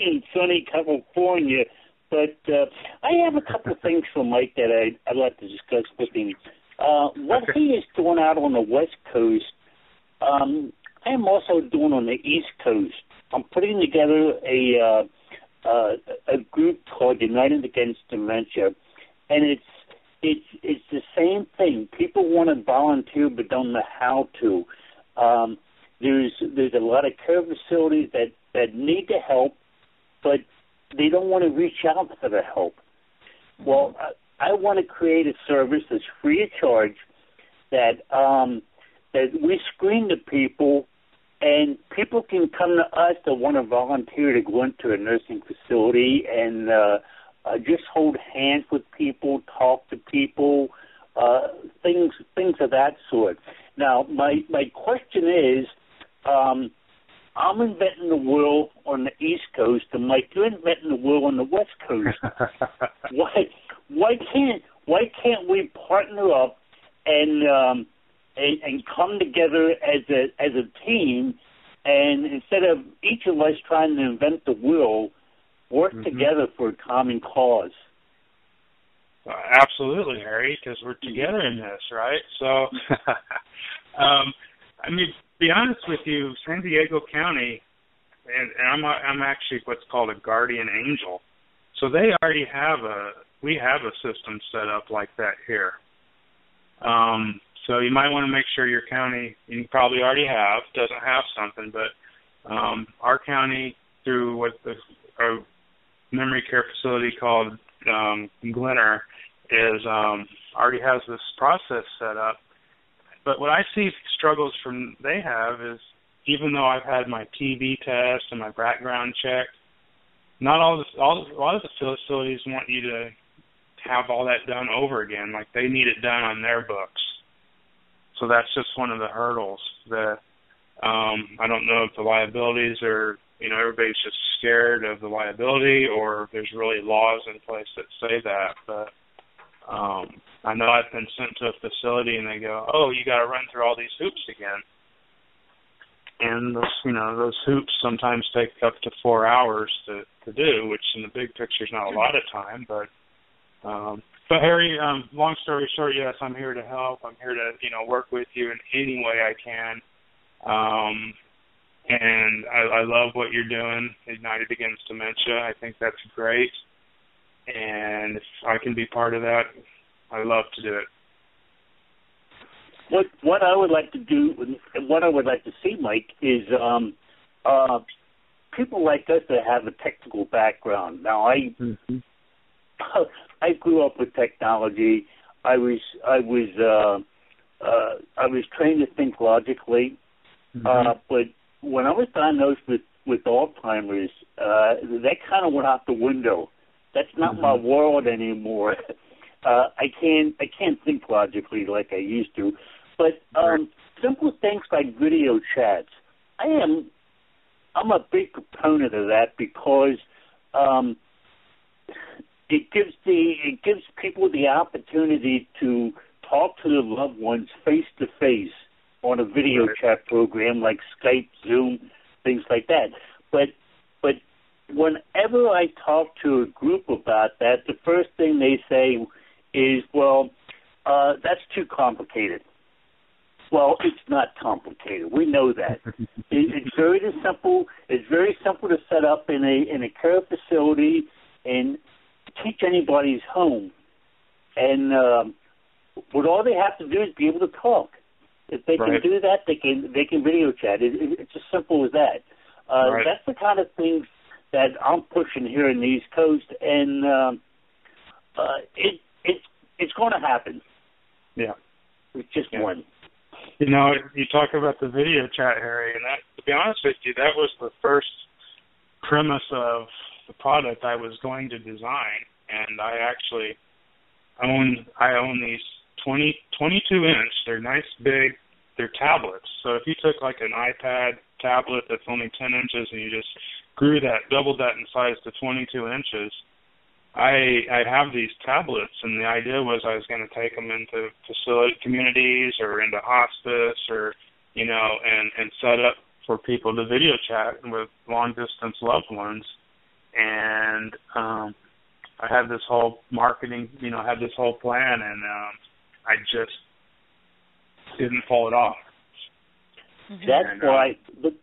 in 0.00 0.22
sunny 0.34 0.66
California. 0.70 1.64
But 2.10 2.38
uh, 2.48 2.64
I 3.04 3.24
have 3.24 3.36
a 3.36 3.52
couple 3.52 3.72
of 3.72 3.80
things 3.82 4.02
for 4.12 4.24
Mike 4.24 4.54
that 4.56 4.70
I 4.72 5.10
I'd 5.10 5.16
like 5.16 5.38
to 5.38 5.48
discuss 5.48 5.84
with 5.98 6.08
him. 6.12 6.34
Uh, 6.78 7.08
what 7.16 7.44
Okay. 7.44 7.52
he 7.54 7.60
is 7.70 7.84
doing 7.96 8.18
out 8.18 8.36
on 8.36 8.52
the 8.52 8.60
West 8.60 8.96
Coast, 9.12 9.44
um, 10.20 10.72
I 11.06 11.10
am 11.10 11.26
also 11.26 11.60
doing 11.60 11.92
on 11.92 12.06
the 12.06 12.18
East 12.24 12.48
Coast. 12.62 12.94
I'm 13.32 13.44
putting 13.44 13.80
together 13.80 14.32
a 14.46 14.78
uh, 15.64 15.68
uh, 15.68 15.92
a 16.26 16.38
group 16.50 16.80
called 16.98 17.20
United 17.20 17.64
Against 17.64 18.00
Dementia, 18.10 18.68
and 19.30 19.44
it's 19.44 19.62
it's 20.22 20.44
it's 20.62 20.84
the 20.90 21.02
same 21.16 21.46
thing. 21.56 21.88
People 21.96 22.28
want 22.28 22.48
to 22.48 22.62
volunteer 22.62 23.30
but 23.30 23.48
don't 23.48 23.72
know 23.72 23.82
how 23.98 24.28
to. 24.40 24.64
Um, 25.16 25.58
there's 26.00 26.32
there's 26.54 26.74
a 26.74 26.84
lot 26.84 27.04
of 27.04 27.12
care 27.24 27.42
facilities 27.42 28.10
that 28.12 28.32
that 28.54 28.74
need 28.74 29.06
to 29.08 29.18
help, 29.26 29.54
but 30.22 30.40
they 30.96 31.08
don't 31.08 31.26
want 31.26 31.44
to 31.44 31.50
reach 31.50 31.84
out 31.88 32.08
for 32.20 32.28
the 32.28 32.42
help. 32.42 32.74
Well, 33.64 33.94
I, 34.40 34.50
I 34.50 34.52
want 34.52 34.78
to 34.78 34.84
create 34.84 35.26
a 35.26 35.32
service 35.46 35.82
that's 35.90 36.04
free 36.22 36.42
of 36.42 36.50
charge 36.60 36.96
that 37.70 38.02
um, 38.16 38.62
that 39.12 39.32
we 39.42 39.60
screen 39.74 40.08
the 40.08 40.16
people, 40.16 40.86
and 41.40 41.76
people 41.94 42.22
can 42.22 42.48
come 42.56 42.76
to 42.76 42.98
us 42.98 43.16
that 43.24 43.34
want 43.34 43.56
to 43.56 43.62
volunteer 43.62 44.32
to 44.32 44.42
go 44.42 44.64
into 44.64 44.92
a 44.92 44.96
nursing 44.96 45.42
facility 45.42 46.24
and 46.30 46.70
uh, 46.70 46.98
uh, 47.48 47.58
just 47.58 47.84
hold 47.92 48.16
hands 48.34 48.64
with 48.70 48.82
people, 48.96 49.42
talk 49.58 49.88
to 49.90 49.96
people, 49.96 50.68
uh, 51.16 51.48
things 51.82 52.12
things 52.34 52.54
of 52.60 52.70
that 52.70 52.96
sort. 53.10 53.38
Now, 53.76 54.06
my 54.10 54.36
my 54.48 54.64
question 54.74 55.24
is. 55.28 55.66
Um, 56.24 56.70
I'm 57.36 57.60
inventing 57.60 58.08
the 58.08 58.16
wheel 58.16 58.70
on 58.84 59.04
the 59.04 59.24
East 59.24 59.44
Coast, 59.54 59.84
and 59.92 60.08
Mike, 60.08 60.30
you're 60.34 60.46
inventing 60.46 60.88
the 60.88 60.96
wheel 60.96 61.24
on 61.24 61.36
the 61.36 61.44
West 61.44 61.70
Coast. 61.86 62.18
why 63.12 63.30
why 63.88 64.16
can't 64.32 64.62
why 64.86 65.02
can't 65.22 65.48
we 65.48 65.70
partner 65.88 66.32
up 66.32 66.58
and 67.06 67.48
um, 67.48 67.86
and, 68.36 68.62
and 68.62 68.82
come 68.86 69.18
together 69.18 69.70
as 69.82 70.02
a 70.08 70.24
as 70.42 70.52
a 70.54 70.86
team, 70.86 71.34
and 71.84 72.26
instead 72.26 72.64
of 72.64 72.78
each 73.02 73.26
of 73.26 73.40
us 73.40 73.54
trying 73.66 73.96
to 73.96 74.02
invent 74.02 74.44
the 74.44 74.52
wheel, 74.52 75.10
work 75.70 75.92
Mhm. 75.92 76.04
together 76.04 76.46
for 76.56 76.68
a 76.70 76.72
common 76.74 77.20
cause. 77.20 77.72
Uh, 79.26 79.32
absolutely, 79.52 80.20
Harry, 80.20 80.58
because 80.62 80.80
we're 80.82 80.94
together 80.94 81.40
in 81.40 81.58
this, 81.58 81.82
right? 81.92 82.22
So, 82.38 82.70
um, 83.98 84.32
I 84.82 84.90
mean, 84.90 85.08
to 85.08 85.38
be 85.38 85.50
honest 85.50 85.86
with 85.86 86.00
you, 86.06 86.34
San 86.46 86.62
Diego 86.62 87.00
County, 87.12 87.62
and, 88.26 88.50
and 88.58 88.68
I'm 88.68 88.84
a- 88.84 89.02
I'm 89.06 89.22
actually 89.22 89.60
what's 89.64 89.84
called 89.90 90.10
a 90.10 90.14
guardian 90.14 90.68
angel. 90.68 91.20
So 91.78 91.88
they 91.88 92.12
already 92.22 92.44
have 92.44 92.80
a 92.80 93.12
we 93.42 93.56
have 93.56 93.82
a 93.82 93.92
system 93.96 94.40
set 94.50 94.68
up 94.68 94.90
like 94.90 95.10
that 95.16 95.34
here. 95.46 95.74
Um, 96.82 97.40
so 97.66 97.78
you 97.78 97.90
might 97.90 98.08
want 98.08 98.24
to 98.24 98.32
make 98.32 98.46
sure 98.54 98.66
your 98.66 98.86
county 98.88 99.36
you 99.46 99.66
probably 99.70 99.98
already 100.02 100.26
have 100.26 100.62
doesn't 100.74 101.02
have 101.04 101.24
something, 101.36 101.70
but 101.72 102.50
um, 102.50 102.86
our 103.00 103.18
county 103.18 103.76
through 104.04 104.36
what 104.36 104.52
the 104.64 104.74
memory 106.10 106.42
care 106.48 106.64
facility 106.74 107.12
called 107.18 107.58
um, 107.88 108.30
Glenner 108.44 109.00
is 109.50 109.80
um, 109.86 110.26
already 110.56 110.80
has 110.80 111.00
this 111.08 111.20
process 111.36 111.84
set 111.98 112.16
up. 112.16 112.36
But 113.24 113.40
what 113.40 113.50
I 113.50 113.62
see 113.74 113.90
struggles 114.16 114.54
from 114.62 114.96
they 115.02 115.20
have 115.22 115.60
is 115.60 115.78
even 116.26 116.52
though 116.52 116.66
I've 116.66 116.84
had 116.84 117.08
my 117.08 117.26
TB 117.40 117.78
test 117.78 118.24
and 118.30 118.40
my 118.40 118.50
background 118.50 119.14
check, 119.22 119.46
not 120.40 120.60
all 120.60 120.78
the 120.78 121.00
all 121.00 121.26
a 121.26 121.38
lot 121.38 121.56
of 121.56 121.62
the 121.62 121.68
facilities 121.78 122.40
want 122.46 122.68
you 122.68 122.82
to 122.82 123.10
have 123.84 124.10
all 124.10 124.24
that 124.26 124.46
done 124.46 124.68
over 124.74 125.02
again. 125.02 125.32
Like 125.32 125.48
they 125.54 125.68
need 125.68 125.88
it 125.88 126.00
done 126.02 126.22
on 126.22 126.42
their 126.42 126.62
books. 126.62 127.00
So 128.20 128.28
that's 128.28 128.52
just 128.54 128.68
one 128.76 128.90
of 128.90 128.98
the 128.98 129.08
hurdles 129.08 129.60
that 129.88 130.18
um 130.82 131.36
I 131.40 131.46
don't 131.46 131.66
know 131.66 131.84
if 131.84 131.96
the 131.96 132.02
liabilities 132.02 132.76
are 132.82 133.18
you 133.40 133.48
know, 133.48 133.58
everybody's 133.58 133.98
just 134.04 134.16
scared 134.38 134.84
of 134.84 135.00
the 135.00 135.08
liability 135.08 135.86
or 135.86 136.28
there's 136.32 136.50
really 136.56 136.82
laws 136.82 137.20
in 137.26 137.40
place 137.46 137.68
that 137.76 137.86
say 138.00 138.20
that. 138.24 138.54
But 138.66 138.88
um 139.70 140.20
I 140.44 140.54
know 140.54 140.70
I've 140.70 140.92
been 140.92 141.06
sent 141.18 141.36
to 141.38 141.46
a 141.46 141.60
facility 141.60 142.16
and 142.16 142.26
they 142.26 142.38
go, 142.38 142.66
Oh, 142.72 142.90
you 142.90 143.04
gotta 143.04 143.26
run 143.26 143.44
through 143.52 143.64
all 143.64 143.76
these 143.76 143.94
hoops 143.98 144.22
again 144.28 144.62
and 146.20 146.56
those 146.56 146.64
you 146.84 146.92
know 146.92 147.16
those 147.16 147.36
hoops 147.46 147.72
sometimes 147.82 148.26
take 148.34 148.50
up 148.64 148.74
to 148.82 148.90
four 149.02 149.26
hours 149.26 149.70
to 149.86 150.02
to 150.24 150.32
do, 150.32 150.68
which 150.68 150.82
in 150.96 151.02
the 151.02 151.08
big 151.08 151.28
picture 151.34 151.64
is 151.64 151.70
not 151.72 151.92
a 151.92 151.96
lot 151.96 152.14
of 152.14 152.22
time. 152.32 152.66
But 152.68 153.68
um, 153.68 154.02
but 154.28 154.40
Harry, 154.40 154.78
um, 154.78 155.08
long 155.12 155.36
story 155.42 155.68
short, 155.76 155.94
yes, 155.96 156.14
I'm 156.20 156.34
here 156.34 156.54
to 156.54 156.62
help. 156.62 157.00
I'm 157.04 157.16
here 157.20 157.34
to 157.34 157.52
you 157.62 157.70
know 157.70 157.86
work 157.88 158.06
with 158.10 158.28
you 158.34 158.50
in 158.50 158.58
any 158.74 158.96
way 159.04 159.20
I 159.22 159.34
can. 159.42 159.80
Um, 160.44 161.14
and 161.88 162.44
I, 162.52 162.80
I 162.80 162.84
love 162.84 163.10
what 163.14 163.32
you're 163.32 163.48
doing, 163.48 163.94
United 164.06 164.50
Against 164.50 164.82
Dementia. 164.88 165.38
I 165.38 165.52
think 165.60 165.76
that's 165.80 165.96
great. 166.14 166.50
And 167.46 168.16
if 168.16 168.22
I 168.46 168.58
can 168.62 168.74
be 168.74 168.86
part 168.86 169.14
of 169.14 169.22
that, 169.22 169.44
I 170.10 170.22
love 170.22 170.44
to 170.56 170.62
do 170.62 170.74
it. 170.74 170.84
What 172.90 173.06
what 173.22 173.42
I 173.42 173.54
would 173.54 173.70
like 173.70 173.92
to 173.92 173.98
do, 173.98 174.34
what 174.86 175.02
I 175.02 175.08
would 175.08 175.26
like 175.26 175.44
to 175.44 175.52
see, 175.62 175.76
Mike, 175.80 176.08
is 176.22 176.42
um, 176.60 176.94
uh, 177.44 177.80
people 178.56 178.84
like 178.84 179.06
us 179.08 179.22
that 179.28 179.40
have 179.46 179.66
a 179.66 179.72
technical 179.82 180.24
background. 180.26 181.02
Now, 181.02 181.26
I 181.26 181.54
I 183.42 183.52
grew 183.60 183.84
up 183.84 183.98
with 183.98 184.14
technology. 184.14 185.06
I 185.44 185.56
was 185.56 185.80
I 186.06 186.18
was 186.20 186.48
uh, 186.58 187.64
uh, 187.64 187.94
I 188.16 188.26
was 188.26 188.44
trained 188.56 188.80
to 188.80 188.94
think 188.94 189.20
logically, 189.20 189.98
uh, 190.64 190.94
but 191.08 191.26
when 191.60 191.86
I 191.86 191.90
was 191.90 192.08
diagnosed 192.14 192.60
with 192.68 192.80
with 193.06 193.24
Alzheimer's, 193.24 194.10
uh, 194.36 194.74
that 195.02 195.16
kind 195.28 195.46
of 195.46 195.52
went 195.52 195.66
out 195.66 195.86
the 195.86 195.94
window. 195.94 196.50
That's 196.94 197.08
not 197.16 197.40
my 197.40 197.54
world 197.54 198.06
anymore. 198.06 198.76
Uh, 199.44 199.68
I 199.78 199.84
can't 200.00 200.34
I 200.40 200.46
can't 200.58 200.82
think 200.84 201.04
logically 201.08 201.64
like 201.64 201.90
I 201.92 201.98
used 201.98 202.34
to. 202.34 202.50
But 202.98 203.22
um, 203.38 203.68
simple 204.02 204.32
things 204.40 204.62
like 204.72 204.98
video 204.98 205.38
chats, 205.54 205.86
I 206.40 206.46
am 206.46 206.90
I'm 207.76 207.92
a 207.92 208.04
big 208.10 208.32
proponent 208.32 208.94
of 208.94 209.06
that 209.06 209.36
because 209.38 209.96
um, 210.54 210.96
it 212.50 212.70
gives 212.72 212.92
the 213.06 213.34
it 213.44 213.62
gives 213.62 213.82
people 214.02 214.28
the 214.28 214.48
opportunity 214.48 215.48
to 215.60 215.92
talk 216.28 216.56
to 216.64 216.68
their 216.68 216.82
loved 216.82 217.18
ones 217.18 217.48
face 217.64 217.86
to 218.00 218.06
face 218.18 218.50
on 219.02 219.20
a 219.20 219.24
video 219.24 219.66
Right. 219.66 219.76
chat 219.76 220.06
program 220.06 220.60
like 220.60 220.80
Skype, 221.00 221.28
Zoom, 221.46 221.90
things 222.24 222.42
like 222.50 222.66
that. 222.68 222.90
But 223.30 223.50
but 224.02 224.16
whenever 224.68 225.48
I 225.48 225.66
talk 225.84 226.08
to 226.22 226.42
a 226.42 226.46
group 226.46 226.88
about 226.88 227.38
that, 227.40 227.66
the 227.66 227.74
first 227.84 228.10
thing 228.16 228.38
they 228.38 228.62
say 228.68 228.98
is, 229.54 229.84
"Well, 229.92 230.30
uh, 230.86 231.14
that's 231.22 231.40
too 231.54 231.66
complicated." 231.66 232.42
Well, 233.50 233.76
it's 233.80 234.08
not 234.08 234.34
complicated. 234.38 235.10
We 235.10 235.24
know 235.24 235.52
that. 235.54 235.80
it, 235.86 236.06
it's 236.30 236.76
very 236.76 237.00
simple. 237.22 237.66
It's 237.88 238.06
very 238.08 238.36
simple 238.44 238.68
to 238.68 238.76
set 238.88 239.04
up 239.04 239.30
in 239.30 239.44
a 239.44 239.74
in 239.74 239.82
a 239.82 239.88
care 239.88 240.20
facility 240.20 241.04
and 241.44 241.78
teach 242.42 242.60
anybody's 242.66 243.22
home. 243.32 243.70
And 244.56 244.92
um, 244.92 245.34
what 246.12 246.26
all 246.26 246.42
they 246.42 246.54
have 246.54 246.76
to 246.78 246.88
do 246.88 247.02
is 247.02 247.14
be 247.16 247.28
able 247.28 247.40
to 247.40 247.52
talk. 247.62 247.90
If 248.48 248.64
they 248.66 248.76
Right. 248.76 249.00
can 249.00 249.10
do 249.10 249.20
that, 249.20 249.40
they 249.46 249.56
can 249.56 249.92
they 249.92 250.04
can 250.04 250.22
video 250.24 250.52
chat. 250.52 250.82
It, 250.82 250.94
it, 250.94 251.20
it's 251.20 251.36
as 251.36 251.42
simple 251.52 251.84
as 251.84 251.92
that. 251.92 252.22
Uh, 252.68 252.92
Right. 252.92 253.04
That's 253.04 253.24
the 253.26 253.34
kind 253.34 253.58
of 253.58 253.70
things 253.72 254.06
that 254.52 254.70
I'm 254.84 255.02
pushing 255.02 255.46
here 255.46 255.68
in 255.68 255.80
the 255.80 255.86
East 255.86 256.10
Coast, 256.14 256.46
and 256.60 257.04
um, 257.04 257.40
uh, 258.36 258.58
it 258.76 259.00
it 259.24 259.42
it's 259.78 259.92
going 259.92 260.12
to 260.12 260.20
happen. 260.20 260.60
Yeah. 261.34 261.52
It's 262.14 262.32
just 262.32 262.52
Yeah. 262.52 262.62
one. 262.62 262.84
You 263.58 263.66
know, 263.66 263.94
you 264.14 264.24
talk 264.26 264.54
about 264.54 264.80
the 264.80 264.88
video 264.88 265.28
chat, 265.28 265.58
Harry, 265.58 265.94
and 265.94 266.04
that 266.04 266.20
to 266.36 266.42
be 266.42 266.52
honest 266.52 266.80
with 266.84 266.96
you, 267.02 267.14
that 267.14 267.36
was 267.36 267.50
the 267.60 267.70
first 267.82 268.10
premise 269.02 269.46
of 269.52 269.88
the 270.26 270.34
product 270.34 270.84
I 270.84 270.96
was 270.96 271.16
going 271.22 271.48
to 271.50 271.58
design 271.58 272.26
and 272.48 272.80
I 272.80 272.96
actually 272.98 273.56
own 274.42 274.86
I 274.98 275.12
own 275.12 275.40
these 275.40 275.60
20 276.04 276.38
22 276.58 277.04
inch, 277.04 277.32
they're 277.46 277.60
nice 277.60 277.86
big 278.02 278.32
they're 278.78 278.90
tablets. 278.96 279.44
So 279.62 279.74
if 279.74 279.82
you 279.86 279.94
took 280.00 280.22
like 280.22 280.36
an 280.40 280.52
iPad 280.56 281.18
tablet 281.40 281.84
that's 281.90 282.06
only 282.08 282.30
ten 282.38 282.54
inches 282.54 282.88
and 282.90 283.00
you 283.00 283.10
just 283.10 283.28
grew 283.76 284.00
that, 284.00 284.30
doubled 284.30 284.58
that 284.60 284.78
in 284.78 284.86
size 284.94 285.16
to 285.24 285.32
twenty 285.42 285.66
two 285.70 285.88
inches, 285.88 286.32
I 287.14 287.66
I 287.70 287.82
have 287.84 288.14
these 288.14 288.30
tablets, 288.46 288.94
and 289.02 289.20
the 289.20 289.26
idea 289.26 289.60
was 289.60 289.82
I 289.84 289.96
was 289.96 290.06
going 290.08 290.26
to 290.26 290.34
take 290.34 290.54
them 290.54 290.70
into 290.70 291.08
facility 291.26 291.74
communities 291.82 292.54
or 292.60 292.80
into 292.80 292.98
hospice 293.02 293.78
or 293.90 294.14
you 294.54 294.64
know, 294.64 294.96
and 295.04 295.30
and 295.36 295.52
set 295.60 295.84
up 295.84 295.96
for 296.24 296.38
people 296.38 296.74
to 296.76 296.86
video 296.86 297.12
chat 297.28 297.58
with 297.64 297.88
long 298.08 298.30
distance 298.30 298.76
loved 298.80 299.10
ones. 299.10 299.44
And 300.16 300.94
um 301.16 301.54
I 302.20 302.26
had 302.28 302.48
this 302.48 302.62
whole 302.68 303.02
marketing, 303.10 303.68
you 303.78 303.90
know, 303.90 304.02
had 304.02 304.18
this 304.18 304.32
whole 304.36 304.54
plan, 304.54 305.02
and 305.02 305.22
um 305.24 305.52
I 306.08 306.16
just 306.32 306.56
didn't 307.98 308.22
pull 308.26 308.48
it 308.48 308.54
off. 308.54 308.76
That's 310.10 310.48
And, 310.52 310.64
uh, 310.64 310.66
why. 310.66 310.96
But 311.22 311.34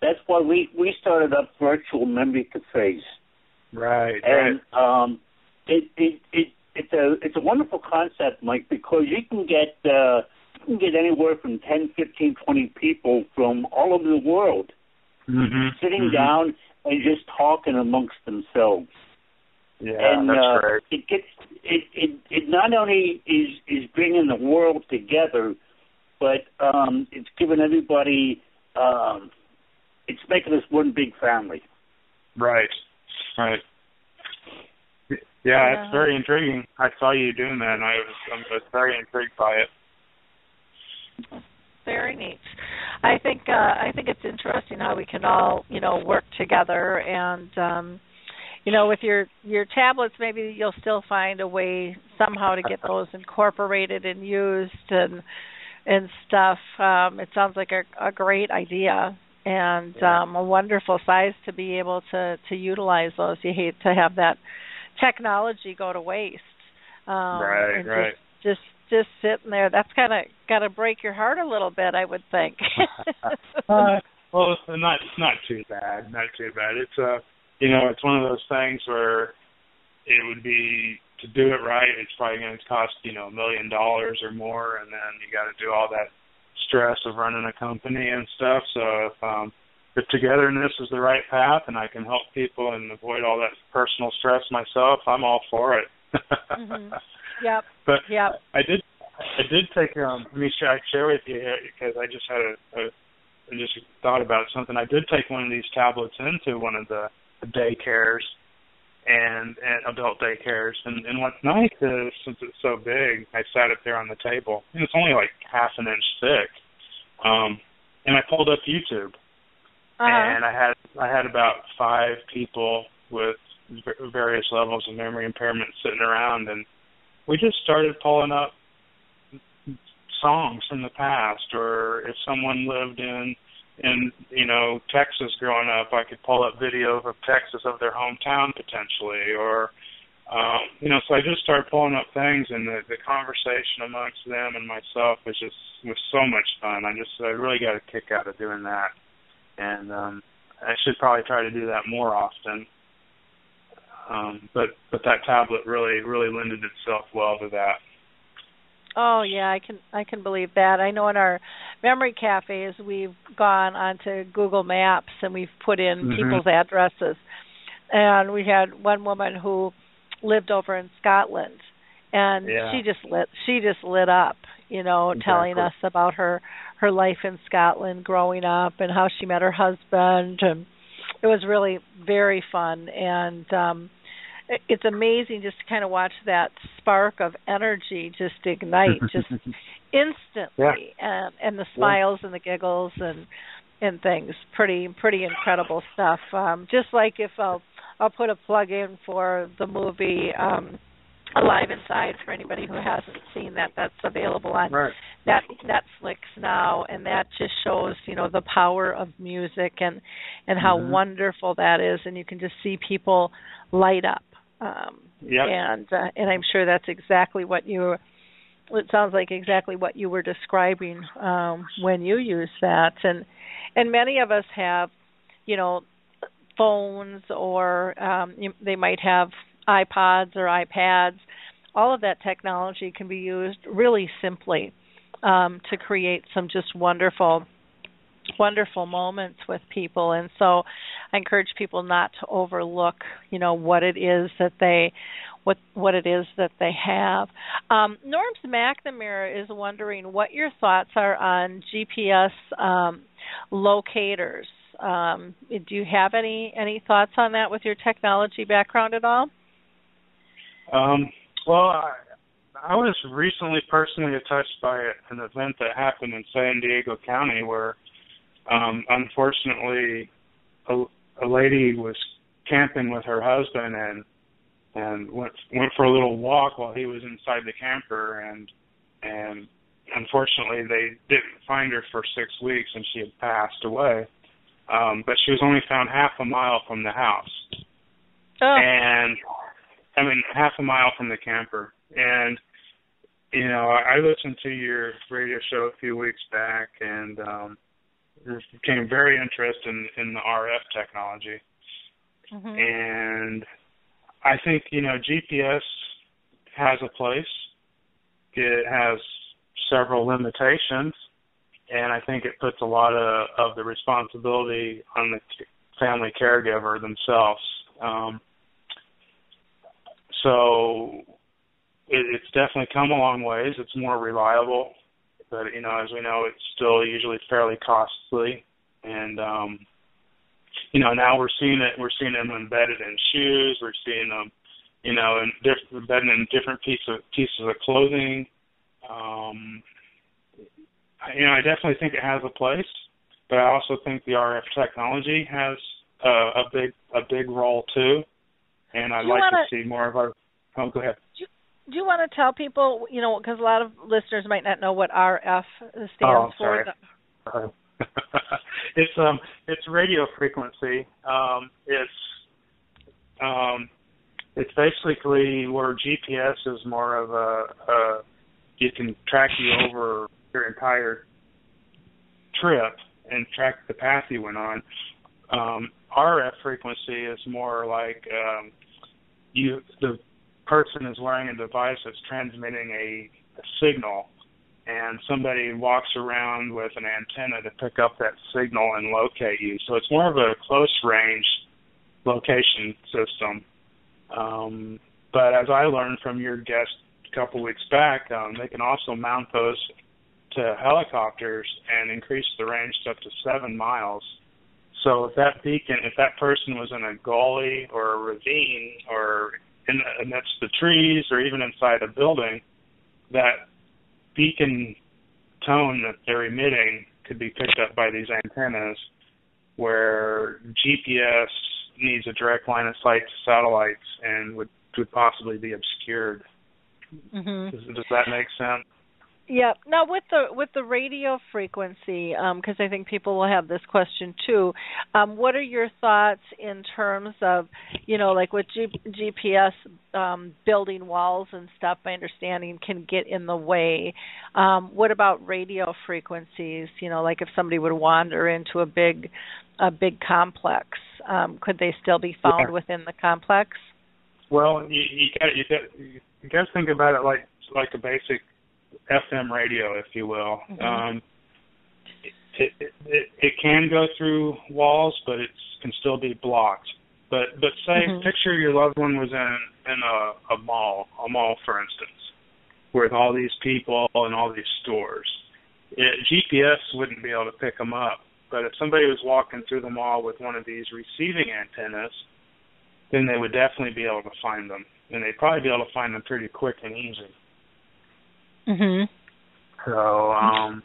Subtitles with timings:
[0.00, 3.02] that's why we we started up virtual memory cafes.
[3.72, 4.20] Right.
[4.24, 5.20] and um,
[5.68, 10.22] it, it it it's a it's a wonderful concept, Mike, because you can get uh,
[10.66, 14.72] you can get anywhere from 10, 15, 20 people from all over the world
[15.26, 16.54] hmm sitting down
[16.84, 18.88] and just talking amongst themselves.
[19.78, 20.82] Yeah, and that's uh, right.
[20.90, 21.24] it gets
[21.64, 25.54] it, it it not only is is bringing the world together,
[26.18, 28.42] but um, it's giving everybody
[28.76, 29.30] um,
[30.08, 31.62] it's making us one big family.
[32.36, 32.68] Right.
[33.38, 33.60] Right.
[35.08, 35.82] Yeah, Yeah.
[35.84, 36.66] it's very intriguing.
[36.78, 39.68] I saw you doing that, and I was, I was very intrigued by it.
[41.84, 42.38] Very neat.
[43.02, 47.00] I think uh, I think it's interesting how we can all you know work together
[47.00, 48.00] and um,
[48.64, 52.80] you know with your your tablets maybe you'll still find a way somehow to get
[52.86, 55.22] those incorporated and used and
[55.86, 56.58] and stuff.
[56.78, 61.78] Um, it sounds like a, a great idea and um, a wonderful size to be
[61.78, 63.38] able to to utilize those.
[63.42, 64.36] You hate to have that
[65.02, 66.42] technology go to waste.
[67.06, 68.14] Um, Right, right.
[68.42, 69.70] Just, just just sitting there.
[69.70, 72.56] That's kind of got to break your heart a little bit, I would think.
[73.68, 74.00] uh,
[74.32, 76.76] well, it's not not too bad, not too bad.
[76.76, 77.18] It's uh,
[77.60, 79.34] you know, it's one of those things where
[80.06, 81.88] it would be to do it right.
[82.00, 85.28] It's probably going to cost you know a million dollars or more, and then you
[85.32, 86.08] got to do all that
[86.68, 88.62] stress of running a company and stuff.
[88.74, 88.82] So
[89.12, 89.52] if um,
[89.96, 93.52] if togetherness is the right path, and I can help people and avoid all that
[93.72, 95.88] personal stress myself, I'm all for it.
[96.58, 96.90] Mhm.
[97.42, 97.64] Yep.
[97.86, 98.32] But Yep.
[98.52, 98.82] I did
[99.18, 102.36] I did take um let me share, share with you here because I just had
[102.36, 102.90] a, a
[103.50, 104.76] I just thought about something.
[104.76, 107.08] I did take one of these tablets into one of the
[107.46, 108.22] daycares
[109.06, 113.70] and and adult daycares and and what's nice is since it's so big, I sat
[113.70, 116.50] it there on the table and it's only like half an inch thick.
[117.24, 117.60] Um
[118.06, 119.14] and I pulled up YouTube
[119.98, 120.06] Uh-huh.
[120.08, 123.36] and I had I had about five people with
[123.70, 126.64] v- various levels of memory impairment sitting around, and
[127.26, 128.52] we just started pulling up
[130.20, 133.34] songs from the past, or if someone lived in
[133.82, 137.92] in you know Texas growing up, I could pull up video of Texas of their
[137.92, 139.70] hometown potentially, or
[140.30, 144.20] um, you know, so I just started pulling up things, and the the conversation amongst
[144.26, 146.84] them and myself was just was so much fun.
[146.84, 148.90] I just I really got a kick out of doing that
[149.60, 150.22] and um
[150.62, 152.66] I should probably try to do that more often.
[154.08, 157.78] Um but but that tablet really really lended itself well to that.
[158.96, 160.80] Oh yeah, I can I can believe that.
[160.80, 161.40] I know in our
[161.82, 166.16] memory cafes we've gone onto Google Maps and we've put in Mhm.
[166.16, 167.16] people's addresses.
[167.92, 169.72] And we had one woman who
[170.22, 171.60] lived over in Scotland
[172.12, 172.70] and Yeah.
[172.72, 174.36] she just lit she just lit up,
[174.68, 176.42] you know, telling us about her
[176.76, 180.66] her life in Scotland growing up and how she met her husband and
[181.22, 183.90] it was really very fun and um
[184.68, 189.28] it's amazing just to kind of watch that spark of energy just ignite just
[189.92, 193.26] instantly and and the smiles and the giggles and
[193.80, 197.62] and things pretty pretty incredible stuff um just like if I'll
[197.98, 200.78] I'll put a plug in for the movie um
[201.36, 204.92] Alive Inside for anybody who hasn't seen that that's available on Right.
[205.26, 210.00] that Netflix now, and that just shows you know the power of music and
[210.48, 210.88] and how Mhm.
[210.88, 213.30] wonderful that is, and you can just see people
[213.70, 214.24] light up.
[214.60, 215.46] Um, Yep.
[215.48, 217.94] And uh, and I'm sure that's exactly what you.
[218.72, 223.24] It sounds like exactly what you were describing um, when you use that, and
[223.76, 224.90] and many of us have,
[225.44, 225.82] you know,
[226.56, 229.30] phones or um, you, they might have
[229.68, 231.18] iPods or iPads.
[231.74, 234.72] All of that technology can be used really simply
[235.22, 237.44] um, to create some just wonderful,
[238.38, 240.12] wonderful moments with people.
[240.12, 240.62] And so,
[241.12, 242.96] I encourage people not to overlook,
[243.30, 244.92] you know, what it is that they,
[245.44, 247.28] what what it is that they have.
[247.70, 253.02] Um, Norms McNamara is wondering what your thoughts are on GPS um,
[253.50, 254.46] locators.
[254.78, 259.28] Um, do you have any any thoughts on that with your technology background at all?
[260.72, 261.10] Um
[261.46, 261.92] well I
[262.62, 264.78] I was recently personally touched by
[265.10, 267.76] an event that happened in San Diego County where
[268.50, 270.10] um unfortunately
[270.68, 270.84] a,
[271.22, 271.96] a lady was
[272.48, 274.04] camping with her husband and
[274.74, 278.50] and went went for a little walk while he was inside the camper and
[279.02, 279.46] and
[279.96, 284.06] unfortunately they didn't find her for six weeks and she had passed away.
[284.72, 287.28] Um but she was only found half a mile from the house.
[288.42, 289.16] Oh, and
[289.96, 291.72] I mean half a mile from the camper.
[291.96, 292.38] And
[293.32, 297.58] you know, I, I listened to your radio show a few weeks back and um
[298.24, 301.40] became very interested in, in the RF technology.
[302.32, 302.58] mhm.
[302.58, 303.46] And
[304.24, 305.62] I think you know GPS
[306.56, 307.24] has a place.
[308.34, 308.98] It has
[309.70, 310.94] several limitations,
[311.70, 315.20] and I think it puts a lot of, of the responsibility on the
[315.78, 317.40] family caregiver themselves.
[317.80, 318.20] Um,
[320.22, 321.02] so
[321.88, 323.54] it, it's definitely come a long ways.
[323.58, 324.72] It's more reliable,
[325.30, 328.44] but you know, as we know, it's still usually fairly costly,
[328.84, 329.58] and um,
[330.72, 331.78] you know, now we're seeing it.
[331.78, 333.58] We're seeing them embedded in shoes.
[333.62, 334.30] We're seeing them,
[334.82, 338.26] you know, in different embedded in different pieces of, pieces of clothing.
[338.88, 339.62] Um,
[341.16, 342.66] you know, I definitely think it has a place,
[343.28, 345.56] but I also think the RF technology has
[346.04, 348.02] uh, a big a big role too,
[348.74, 350.12] and I'd like wanna, to see more of our.
[350.56, 350.96] Oh, go ahead.
[351.70, 354.60] Do you, want to tell people, you know, because a lot of listeners might not
[354.60, 356.64] know what RF stands oh, for?
[357.24, 357.50] Sorry.
[358.76, 359.18] it's um
[359.48, 360.86] it's radio frequency.
[361.08, 361.90] Um, it's
[363.22, 363.68] um,
[364.36, 368.00] it's basically where GPS is more of a, a
[368.58, 371.06] it can track you over your entire
[372.40, 372.74] trip
[373.10, 374.62] and track the path you went on.
[375.30, 378.52] Um, RF frequency is more like um,
[379.32, 379.98] you the
[380.50, 384.08] person is wearing a device that's transmitting a, a signal
[384.66, 389.56] and somebody walks around with an antenna to pick up that signal and locate you.
[389.66, 391.26] So it's more of a close range
[392.04, 393.44] location system.
[394.16, 394.80] Um,
[395.12, 396.70] but as I learned from your guest
[397.10, 399.56] a couple weeks back, um, they can also mount those
[400.32, 401.46] to helicopters
[401.80, 404.02] and increase the range to up to seven miles.
[404.82, 409.32] So if that beacon, if that person was in a gully or a ravine or
[409.68, 412.40] in amidst the trees or even inside a building,
[413.12, 413.48] that
[414.14, 414.74] beacon
[415.46, 418.78] tone that they're emitting could be picked up by these antennas
[419.56, 421.26] where GPS
[421.78, 426.22] needs a direct line of sight to satellites and would could possibly be obscured.
[427.12, 427.56] Mm-hmm.
[427.56, 428.64] Does, does that make sense?
[429.32, 429.52] Yeah.
[429.64, 433.60] Now with the with the radio frequency, because um, I think people will have this
[433.68, 434.52] question too.
[434.92, 437.46] Um, what are your thoughts in terms of,
[437.86, 439.52] you know, like with G- GPS
[439.96, 441.78] um, building walls and stuff?
[441.84, 443.94] My understanding can get in the way.
[444.34, 446.66] Um, what about radio frequencies?
[446.80, 449.10] You know, like if somebody would wander into a big
[449.60, 450.66] a big complex,
[451.08, 452.52] um, could they still be found yeah.
[452.52, 453.50] within the complex?
[454.28, 455.80] Well, you, you got you got
[456.20, 458.22] you got to think about it like like a basic
[458.90, 460.40] FM radio, if you will.
[460.50, 460.62] Mm-hmm.
[460.62, 461.02] Um,
[462.38, 465.30] it, it, it it can go through walls, but it
[465.62, 466.68] can still be blocked.
[467.10, 468.02] But but say Mhm.
[468.02, 469.38] picture your loved one was in
[469.72, 472.00] in a, a mall, a mall for instance,
[472.72, 475.08] with all these people and all these stores.
[475.72, 478.00] It, GPS wouldn't be able to pick them up.
[478.30, 481.92] But if somebody was walking through the mall with one of these receiving antennas,
[482.92, 485.72] then they would definitely be able to find them, and they'd probably be able to
[485.72, 487.10] find them pretty quick and easy.
[488.50, 488.88] Mhm.
[489.64, 490.62] So, um,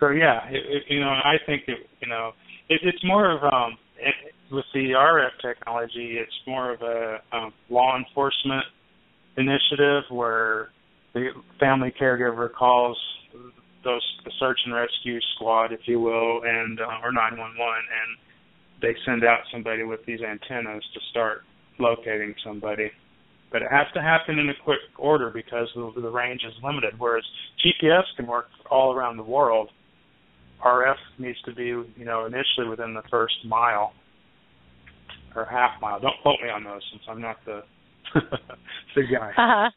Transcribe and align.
so 0.00 0.08
yeah, 0.10 0.48
it, 0.48 0.62
it, 0.66 0.82
you 0.88 1.00
know, 1.00 1.10
I 1.10 1.36
think 1.46 1.62
it, 1.68 1.78
you 2.00 2.08
know, 2.08 2.32
it, 2.68 2.80
it's 2.82 3.04
more 3.04 3.30
of 3.30 3.42
um, 3.44 3.78
it, 3.98 4.34
with 4.50 4.64
the 4.74 4.90
RF 4.90 5.30
technology, 5.40 6.18
it's 6.18 6.32
more 6.46 6.72
of 6.72 6.82
a 6.82 7.18
um, 7.32 7.52
law 7.70 7.96
enforcement 7.96 8.64
initiative 9.36 10.04
where 10.10 10.70
the 11.14 11.30
family 11.60 11.92
caregiver 11.98 12.52
calls 12.52 12.98
those 13.84 14.02
the 14.24 14.32
search 14.38 14.58
and 14.64 14.74
rescue 14.74 15.18
squad, 15.34 15.72
if 15.72 15.80
you 15.86 16.00
will, 16.00 16.42
and 16.44 16.80
uh, 16.80 17.04
or 17.04 17.12
911, 17.12 17.52
and 17.58 18.18
they 18.80 18.94
send 19.04 19.24
out 19.24 19.40
somebody 19.52 19.84
with 19.84 20.00
these 20.06 20.20
antennas 20.20 20.84
to 20.94 21.00
start 21.10 21.42
locating 21.78 22.34
somebody 22.44 22.90
but 23.52 23.62
it 23.62 23.68
has 23.70 23.86
to 23.94 24.00
happen 24.00 24.38
in 24.38 24.48
a 24.48 24.54
quick 24.64 24.80
order 24.98 25.30
because 25.30 25.68
the, 25.74 25.92
the 26.00 26.10
range 26.10 26.40
is 26.46 26.54
limited. 26.64 26.94
Whereas 26.98 27.24
GPS 27.64 28.04
can 28.16 28.26
work 28.26 28.46
all 28.70 28.94
around 28.94 29.18
the 29.18 29.22
world. 29.22 29.70
RF 30.64 30.96
needs 31.18 31.40
to 31.42 31.54
be, 31.54 31.66
you 31.66 32.04
know, 32.04 32.24
initially 32.24 32.68
within 32.68 32.94
the 32.94 33.02
first 33.10 33.34
mile 33.44 33.92
or 35.34 35.44
half 35.44 35.80
mile. 35.80 36.00
Don't 36.00 36.14
quote 36.22 36.40
me 36.42 36.48
on 36.48 36.64
those 36.64 36.82
since 36.90 37.02
I'm 37.08 37.20
not 37.20 37.36
the 37.44 37.62
the 38.94 39.02
guy. 39.02 39.30
Uh-huh. 39.30 39.70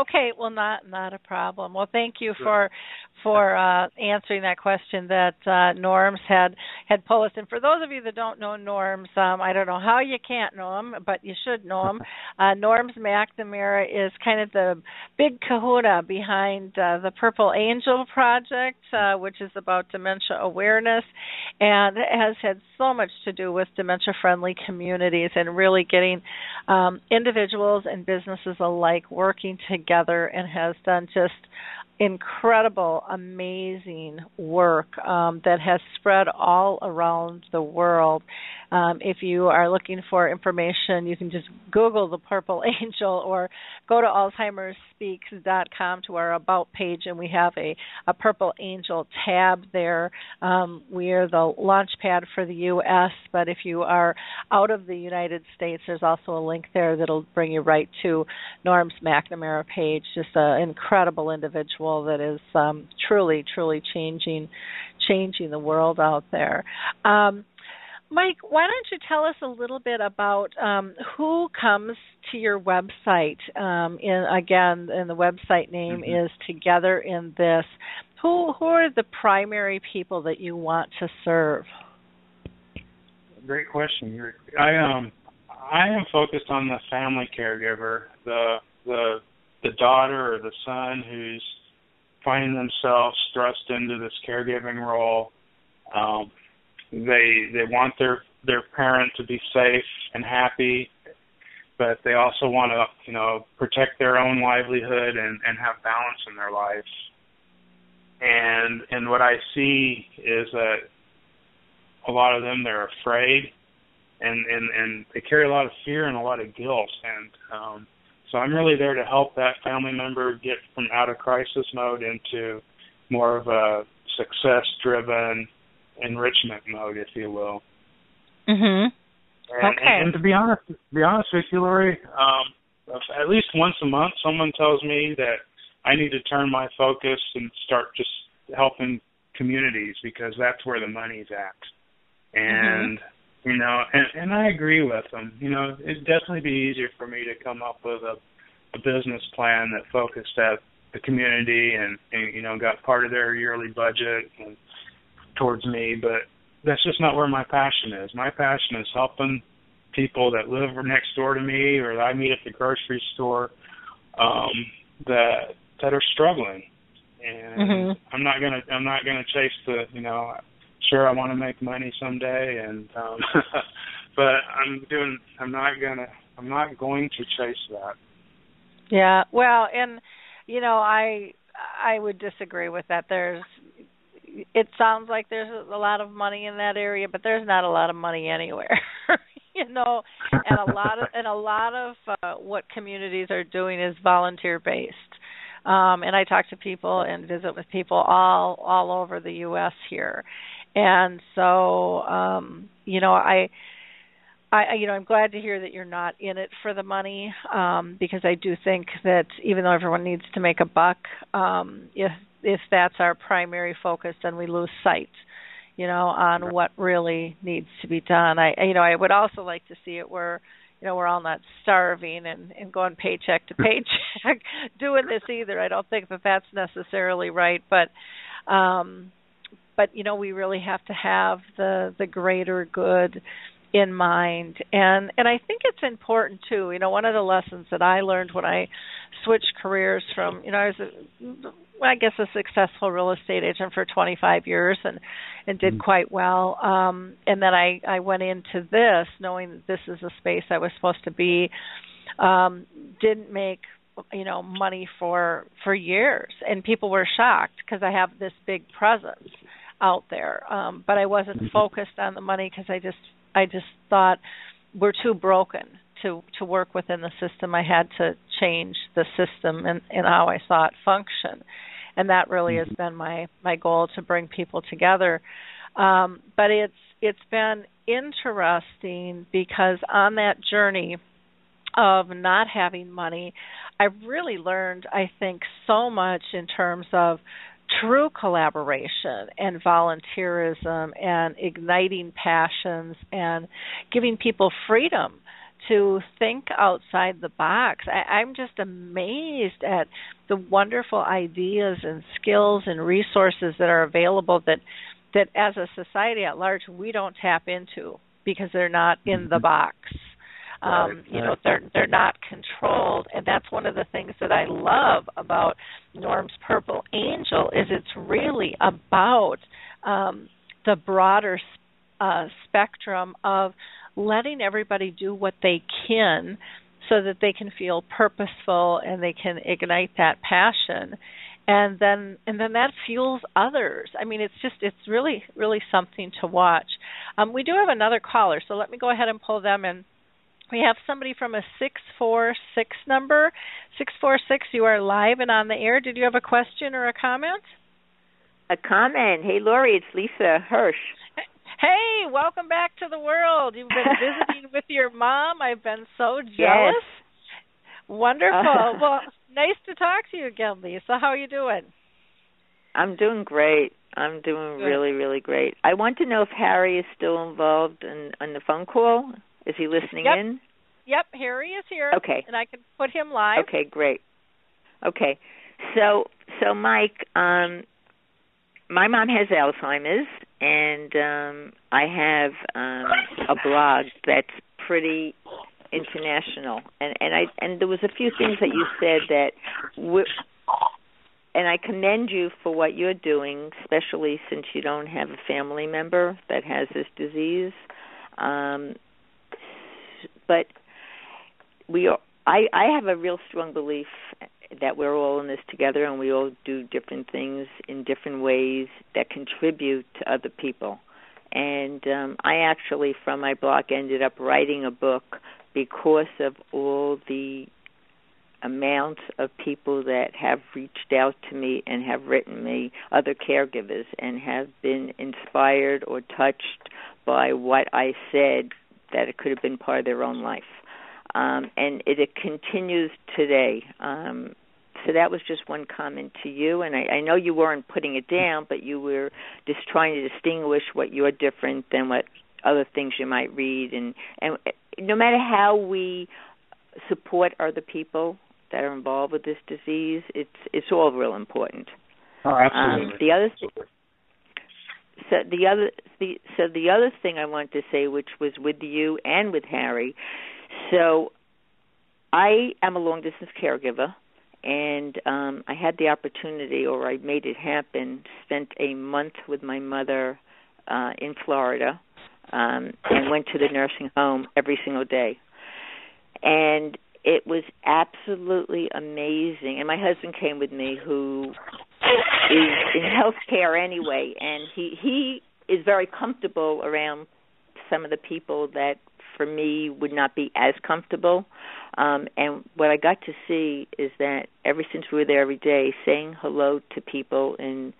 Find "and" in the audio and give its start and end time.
7.36-7.48, 21.60-21.96, 25.36-25.56, 27.86-28.04, 30.26-30.48, 47.06-47.16, 74.92-75.08, 100.14-100.24, 105.16-105.40, 105.46-105.58, 108.20-108.82, 108.90-109.10, 114.20-114.46, 114.46-114.70, 114.70-115.06, 116.06-116.16, 117.04-117.30, 129.50-129.64, 129.86-130.02, 130.02-130.12, 137.36-137.52, 142.36-142.98, 143.92-144.06, 144.14-144.34, 151.74-151.98, 152.12-152.34, 154.38-154.56, 167.24-167.70, 172.66-172.88, 179.74-180.00, 190.32-190.58, 191.14-191.26, 196.02-196.14, 197.02-197.28, 200.74-201.20, 222.26-222.52, 222.58-222.72, 234.72-235.12, 235.18-235.26, 244.84-245.00, 245.46-245.58, 247.26-247.42, 256.48-256.62, 269.66-269.80, 269.90-270.06, 271.96-272.10, 289.38-289.62, 291.00-291.34, 293.12-293.48, 301.82-302.02, 302.66-302.84, 313.14-313.26, 328.84-329.02, 331.46-331.78, 332.26-332.40, 339.08-339.20, 345.20-345.30, 372.26-372.36, 380.40-380.94, 386.80-386.94, 387.00-387.14, 387.40-387.60, 391.34-391.48, 405.84-405.98, 411.32-411.86, 421.66-421.82, 423.98-424.20, 431.56-431.82, 436.62-436.74, 443.72-443.94, 444.20-444.36, 459.04-459.32, 464.42-465.00, 472.84-473.10, 476.22-476.78, 479.58-479.66, 484.20-484.44, 492.16-492.44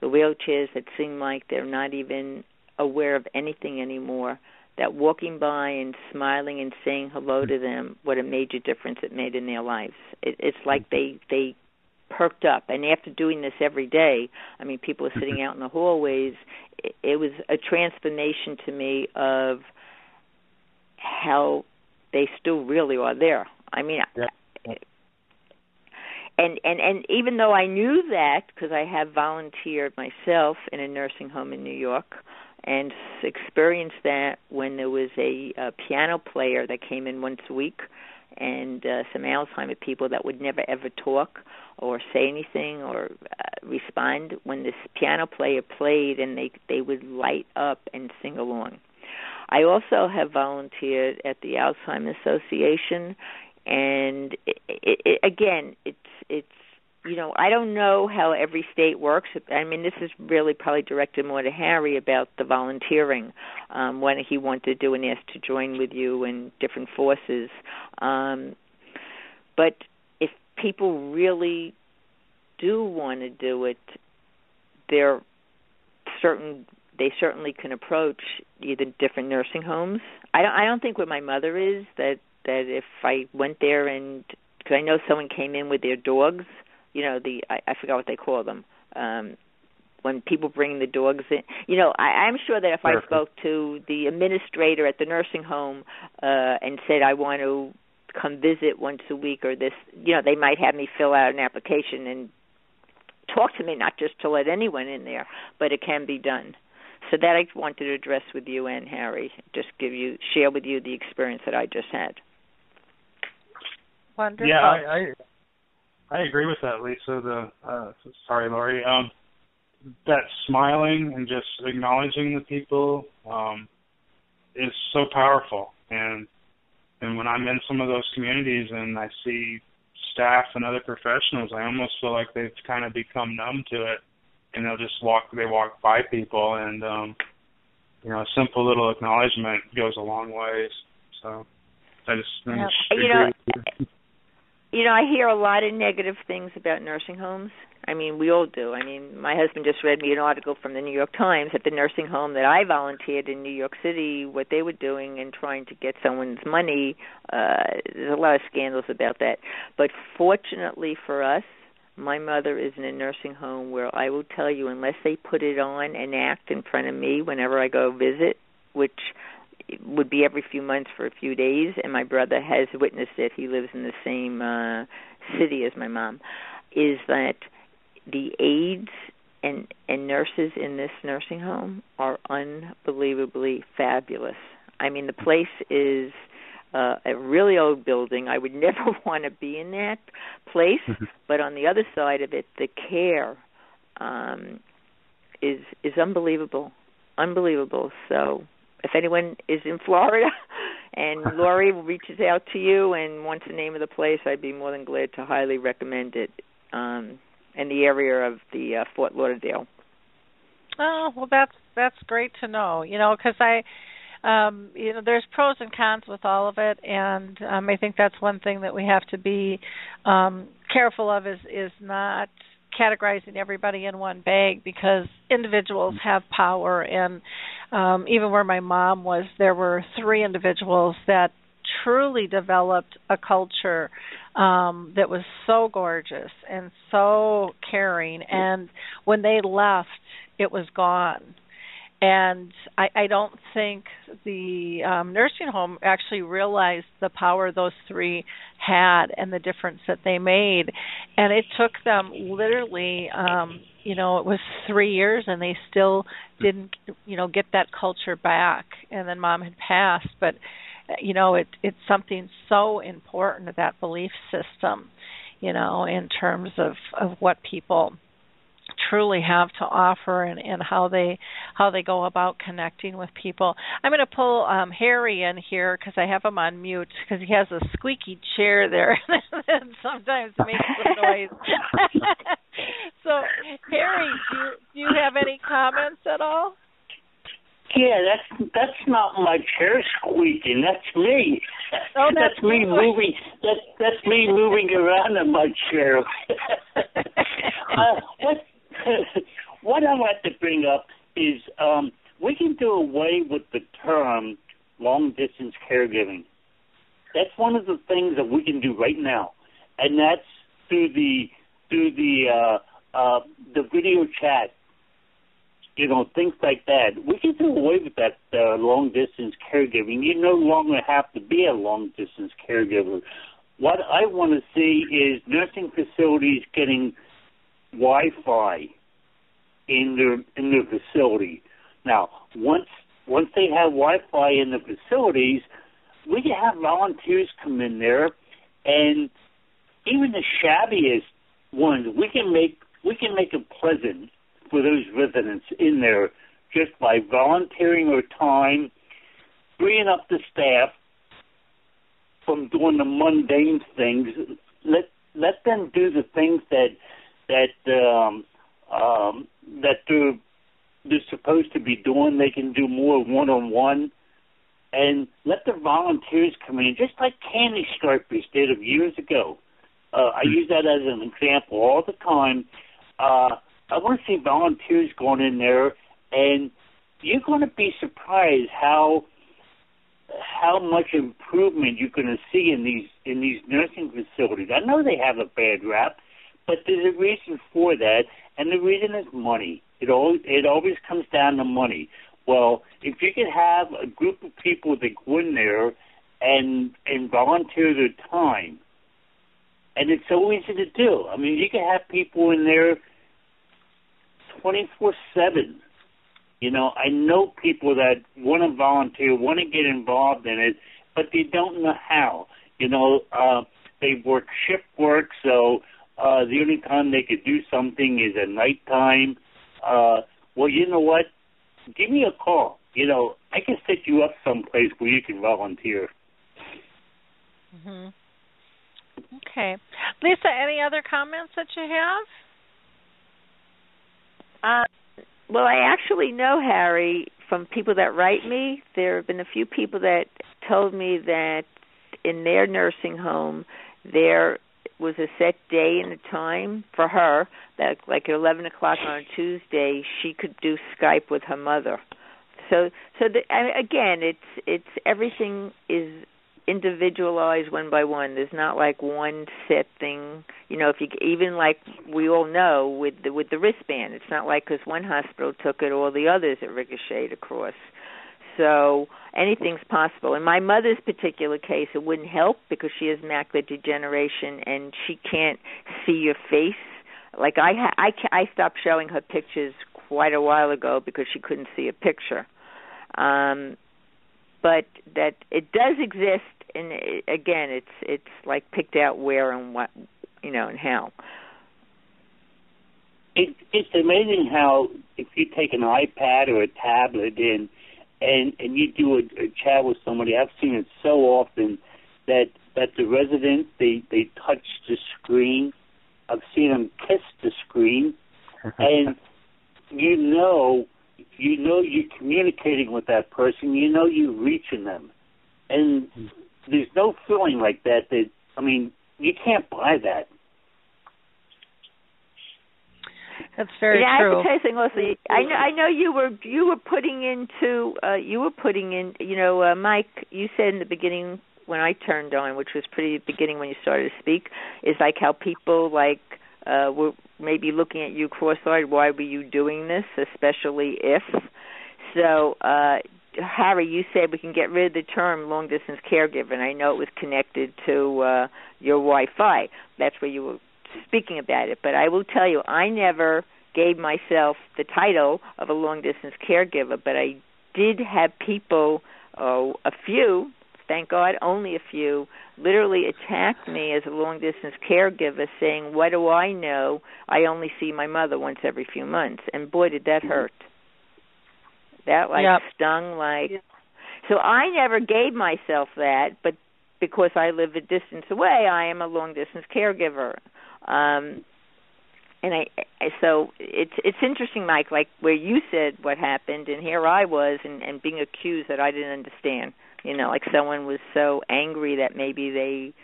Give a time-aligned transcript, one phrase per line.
[0.00, 2.44] the wheelchairs that seem like they're not even
[2.78, 4.38] aware of anything anymore,
[4.78, 9.14] that walking by and smiling and saying hello to them, what a major difference it
[9.14, 9.94] made in their lives.
[10.22, 11.56] It, it's like they they
[12.16, 12.64] perked up.
[12.68, 14.28] And after doing this every day
[14.60, 16.34] i mean people are sitting out in the hallways.
[16.82, 19.60] It, it was a transformation to me of
[20.96, 21.64] how
[22.12, 23.46] they still really are there.
[23.72, 24.74] I mean Yeah.
[26.38, 30.88] and and and even though i knew that because i have volunteered myself in a
[30.88, 32.16] nursing home in new york
[32.64, 32.92] and
[33.22, 37.80] experienced that when there was a, a piano player that came in once a week
[38.38, 41.40] and uh, some Alzheimer people that would never ever talk
[41.78, 47.04] or say anything or uh, respond when this piano player played and they they would
[47.04, 48.78] light up and sing along.
[49.48, 53.16] I also have volunteered at the Alzheimer Association
[53.64, 55.96] and it, it, it, again it's
[56.28, 56.48] it's
[57.06, 59.28] you know, I don't know how every state works.
[59.50, 63.32] I mean, this is really probably directed more to Harry about the volunteering,
[63.70, 67.50] um, when he wanted to do and asked to join with you in different forces.
[67.98, 68.56] Um,
[69.56, 69.76] but
[70.20, 71.74] if people really
[72.58, 73.78] do want to do it,
[74.88, 75.20] there
[76.22, 76.66] certain
[76.98, 78.22] they certainly can approach
[78.62, 80.00] either different nursing homes.
[80.32, 83.86] I don't I don't think where my mother is that that if I went there
[83.86, 84.24] and
[84.58, 86.44] because I know someone came in with their dogs
[86.96, 88.64] you know the I, I forgot what they call them
[88.96, 89.36] um
[90.02, 91.42] when people bring the dogs in.
[91.68, 95.42] You know i i'm sure that if i spoke to the administrator at the nursing
[95.42, 95.84] home
[96.22, 97.72] uh and said i want to
[98.18, 101.34] come visit once a week or this you know they might have me fill out
[101.34, 102.30] an application and
[103.34, 105.26] talk to me not just to let anyone in there
[105.58, 106.54] but it can be done.
[107.10, 110.64] So that i wanted to address with you and harry just give you share with
[110.64, 112.14] you the experience that i just had.
[114.16, 114.48] Wonderful.
[114.48, 115.12] Yeah, I, I
[116.10, 117.20] I agree with that, Lisa.
[117.20, 117.92] The uh,
[118.26, 118.84] sorry, Lori.
[118.84, 119.10] Um,
[120.06, 123.68] that smiling and just acknowledging the people um,
[124.54, 125.72] is so powerful.
[125.90, 126.26] And
[127.00, 129.60] and when I'm in some of those communities and I see
[130.12, 133.98] staff and other professionals, I almost feel like they've kind of become numb to it,
[134.54, 135.24] and they'll just walk.
[135.32, 137.16] They walk by people, and um,
[138.02, 140.70] you know, a simple little acknowledgement goes a long ways.
[141.22, 141.46] So
[142.06, 143.86] I just, I just You know,
[144.76, 144.84] you.
[144.84, 147.50] know, I hear a lot of negative things about nursing homes.
[147.88, 148.72] I mean, we all do.
[148.72, 151.62] I mean, my husband just read me an article from the New York Times at
[151.62, 155.32] the nursing home that I volunteered in New York City, what they were doing and
[155.32, 156.96] trying to get someone's money.
[157.32, 159.38] Uh, there's a lot of scandals about that.
[159.78, 161.44] But fortunately for us,
[161.96, 165.42] my mother is in a nursing home where I will tell you, unless they put
[165.42, 168.36] it on an act in front of me whenever I go visit,
[168.72, 168.98] which
[169.84, 173.32] would be every few months for a few days, and my brother has witnessed it.
[173.34, 174.84] He lives in the same uh,
[175.38, 176.20] city as my mom.
[176.72, 177.36] Is that
[178.10, 178.90] the aides
[179.42, 184.36] and and nurses in this nursing home are unbelievably fabulous.
[184.78, 186.12] I mean, the place is
[186.74, 188.28] uh, a really old building.
[188.28, 189.98] I would never want to be in that
[190.50, 190.80] place,
[191.28, 193.36] but on the other side of it, the care
[193.98, 194.60] um,
[195.40, 196.72] is is unbelievable,
[197.18, 197.90] unbelievable.
[198.08, 198.44] So,
[198.84, 200.26] if anyone is in Florida
[200.94, 204.52] and Lori reaches out to you and wants the name of the place, I'd be
[204.52, 206.30] more than glad to highly recommend it.
[206.72, 207.18] Um,
[207.56, 209.66] in the area of the uh, Fort Lauderdale.
[210.78, 212.82] Oh well, that's that's great to know.
[212.82, 213.62] You know, because I,
[214.22, 217.96] um, you know, there's pros and cons with all of it, and um, I think
[217.96, 219.58] that's one thing that we have to be
[220.04, 222.28] um, careful of is is not
[222.78, 226.82] categorizing everybody in one bag because individuals have power.
[226.82, 227.20] And
[227.72, 231.32] um even where my mom was there were three individuals that
[231.82, 233.90] truly developed a culture
[234.34, 238.22] um that was so gorgeous and so caring.
[238.22, 238.68] And
[239.04, 239.88] when they left
[240.38, 241.34] it was gone
[242.00, 243.84] and I, I don't think
[244.24, 248.24] the um, nursing home actually realized the power those three
[248.58, 250.72] had and the difference that they made.
[251.16, 256.04] And it took them literally, um, you know, it was three years, and they still
[256.40, 256.76] didn't,
[257.06, 258.66] you know, get that culture back.
[258.90, 260.34] And then mom had passed, but
[261.00, 264.90] you know, it it's something so important that belief system,
[265.40, 267.94] you know, in terms of of what people
[268.90, 271.18] truly have to offer and, and how they
[271.54, 273.54] how they go about connecting with people.
[273.82, 277.26] I'm going to pull um, Harry in here because I have him on mute because
[277.26, 278.98] he has a squeaky chair there
[279.48, 281.28] and sometimes makes some noise.
[283.04, 283.22] so
[283.70, 286.54] Harry, do you, do you have any comments at all?
[287.74, 288.22] Yeah, that's
[288.54, 290.62] that's not my chair squeaking.
[290.64, 291.42] That's me.
[291.96, 293.12] Oh, that's, that's me moving.
[293.42, 295.98] That's that's me moving around in my chair.
[295.98, 296.04] uh,
[298.20, 298.36] what
[299.62, 304.38] what I'd like to bring up is um, we can do away with the term
[304.78, 306.24] long distance caregiving.
[307.14, 309.32] That's one of the things that we can do right now,
[309.78, 310.26] and that's
[310.68, 311.30] through the
[311.68, 313.20] through the uh, uh,
[313.54, 314.52] the video chat.
[315.76, 316.92] You know, things like that.
[317.06, 320.02] We can do away with that uh, long distance caregiving.
[320.02, 323.02] You no longer have to be a long distance caregiver.
[323.58, 326.94] What I want to see is nursing facilities getting
[327.78, 328.66] Wi-Fi
[329.68, 331.42] in their in their facility.
[331.84, 332.68] Now, once
[333.06, 335.42] once they have Wi-Fi in the facilities,
[336.10, 338.10] we can have volunteers come in there,
[338.64, 339.10] and
[339.86, 341.04] even the shabbiest
[341.52, 344.10] ones, we can make we can make it pleasant
[344.50, 346.10] for those residents in there
[346.52, 348.70] just by volunteering our time,
[349.58, 350.70] freeing up the staff
[352.24, 354.08] from doing the mundane things.
[354.64, 356.68] Let let them do the things that
[357.28, 358.24] that um,
[358.72, 359.28] um,
[359.62, 360.18] that they're
[360.84, 362.18] they're supposed to be doing.
[362.18, 363.90] They can do more one on one,
[364.72, 369.38] and let the volunteers come in, just like Candy Stripers did of years ago.
[369.92, 372.44] Uh, I use that as an example all the time.
[372.98, 373.36] Uh,
[373.70, 375.74] I want to see volunteers going in there,
[376.12, 376.50] and
[377.00, 379.04] you're going to be surprised how
[380.40, 384.48] how much improvement you're going to see in these in these nursing facilities.
[384.54, 385.96] I know they have a bad rap,
[386.46, 388.04] but there's a reason for that,
[388.38, 389.62] and the reason is money.
[389.80, 391.88] It always it always comes down to money.
[392.26, 395.72] Well, if you could have a group of people that go in there
[396.20, 398.58] and and volunteer their time,
[399.76, 401.06] and it's so easy to do.
[401.08, 402.78] I mean, you can have people in there
[404.40, 405.60] twenty four seven.
[406.40, 410.56] You know, I know people that want to volunteer, want to get involved in it,
[410.94, 412.28] but they don't know how.
[412.58, 413.42] You know, uh,
[413.80, 415.60] they work shift work, so
[415.98, 419.16] uh, the only time they could do something is at nighttime.
[419.64, 420.00] Uh,
[420.34, 421.06] well, you know what?
[421.74, 422.58] Give me a call.
[422.74, 425.88] You know, I can set you up someplace where you can volunteer.
[427.56, 427.92] Mhm.
[429.14, 429.56] Okay,
[430.02, 430.30] Lisa.
[430.30, 432.06] Any other comments that you have?
[434.42, 434.64] Uh,
[435.28, 438.62] well, I actually know Harry from people that write me.
[438.74, 440.06] There have been a few people that
[440.48, 441.44] told me that
[442.04, 443.44] in their nursing home,
[443.84, 444.38] there
[444.78, 448.98] was a set day and a time for her that like at eleven o'clock on
[448.98, 451.80] a Tuesday she could do Skype with her mother.
[452.50, 453.20] So so the,
[453.58, 456.04] again, it's it's everything is
[456.46, 458.14] individualized one by one.
[458.14, 460.24] There's not like one set thing.
[460.48, 461.58] You know, if you even like
[461.92, 465.62] we all know with the with the wristband, it's not like because one hospital took
[465.62, 467.54] it, all the others it ricocheted across.
[468.36, 470.14] So anything's possible.
[470.14, 474.98] In my mother's particular case, it wouldn't help because she has macular degeneration and she
[475.10, 475.38] can't
[475.84, 476.54] see your face.
[477.18, 479.54] Like I, ha- I, ca- I stopped showing her pictures
[479.88, 482.26] quite a while ago because she couldn't see a picture.
[482.98, 483.56] Um,
[484.42, 486.22] but that it does exist,
[486.54, 489.70] and it, again, it's it's like picked out where and what,
[490.22, 490.92] you know, and how.
[493.16, 497.48] It, it's amazing how if you take an iPad or a tablet and
[498.00, 501.58] and and you do a, a chat with somebody, I've seen it so often
[502.06, 505.52] that that the resident they they touch the screen.
[506.08, 507.94] I've seen them kiss the screen,
[508.58, 508.96] and
[509.70, 510.66] you know
[511.16, 513.54] you know you're communicating with that person.
[513.54, 514.90] You know you're reaching them,
[515.48, 516.06] and hmm.
[516.48, 517.88] there's no feeling like that.
[517.90, 520.08] That I mean, you can't buy that.
[523.36, 524.12] That's very yeah, true.
[524.12, 524.96] I have to tell you something also.
[525.10, 528.94] I know I know you were you were putting into uh you were putting in
[529.00, 532.64] you know, uh Mike, you said in the beginning when I turned on, which was
[532.72, 534.30] pretty beginning when you started to speak,
[534.62, 536.00] is like how people like
[536.46, 541.02] uh were maybe looking at you cross-eyed, why were you doing this, especially if
[541.94, 542.78] so uh
[543.18, 546.52] Harry, you said we can get rid of the term long distance caregiver, and I
[546.52, 548.28] know it was connected to uh,
[548.60, 549.48] your Wi-Fi.
[549.78, 550.36] That's where you were
[550.86, 551.58] speaking about it.
[551.62, 553.24] But I will tell you, I never
[553.54, 557.16] gave myself the title of a long distance caregiver, but I
[557.54, 558.82] did have people,
[559.16, 560.30] oh, a few,
[560.68, 562.06] thank God, only a few,
[562.36, 566.82] literally attack me as a long distance caregiver, saying, "What do I know?
[567.08, 570.08] I only see my mother once every few months." And boy, did that mm-hmm.
[570.08, 570.32] hurt.
[571.86, 572.42] That like Yep.
[572.54, 573.42] stung like.
[574.08, 576.34] So I never gave myself that, but
[576.80, 580.16] because I live a distance away, I am a long distance caregiver.
[580.66, 581.24] Um
[582.22, 582.46] and I
[582.80, 587.04] I- so it's it's interesting Mike like where you said what happened and here I
[587.04, 589.52] was and and being accused that I didn't understand.
[589.84, 592.74] You know, like someone was so angry that maybe they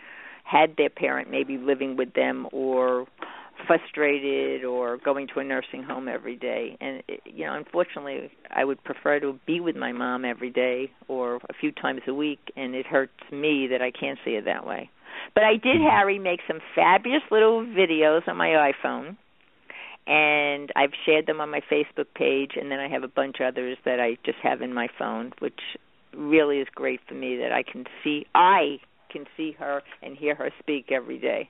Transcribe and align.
had 0.45 0.75
their 0.77 0.89
parent 0.89 1.29
maybe 1.29 1.57
living 1.57 1.95
with 1.97 2.13
them 2.13 2.47
or 2.51 3.07
frustrated 3.67 4.65
or 4.65 4.97
going 4.97 5.27
to 5.33 5.39
a 5.39 5.43
nursing 5.43 5.83
home 5.83 6.07
every 6.07 6.35
day 6.35 6.77
and 6.81 7.01
you 7.25 7.45
know 7.45 7.53
unfortunately 7.53 8.29
I 8.51 8.65
would 8.65 8.83
prefer 8.83 9.19
to 9.21 9.39
be 9.45 9.59
with 9.59 9.75
my 9.75 9.91
mom 9.93 10.25
every 10.25 10.49
day 10.49 10.91
or 11.07 11.35
a 11.35 11.53
few 11.59 11.71
times 11.71 12.01
a 12.07 12.13
week 12.13 12.39
and 12.57 12.75
it 12.75 12.85
hurts 12.85 13.13
me 13.31 13.67
that 13.67 13.81
I 13.81 13.91
can't 13.91 14.19
see 14.25 14.31
it 14.31 14.45
that 14.45 14.65
way. 14.67 14.89
But 15.33 15.43
I 15.43 15.53
did 15.53 15.77
mm-hmm. 15.77 15.89
Harry 15.89 16.19
make 16.19 16.41
some 16.47 16.59
fabulous 16.75 17.23
little 17.31 17.65
videos 17.65 18.27
on 18.27 18.37
my 18.37 18.71
iPhone 18.71 19.17
and 20.05 20.71
I've 20.75 20.91
shared 21.05 21.27
them 21.27 21.39
on 21.39 21.49
my 21.49 21.61
Facebook 21.71 22.07
page 22.15 22.51
and 22.55 22.69
then 22.69 22.79
I 22.79 22.89
have 22.89 23.03
a 23.03 23.07
bunch 23.07 23.37
of 23.39 23.47
others 23.47 23.77
that 23.85 23.99
I 23.99 24.17
just 24.25 24.39
have 24.43 24.61
in 24.61 24.73
my 24.73 24.87
phone 24.99 25.31
which 25.39 25.59
really 26.15 26.59
is 26.59 26.67
great 26.75 26.99
for 27.07 27.13
me 27.13 27.37
that 27.37 27.51
I 27.51 27.63
can 27.63 27.85
see 28.03 28.25
I 28.35 28.79
can 29.09 29.25
see 29.37 29.53
her 29.59 29.81
and 30.01 30.17
hear 30.17 30.35
her 30.35 30.49
speak 30.59 30.91
every 30.91 31.19
day. 31.19 31.49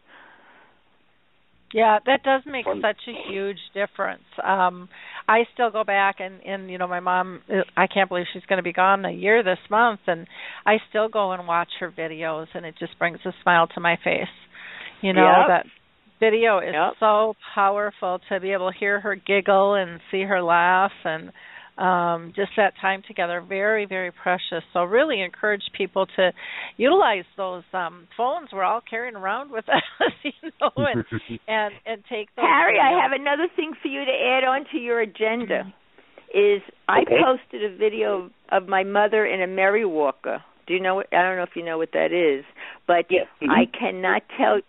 Yeah, 1.73 1.97
that 2.05 2.23
does 2.23 2.41
make 2.45 2.65
Fun. 2.65 2.81
such 2.81 3.01
a 3.07 3.31
huge 3.31 3.57
difference. 3.73 4.23
Um 4.43 4.89
I 5.27 5.45
still 5.53 5.71
go 5.71 5.83
back 5.83 6.17
and 6.19 6.41
and 6.45 6.69
you 6.69 6.77
know 6.77 6.87
my 6.87 6.99
mom 6.99 7.41
uh, 7.49 7.61
I 7.75 7.87
can't 7.87 8.09
believe 8.09 8.25
she's 8.33 8.45
going 8.47 8.57
to 8.57 8.63
be 8.63 8.73
gone 8.73 9.05
a 9.05 9.11
year 9.11 9.43
this 9.43 9.57
month 9.69 10.01
and 10.07 10.27
I 10.65 10.77
still 10.89 11.09
go 11.09 11.31
and 11.31 11.47
watch 11.47 11.69
her 11.79 11.91
videos 11.91 12.47
and 12.53 12.65
it 12.65 12.75
just 12.79 12.97
brings 12.99 13.19
a 13.25 13.33
smile 13.41 13.67
to 13.67 13.79
my 13.79 13.97
face. 14.03 14.27
You 15.01 15.13
know 15.13 15.25
Yep. 15.39 15.47
that 15.47 15.65
video 16.19 16.59
is 16.59 16.73
Yep. 16.73 16.93
so 16.99 17.33
powerful 17.55 18.19
to 18.29 18.39
be 18.39 18.51
able 18.53 18.71
to 18.71 18.77
hear 18.77 18.99
her 18.99 19.15
giggle 19.15 19.75
and 19.75 19.99
see 20.11 20.21
her 20.23 20.41
laugh 20.41 20.91
and 21.03 21.31
um 21.77 22.33
just 22.35 22.51
that 22.55 22.73
time 22.79 23.01
together 23.07 23.41
very 23.41 23.85
very 23.85 24.11
precious 24.11 24.63
so 24.73 24.83
really 24.83 25.21
encourage 25.21 25.63
people 25.75 26.05
to 26.15 26.31
utilize 26.77 27.25
those 27.35 27.63
um 27.73 28.07
phones 28.15 28.49
we're 28.53 28.63
all 28.63 28.81
carrying 28.87 29.15
around 29.15 29.49
with 29.51 29.65
us 29.73 30.11
you 30.23 30.31
know 30.61 30.71
and 30.77 31.03
and 31.47 31.73
and 31.85 32.03
take 32.09 32.29
those 32.35 32.45
Harry, 32.45 32.77
videos. 32.77 32.99
I 32.99 33.01
have 33.03 33.11
another 33.11 33.47
thing 33.55 33.73
for 33.81 33.87
you 33.87 34.05
to 34.05 34.11
add 34.11 34.43
on 34.43 34.65
to 34.71 34.77
your 34.77 34.99
agenda. 35.01 35.73
Is 36.33 36.61
I 36.87 37.01
Okay. 37.01 37.17
posted 37.23 37.63
a 37.63 37.75
video 37.77 38.29
of 38.51 38.67
my 38.67 38.83
mother 38.83 39.25
in 39.25 39.41
a 39.41 39.47
Merry 39.47 39.85
Walker. 39.85 40.43
Do 40.65 40.73
you 40.73 40.79
know 40.79 40.95
what 40.95 41.07
I 41.13 41.21
don't 41.21 41.37
know 41.37 41.43
if 41.43 41.55
you 41.55 41.63
know 41.63 41.77
what 41.77 41.91
that 41.93 42.11
is, 42.11 42.43
but 42.87 43.05
Yeah. 43.09 43.25
Mhm. 43.41 43.49
I 43.49 43.65
cannot 43.65 44.23
tell 44.37 44.61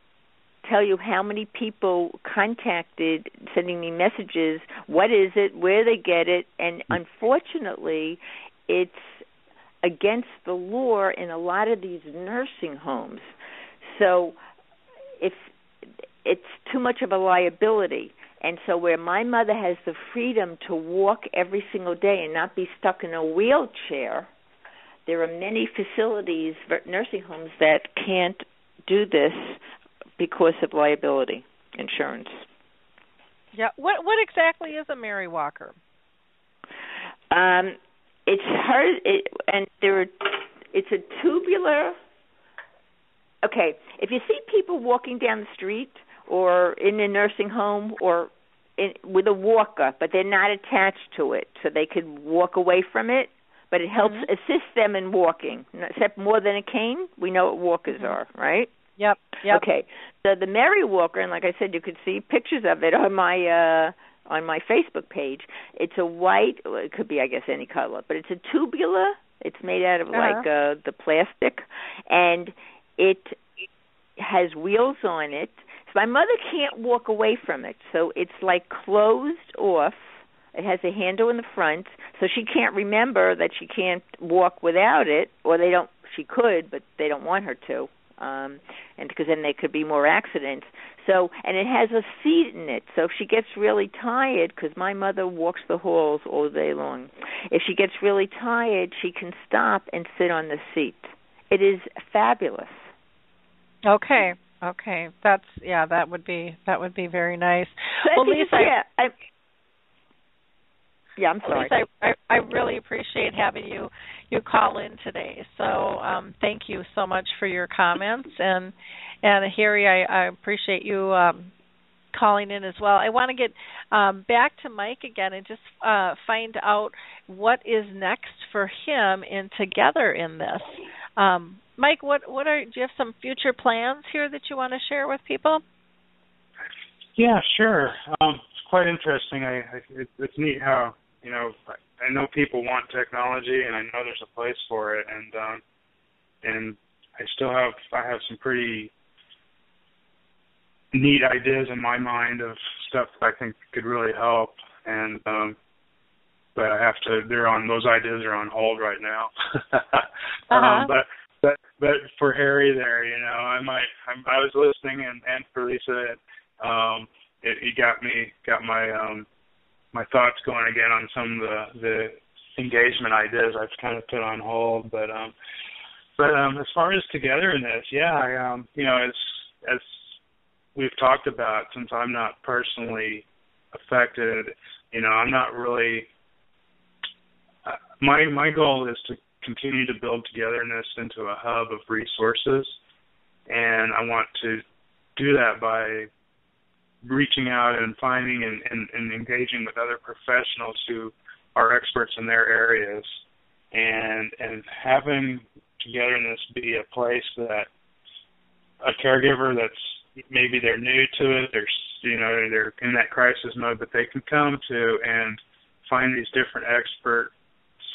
tell 0.69 0.83
you 0.83 0.97
how 0.97 1.23
many 1.23 1.47
people 1.47 2.19
contacted 2.23 3.29
sending 3.55 3.81
me 3.81 3.91
messages 3.91 4.61
what 4.87 5.11
is 5.11 5.33
it 5.37 5.57
where 5.57 5.85
they 5.85 5.97
get 5.97 6.29
it 6.29 6.47
and 6.59 6.83
hmm. 6.89 6.95
unfortunately 6.95 8.19
it's 8.69 8.91
against 9.85 10.29
the 10.47 10.53
law 10.53 11.11
in 11.17 11.31
a 11.31 11.37
lot 11.37 11.69
of 11.69 11.83
these 11.83 12.01
nursing 12.07 12.77
homes. 12.77 13.21
So 13.99 14.33
if 15.21 15.35
it's 16.25 16.41
too 16.73 16.81
much 16.81 17.03
of 17.03 17.13
a 17.13 17.19
liability. 17.19 18.13
And 18.41 18.59
so 18.67 18.77
where 18.77 18.99
my 18.99 19.25
mother 19.25 19.55
has 19.55 19.77
the 19.85 19.95
freedom 20.13 20.59
to 20.69 20.75
walk 20.75 21.25
every 21.35 21.63
single 21.71 21.95
day 21.95 22.23
and 22.25 22.33
not 22.33 22.57
be 22.57 22.67
stuck 22.79 23.05
in 23.05 23.13
a 23.13 23.25
wheelchair 23.25 24.27
there 25.07 25.23
are 25.23 25.39
many 25.39 25.69
facilities 25.69 26.55
nursing 26.87 27.23
homes 27.23 27.51
that 27.61 27.81
can't 27.95 28.43
do 28.87 29.05
this 29.05 29.33
because 30.19 30.55
of 30.63 30.73
liability 30.73 31.45
insurance. 31.79 32.29
yeah 33.53 33.69
what 33.77 34.05
what 34.05 34.17
exactly 34.23 34.71
is 34.71 34.87
a 34.89 34.97
Merry 34.97 35.29
Walker 35.29 35.75
Um, 37.31 37.77
it's 38.27 38.43
her, 38.43 38.97
it, 39.05 39.27
and 39.53 39.67
there 39.83 40.01
are, 40.01 40.07
it's 40.73 40.89
a 40.93 40.99
tubular. 41.23 41.93
Okay, 43.45 43.77
if 44.01 44.11
you 44.11 44.21
see 44.29 44.39
people 44.51 44.79
walking 44.79 45.19
down 45.19 45.41
the 45.41 45.47
street 45.55 45.91
or 46.29 46.73
in 46.75 46.99
a 47.01 47.09
nursing 47.09 47.51
home 47.51 47.95
or 48.01 48.29
in, 48.79 48.93
with 49.05 49.27
a 49.27 49.33
walker, 49.33 49.93
but 50.01 50.11
they're 50.13 50.25
not 50.41 50.51
attached 50.51 51.11
to 51.17 51.33
it, 51.35 51.49
so 51.63 51.69
they 51.73 51.87
could 51.87 52.19
walk 52.21 52.57
away 52.57 52.83
from 52.93 53.11
it. 53.11 53.29
But 53.71 53.81
it 53.81 53.89
helps 53.91 54.15
Mhm. 54.15 54.31
assist 54.35 54.69
them 54.77 54.95
in 54.95 55.11
walking. 55.11 55.67
Except 55.75 56.17
more 56.17 56.41
than 56.41 56.55
a 56.57 56.63
cane, 56.63 57.09
we 57.19 57.31
know 57.31 57.47
what 57.47 57.59
walkers 57.59 58.01
Mhm. 58.01 58.09
are, 58.09 58.27
right? 58.37 58.71
Yep 58.97 59.19
yep 59.45 59.57
Okay. 59.63 59.87
So 60.25 60.35
the 60.39 60.47
Merry 60.47 60.85
Walker, 60.85 61.21
and 61.21 61.31
like 61.31 61.45
I 61.45 61.55
said, 61.59 61.75
you 61.75 61.81
could 61.81 61.97
see 62.05 62.21
pictures 62.21 62.65
of 62.67 62.83
it 62.83 62.95
on 62.95 63.13
my 63.15 63.37
uh 63.47 63.93
on 64.33 64.45
my 64.47 64.59
Facebook 64.71 65.09
page. 65.11 65.43
It's 65.75 65.93
a 65.99 66.07
white. 66.07 66.57
well, 66.65 66.77
It 66.77 66.93
could 66.93 67.09
be, 67.09 67.21
I 67.21 67.27
guess, 67.27 67.43
any 67.49 67.67
color, 67.67 68.03
but 68.09 68.17
it's 68.17 68.31
a 68.31 68.41
tubular. 68.53 69.09
It's 69.43 69.57
made 69.63 69.85
out 69.85 70.01
of 70.01 70.09
Uh-huh. 70.09 70.19
like 70.19 70.47
uh 70.47 70.81
the 70.85 70.93
plastic, 70.93 71.61
and 72.09 72.53
it 72.97 73.23
has 74.19 74.55
wheels 74.55 74.97
on 75.05 75.33
it. 75.33 75.51
So 75.87 75.93
my 75.97 76.07
mother 76.07 76.37
can't 76.51 76.79
walk 76.79 77.09
away 77.09 77.37
from 77.45 77.65
it. 77.65 77.77
So 77.93 78.13
it's 78.17 78.39
like 78.43 78.69
closed 78.69 79.53
off. 79.59 79.95
It 80.55 80.65
has 80.65 80.79
a 80.85 80.93
handle 80.93 81.29
in 81.31 81.37
the 81.37 81.43
front, 81.55 81.87
so 82.21 82.27
she 82.33 82.45
can't 82.45 82.75
remember 82.75 83.35
that 83.35 83.51
she 83.59 83.67
can't 83.67 84.05
walk 84.21 84.63
without 84.63 85.09
it, 85.09 85.29
or 85.43 85.59
they 85.59 85.71
don't. 85.71 85.91
she 86.15 86.23
could, 86.23 86.71
but 86.71 86.83
they 86.97 87.09
don't 87.09 87.25
want 87.25 87.45
her 87.45 87.57
to, 87.67 87.89
um, 88.19 88.61
and 88.99 89.09
because 89.09 89.27
then 89.29 89.43
there 89.43 89.55
could 89.59 89.73
be 89.73 89.85
more 89.85 90.07
accidents. 90.07 90.67
So, 91.07 91.31
and 91.45 91.57
it 91.57 91.67
has 91.67 91.91
a 91.91 92.03
seat 92.23 92.53
in 92.55 92.69
it. 92.69 92.83
So 92.97 93.05
if 93.05 93.11
she 93.19 93.27
gets 93.27 93.47
really 93.57 93.91
tired, 94.01 94.53
because 94.55 94.77
my 94.77 94.95
mother 94.95 95.27
walks 95.27 95.61
the 95.69 95.77
halls 95.77 96.23
all 96.27 96.49
day 96.49 96.73
long, 96.75 97.11
if 97.51 97.63
she 97.67 97.75
gets 97.75 97.93
really 98.03 98.27
tired, 98.27 98.95
she 99.03 99.13
can 99.13 99.33
stop 99.47 99.83
and 99.93 100.07
sit 100.19 100.31
on 100.31 100.49
the 100.49 100.57
seat. 100.75 100.95
It 101.51 101.63
is 101.63 101.81
fabulous. 102.13 102.69
Okay. 103.87 104.35
Okay. 104.63 105.09
That's 105.23 105.45
yeah, 105.63 105.85
that 105.87 106.09
would 106.09 106.25
be 106.25 106.57
that 106.67 106.81
would 106.81 106.95
be 106.95 107.07
very 107.07 107.37
nice. 107.37 107.67
So 108.05 108.23
well, 108.23 108.31
Lisa, 108.31 108.57
yeah, 108.61 108.83
I, 108.99 109.09
yeah, 111.19 111.29
I'm 111.29 111.41
sorry. 111.41 111.69
Lisa, 111.71 111.87
I, 112.03 112.09
I, 112.09 112.35
I 112.35 112.37
really 112.37 112.77
appreciate 112.77 113.35
having 113.35 113.67
you 113.67 113.89
you 114.31 114.41
call 114.41 114.79
in 114.79 114.97
today. 115.05 115.47
So 115.59 115.65
um, 115.65 116.35
thank 116.41 116.63
you 116.67 116.83
so 116.95 117.07
much 117.07 117.27
for 117.39 117.47
your 117.47 117.69
comments 117.69 118.29
and 118.39 118.73
and 119.25 119.51
Harry, 119.57 119.89
I, 119.89 120.25
I 120.25 120.27
appreciate 120.27 120.85
you 120.85 121.13
um, 121.15 121.51
calling 122.19 122.51
in 122.51 122.63
as 122.63 122.75
well. 122.79 122.97
I 122.97 123.09
want 123.09 123.31
to 123.31 123.35
get 123.35 123.53
um, 123.91 124.25
back 124.29 124.53
to 124.63 124.69
Mike 124.69 124.99
again 125.03 125.33
and 125.33 125.47
just 125.47 125.61
uh, 125.85 126.15
find 126.27 126.57
out 126.63 126.91
what 127.27 127.61
is 127.65 127.87
next 127.95 128.35
for 128.53 128.71
him 128.87 129.23
in 129.23 129.49
together 129.59 130.13
in 130.13 130.37
this. 130.37 130.61
Um, 131.17 131.59
Mike, 131.77 132.03
what 132.03 132.23
what 132.31 132.47
are 132.47 132.65
do 132.65 132.71
you 132.75 132.83
have 132.83 132.91
some 132.99 133.15
future 133.23 133.53
plans 133.53 134.05
here 134.13 134.29
that 134.29 134.43
you 134.51 134.57
want 134.57 134.73
to 134.73 134.79
share 134.89 135.09
with 135.09 135.21
people? 135.27 135.61
Yeah, 137.17 137.41
sure. 137.57 137.91
Um, 138.21 138.35
it's 138.35 138.69
quite 138.69 138.87
interesting. 138.87 139.45
I, 139.45 139.59
I 139.59 139.77
it, 139.91 140.09
it's 140.19 140.35
neat 140.37 140.61
how 140.61 140.95
you 141.25 141.31
know 141.31 141.53
I, 141.69 142.13
know 142.13 142.27
people 142.33 142.63
want 142.63 142.85
technology, 142.91 143.63
and 143.67 143.75
I 143.75 143.83
know 143.83 144.05
there's 144.05 144.23
a 144.23 144.35
place 144.35 144.57
for 144.69 144.97
it, 144.97 145.07
and 145.09 145.35
um, 145.35 145.63
and 146.45 146.77
I 147.19 147.25
still 147.35 147.51
have 147.51 147.73
I 147.93 148.07
have 148.09 148.21
some 148.29 148.39
pretty 148.39 148.93
neat 150.93 151.23
ideas 151.25 151.69
in 151.73 151.81
my 151.81 151.99
mind 151.99 152.41
of 152.41 152.57
stuff 152.89 153.09
that 153.21 153.27
I 153.27 153.39
think 153.39 153.55
could 153.73 153.85
really 153.85 154.13
help, 154.13 154.51
and 154.87 155.21
um, 155.27 155.57
but 156.55 156.67
I 156.67 156.81
have 156.81 156.95
to. 157.07 157.23
They're 157.29 157.49
on 157.49 157.67
those 157.67 157.87
ideas 157.87 158.23
are 158.25 158.35
on 158.35 158.49
hold 158.53 158.81
right 158.81 159.01
now. 159.01 159.29
Uh-huh. 160.51 160.83
um, 160.83 160.87
but 160.87 161.07
but 161.41 161.57
but 161.81 161.97
for 162.19 162.35
Harry 162.35 162.75
there, 162.75 163.03
you 163.03 163.19
know, 163.19 163.33
I 163.33 163.63
might. 163.63 163.89
I'm, 164.07 164.23
I 164.27 164.37
was 164.37 164.53
listening, 164.55 165.07
and 165.07 165.23
and 165.27 165.43
for 165.55 165.65
Lisa, 165.65 166.17
um, 166.63 167.09
it, 167.43 167.57
it 167.63 167.77
got 167.77 168.03
me 168.03 168.31
got 168.45 168.63
my 168.63 168.91
um 168.91 169.27
my 169.95 170.05
thoughts 170.13 170.37
going 170.45 170.67
again 170.71 170.91
on 170.91 171.09
some 171.15 171.41
of 171.41 171.41
the 171.41 171.81
the 171.81 172.09
engagement 172.59 173.15
ideas 173.15 173.55
I've 173.59 173.69
kind 173.81 173.97
of 173.97 174.07
put 174.09 174.21
on 174.21 174.41
hold, 174.41 174.91
but 174.91 175.11
um 175.11 175.33
but 176.19 176.35
um 176.35 176.59
as 176.59 176.67
far 176.75 176.93
as 176.93 177.03
Together 177.13 177.53
in 177.53 177.63
This, 177.63 177.87
yeah, 177.91 178.13
I 178.13 178.53
um 178.53 178.69
you 178.75 178.85
know 178.85 178.97
as 178.97 179.15
as 179.73 179.81
we've 180.77 180.97
talked 180.99 181.27
about 181.27 181.65
since 181.75 181.89
I'm 181.93 182.13
not 182.13 182.43
personally 182.43 183.25
affected, 183.73 184.47
you 184.93 185.01
know, 185.01 185.09
I'm 185.09 185.31
not 185.31 185.55
really 185.55 186.07
uh, 187.65 187.79
my 188.03 188.27
my 188.27 188.51
goal 188.51 188.89
is 188.89 188.99
to 189.07 189.15
continue 189.45 189.87
to 189.87 189.95
build 190.01 190.27
Together 190.33 190.61
in 190.63 190.69
This 190.69 190.87
into 190.99 191.29
a 191.29 191.37
hub 191.39 191.69
of 191.73 191.81
resources 191.89 192.67
and 193.47 193.93
I 193.93 194.03
want 194.05 194.27
to 194.43 194.61
do 195.17 195.33
that 195.35 195.61
by 195.61 196.07
reaching 197.07 197.49
out 197.49 197.77
and 197.81 197.97
finding 198.01 198.43
and, 198.45 198.63
and, 198.71 198.89
and 198.95 199.13
engaging 199.13 199.65
with 199.65 199.77
other 199.79 199.99
professionals 200.03 200.77
who 200.89 201.13
are 201.57 201.77
experts 201.77 202.13
in 202.19 202.27
their 202.27 202.49
areas 202.49 203.05
and 203.73 204.33
and 204.39 204.63
having 204.83 205.41
Together 205.85 206.17
in 206.17 206.25
This 206.25 206.41
be 206.55 206.77
a 206.77 206.95
place 206.95 207.25
that 207.37 207.67
a 208.81 208.93
caregiver 209.05 209.55
that's 209.55 210.25
maybe 210.31 210.59
they're 210.59 210.79
new 210.79 211.05
to 211.19 211.45
it, 211.45 211.51
they're 211.53 211.67
you 212.03 212.19
know, 212.19 212.49
they're 212.51 212.75
in 212.83 212.93
that 212.95 213.11
crisis 213.11 213.53
mode, 213.57 213.79
but 213.79 213.89
they 213.93 214.05
can 214.07 214.23
come 214.29 214.59
to 214.69 214.99
and 215.05 215.39
find 215.89 216.17
these 216.17 216.29
different 216.29 216.67
experts 216.69 217.33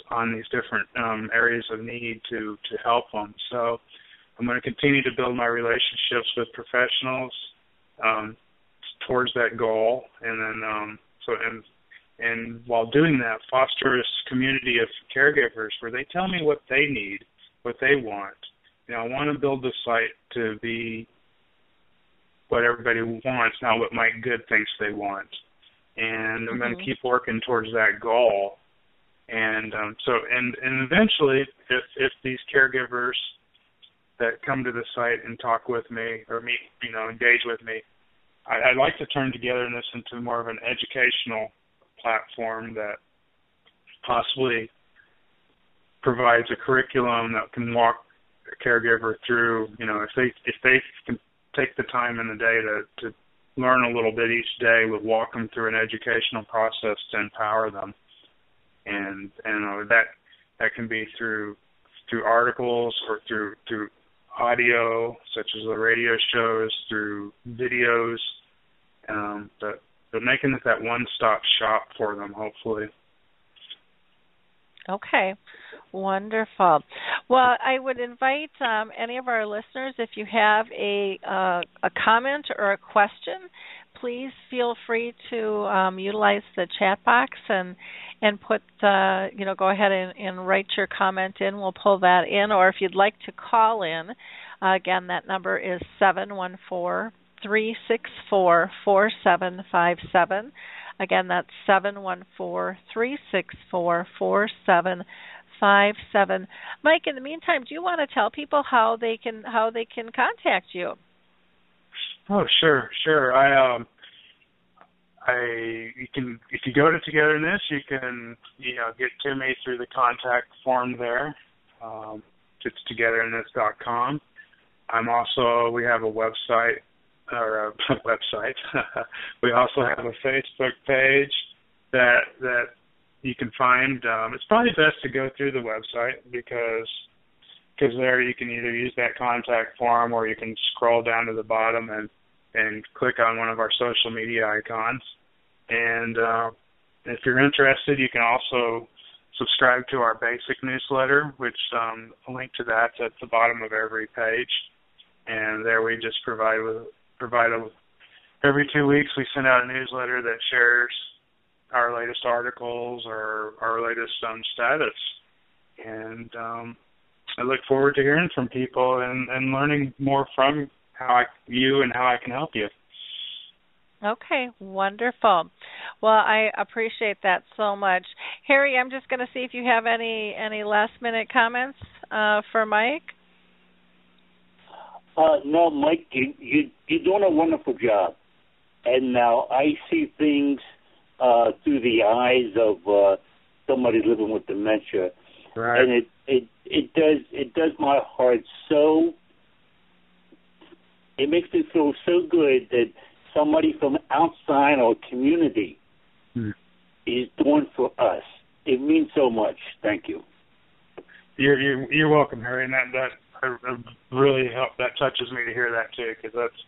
on 0.10 0.34
these 0.34 0.46
different 0.52 0.88
um, 0.98 1.30
areas 1.34 1.66
of 1.72 1.80
need 1.82 2.22
to 2.30 2.58
to 2.70 2.78
help 2.84 3.06
them. 3.12 3.34
So 3.52 3.80
I'm 4.38 4.46
going 4.46 4.60
to 4.60 4.62
continue 4.62 5.02
to 5.04 5.12
build 5.16 5.36
my 5.36 5.46
relationships 5.46 6.30
with 6.38 6.48
professionals 6.54 7.34
um, 8.04 8.38
towards 9.08 9.34
that 9.34 9.58
goal, 9.58 10.04
and 10.22 10.40
then 10.40 10.70
um, 10.70 11.00
so 11.26 11.34
and 11.34 11.64
and 12.20 12.62
while 12.68 12.86
doing 12.88 13.18
that, 13.20 13.40
foster 13.50 13.98
this 13.98 14.06
community 14.28 14.78
of 14.80 14.90
caregivers 15.16 15.70
where 15.80 15.92
they 15.92 16.06
tell 16.12 16.28
me 16.28 16.42
what 16.42 16.62
they 16.70 16.86
need, 16.88 17.20
what 17.64 17.76
they 17.80 17.96
want. 17.96 18.36
You 18.88 18.96
know, 18.96 19.02
I 19.02 19.08
want 19.08 19.32
to 19.32 19.40
build 19.40 19.62
the 19.64 19.72
site 19.86 20.16
to 20.34 20.60
be 20.62 21.08
what 22.50 22.64
everybody 22.64 23.02
wants, 23.02 23.58
not 23.62 23.80
what 23.80 23.94
Mike 23.94 24.22
Good 24.22 24.42
thinks 24.50 24.70
they 24.80 24.92
want. 24.92 25.30
And 25.98 26.50
I'm 26.50 26.58
going 26.58 26.78
to 26.78 26.84
keep 26.84 26.98
working 27.04 27.40
towards 27.46 27.72
that 27.72 28.00
goal. 28.02 28.58
And 29.28 29.74
um, 29.76 29.96
so, 30.06 30.14
and 30.32 30.56
and 30.64 30.92
eventually, 30.92 31.42
if 31.70 31.84
if 31.98 32.12
these 32.24 32.40
caregivers 32.54 33.14
that 34.20 34.42
come 34.46 34.64
to 34.64 34.72
the 34.72 34.84
site 34.96 35.24
and 35.24 35.40
talk 35.40 35.70
with 35.70 35.90
me 35.92 36.24
or 36.28 36.42
meet, 36.42 36.60
you 36.82 36.92
know, 36.92 37.10
engage 37.10 37.42
with 37.46 37.62
me, 37.64 37.82
I, 38.50 38.72
I'd 38.72 38.78
like 38.78 38.98
to 38.98 39.06
turn 39.08 39.32
Together 39.32 39.66
in 39.66 39.74
This 39.74 39.86
into 39.94 40.22
more 40.22 40.42
of 40.42 40.48
an 40.48 40.58
educational 40.66 41.50
platform 42.02 42.74
that 42.74 42.96
possibly 44.06 44.70
provides 46.02 46.48
a 46.52 46.56
curriculum 46.56 47.34
that 47.34 47.52
can 47.54 47.74
walk 47.74 47.98
a 48.52 48.68
caregiver 48.68 49.16
through. 49.26 49.70
You 49.78 49.86
know, 49.86 50.02
if 50.02 50.10
they 50.16 50.34
if 50.46 50.56
they 50.64 50.82
can 51.06 51.20
take 51.56 51.76
the 51.76 51.84
time 51.84 52.20
in 52.20 52.28
the 52.28 52.36
day 52.36 52.60
to 52.62 52.82
to 53.02 53.16
learn 53.58 53.84
a 53.84 53.96
little 53.96 54.12
bit 54.12 54.32
each 54.32 54.60
day, 54.60 54.86
would 54.88 55.04
walk 55.04 55.34
them 55.34 55.50
through 55.54 55.68
an 55.68 55.76
educational 55.76 56.44
process 56.46 56.98
to 57.12 57.20
empower 57.20 57.70
them, 57.70 57.94
and 58.86 59.30
and 59.46 59.66
uh, 59.66 59.88
that 59.90 60.06
that 60.60 60.74
can 60.76 60.88
be 60.88 61.06
through 61.18 61.56
through 62.10 62.24
articles 62.24 62.96
or 63.08 63.20
through 63.28 63.56
through 63.68 63.90
audio, 64.38 65.16
such 65.36 65.50
as 65.58 65.64
the 65.66 65.78
radio 65.78 66.16
shows, 66.34 66.72
through 66.88 67.34
videos, 67.50 68.18
um, 69.10 69.50
but 69.60 69.82
but 70.12 70.24
making 70.24 70.54
it 70.54 70.62
that 70.66 70.82
one 70.82 71.06
stop 71.16 71.42
shop 71.60 71.88
for 71.98 72.16
them, 72.16 72.34
hopefully. 72.34 72.88
Okay, 74.90 75.36
wonderful. 75.92 76.80
Well, 77.28 77.56
I 77.64 77.78
would 77.78 78.00
invite 78.00 78.50
um, 78.60 78.90
any 78.98 79.18
of 79.18 79.28
our 79.28 79.46
listeners, 79.46 79.94
if 80.00 80.10
you 80.16 80.26
have 80.32 80.66
a 80.72 81.20
uh, 81.28 81.62
a 81.84 81.92
comment 82.04 82.48
or 82.58 82.72
a 82.72 82.78
question, 82.78 83.50
please 84.02 84.32
feel 84.50 84.76
free 84.88 85.14
to 85.30 85.48
um, 85.66 86.00
utilize 86.00 86.42
the 86.56 86.68
chat 86.80 87.04
box 87.04 87.38
and 87.50 87.76
and 88.22 88.40
put 88.42 88.62
uh, 88.82 89.28
you 89.36 89.46
know 89.46 89.54
go 89.56 89.70
ahead 89.70 89.92
and, 89.92 90.18
and 90.18 90.48
write 90.48 90.68
your 90.76 90.88
comment 90.88 91.36
in. 91.40 91.58
We'll 91.58 91.74
pull 91.74 92.00
that 92.00 92.24
in, 92.28 92.52
or 92.52 92.70
if 92.70 92.76
you'd 92.80 92.96
like 92.96 93.16
to 93.26 93.32
call 93.32 93.84
in, 93.84 94.10
uh, 94.62 94.76
again 94.76 95.08
that 95.08 95.28
number 95.28 95.58
is 95.58 95.82
seven 96.00 96.36
one 96.36 96.58
four 96.68 97.14
three 97.44 97.76
six 97.88 98.10
four 98.30 98.72
four 98.84 99.12
seven 99.24 99.64
five 99.72 99.98
seven. 100.12 100.52
Again, 101.00 101.28
that's 101.28 101.48
seven 101.66 102.02
one 102.02 102.26
four 102.38 102.78
three 102.94 103.18
six 103.32 103.56
four 103.72 104.06
four 104.18 104.50
seven 104.66 105.04
five 105.60 105.96
seven. 106.12 106.48
Mike, 106.84 107.04
in 107.06 107.16
the 107.16 107.22
meantime, 107.22 107.64
do 107.68 107.74
you 107.74 107.84
want 107.84 108.00
to 108.00 108.14
tell 108.14 108.30
people 108.30 108.64
how 108.70 108.98
they 109.00 109.18
can 109.22 109.44
how 109.44 109.70
they 109.72 109.86
can 109.86 110.06
contact 110.12 110.68
you? 110.74 110.94
Oh, 112.30 112.44
sure, 112.60 112.90
sure. 113.04 113.34
I 113.34 113.76
um, 113.76 113.88
I 115.26 115.92
you 115.98 116.08
can 116.14 116.40
if 116.52 116.62
you 116.66 116.74
go 116.74 116.92
to 116.92 117.00
Together 117.02 117.36
in 117.36 117.44
This, 117.44 117.62
you 117.70 117.80
can 117.88 118.36
you 118.58 118.76
know 118.76 118.92
get 118.98 119.10
to 119.24 119.36
me 119.36 119.56
through 119.64 119.78
the 119.78 119.88
contact 119.88 120.48
form 120.64 120.98
there. 120.98 121.36
Um, 121.84 122.22
it's 122.66 122.76
togetherinthis.com. 122.92 124.20
I'm 124.90 125.08
also 125.08 125.72
we 125.72 125.84
have 125.84 126.04
a 126.04 126.12
website 126.12 126.80
or 127.32 127.68
a 127.68 127.72
website. 128.06 128.56
we 129.44 129.52
also 129.52 129.82
have 129.86 130.06
a 130.06 130.28
Facebook 130.28 130.74
page 130.86 131.32
that 131.92 132.22
that 132.42 132.66
you 133.22 133.36
can 133.36 133.52
find. 133.58 134.04
Um, 134.06 134.34
it's 134.34 134.44
probably 134.46 134.72
best 134.72 135.02
to 135.04 135.10
go 135.10 135.30
through 135.36 135.52
the 135.52 135.60
website 135.60 136.32
because 136.32 136.88
because 137.78 137.96
there 137.98 138.22
you 138.22 138.34
can 138.34 138.50
either 138.50 138.72
use 138.72 138.94
that 138.98 139.18
contact 139.18 139.78
form 139.78 140.14
or 140.14 140.28
you 140.28 140.36
can 140.36 140.56
scroll 140.72 141.02
down 141.02 141.26
to 141.26 141.34
the 141.34 141.44
bottom 141.44 141.90
and 141.90 142.10
and 142.54 142.84
click 142.94 143.20
on 143.20 143.38
one 143.38 143.50
of 143.50 143.60
our 143.60 143.70
social 143.72 144.12
media 144.12 144.46
icons. 144.46 145.02
And 145.70 146.18
uh, 146.18 146.50
if 147.06 147.20
you're 147.26 147.40
interested, 147.40 148.00
you 148.00 148.10
can 148.12 148.22
also 148.22 148.88
subscribe 149.38 149.88
to 149.92 149.98
our 149.98 150.16
basic 150.16 150.62
newsletter, 150.64 151.34
which 151.38 151.58
um, 151.80 152.12
a 152.28 152.32
link 152.32 152.52
to 152.54 152.64
that's 152.64 152.96
at 153.04 153.12
the 153.22 153.28
bottom 153.28 153.62
of 153.62 153.72
every 153.72 154.08
page. 154.08 154.50
And 155.28 155.64
there 155.64 155.84
we 155.84 155.96
just 155.96 156.18
provide 156.26 156.62
with 156.62 156.88
provide 157.20 157.52
a 157.52 157.68
every 158.44 158.70
two 158.74 158.88
weeks 158.88 159.10
we 159.18 159.26
send 159.36 159.46
out 159.46 159.64
a 159.64 159.68
newsletter 159.68 160.22
that 160.22 160.38
shares 160.50 160.92
our 161.74 161.96
latest 162.00 162.22
articles 162.26 163.04
or 163.06 163.54
our 163.62 163.82
latest 163.88 164.14
um, 164.28 164.42
status. 164.54 164.96
And 165.86 166.34
um, 166.36 166.78
I 167.38 167.44
look 167.44 167.60
forward 167.68 167.96
to 167.96 168.02
hearing 168.02 168.30
from 168.34 168.48
people 168.48 169.02
and 169.02 169.30
and 169.30 169.52
learning 169.52 169.94
more 170.00 170.28
from 170.36 170.70
how 170.94 171.14
I, 171.16 171.24
you 171.48 171.82
and 171.82 171.92
how 171.94 172.08
I 172.08 172.18
can 172.24 172.32
help 172.32 172.52
you. 172.54 172.68
Okay, 174.04 174.48
wonderful. 174.60 175.50
Well, 176.02 176.12
I 176.12 176.50
appreciate 176.58 177.18
that 177.24 177.44
so 177.58 177.76
much. 177.76 178.06
Harry, 178.48 178.78
I'm 178.78 178.90
just 178.90 179.10
going 179.10 179.20
to 179.20 179.28
see 179.34 179.42
if 179.42 179.54
you 179.54 179.64
have 179.66 179.86
any 179.86 180.34
any 180.34 180.64
last 180.64 180.94
minute 181.02 181.32
comments 181.32 181.78
uh, 182.12 182.42
for 182.52 182.66
Mike. 182.66 183.04
Uh, 185.18 185.38
no, 185.46 185.70
Mike, 185.70 186.08
you, 186.12 186.34
you 186.40 186.70
you're 186.88 187.04
doing 187.04 187.24
a 187.24 187.30
wonderful 187.30 187.74
job, 187.74 188.16
and 188.86 189.12
now 189.14 189.48
I 189.52 189.74
see 189.90 190.12
things 190.18 190.60
uh, 191.20 191.52
through 191.64 191.82
the 191.82 192.04
eyes 192.04 192.54
of 192.58 192.88
uh, 192.88 193.18
somebody 193.68 194.02
living 194.06 194.30
with 194.32 194.46
dementia, 194.48 195.12
Right. 195.56 195.82
and 195.82 195.92
it 195.92 196.08
it 196.28 196.44
it 196.66 196.94
does 196.94 197.20
it 197.32 197.54
does 197.54 197.72
my 197.80 198.00
heart 198.04 198.42
so. 198.70 199.14
It 201.18 201.30
makes 201.30 201.52
me 201.52 201.64
feel 201.74 201.94
so 202.06 202.22
good 202.30 202.70
that 202.72 202.86
somebody 203.36 203.74
from 203.78 203.98
outside 204.10 204.80
our 204.80 204.96
community 205.10 205.78
Hmm. 206.34 206.52
is 207.06 207.28
doing 207.44 207.68
for 207.76 207.92
us. 207.98 208.24
It 208.66 208.80
means 208.80 209.10
so 209.16 209.30
much. 209.30 209.58
Thank 209.82 210.08
you. 210.08 210.24
You're 211.38 211.60
you're, 211.60 211.92
you're 211.92 212.10
welcome, 212.10 212.42
Harry, 212.42 212.64
and 212.64 212.74
that 212.74 212.92
that 212.94 213.12
I, 213.42 213.56
I 213.64 214.16
really 214.16 214.50
help. 214.54 214.78
That 214.78 214.98
touches 214.98 215.32
me 215.32 215.46
to 215.46 215.54
hear 215.54 215.72
that 215.72 215.94
too, 215.96 216.14
because 216.16 216.36
that's 216.36 216.62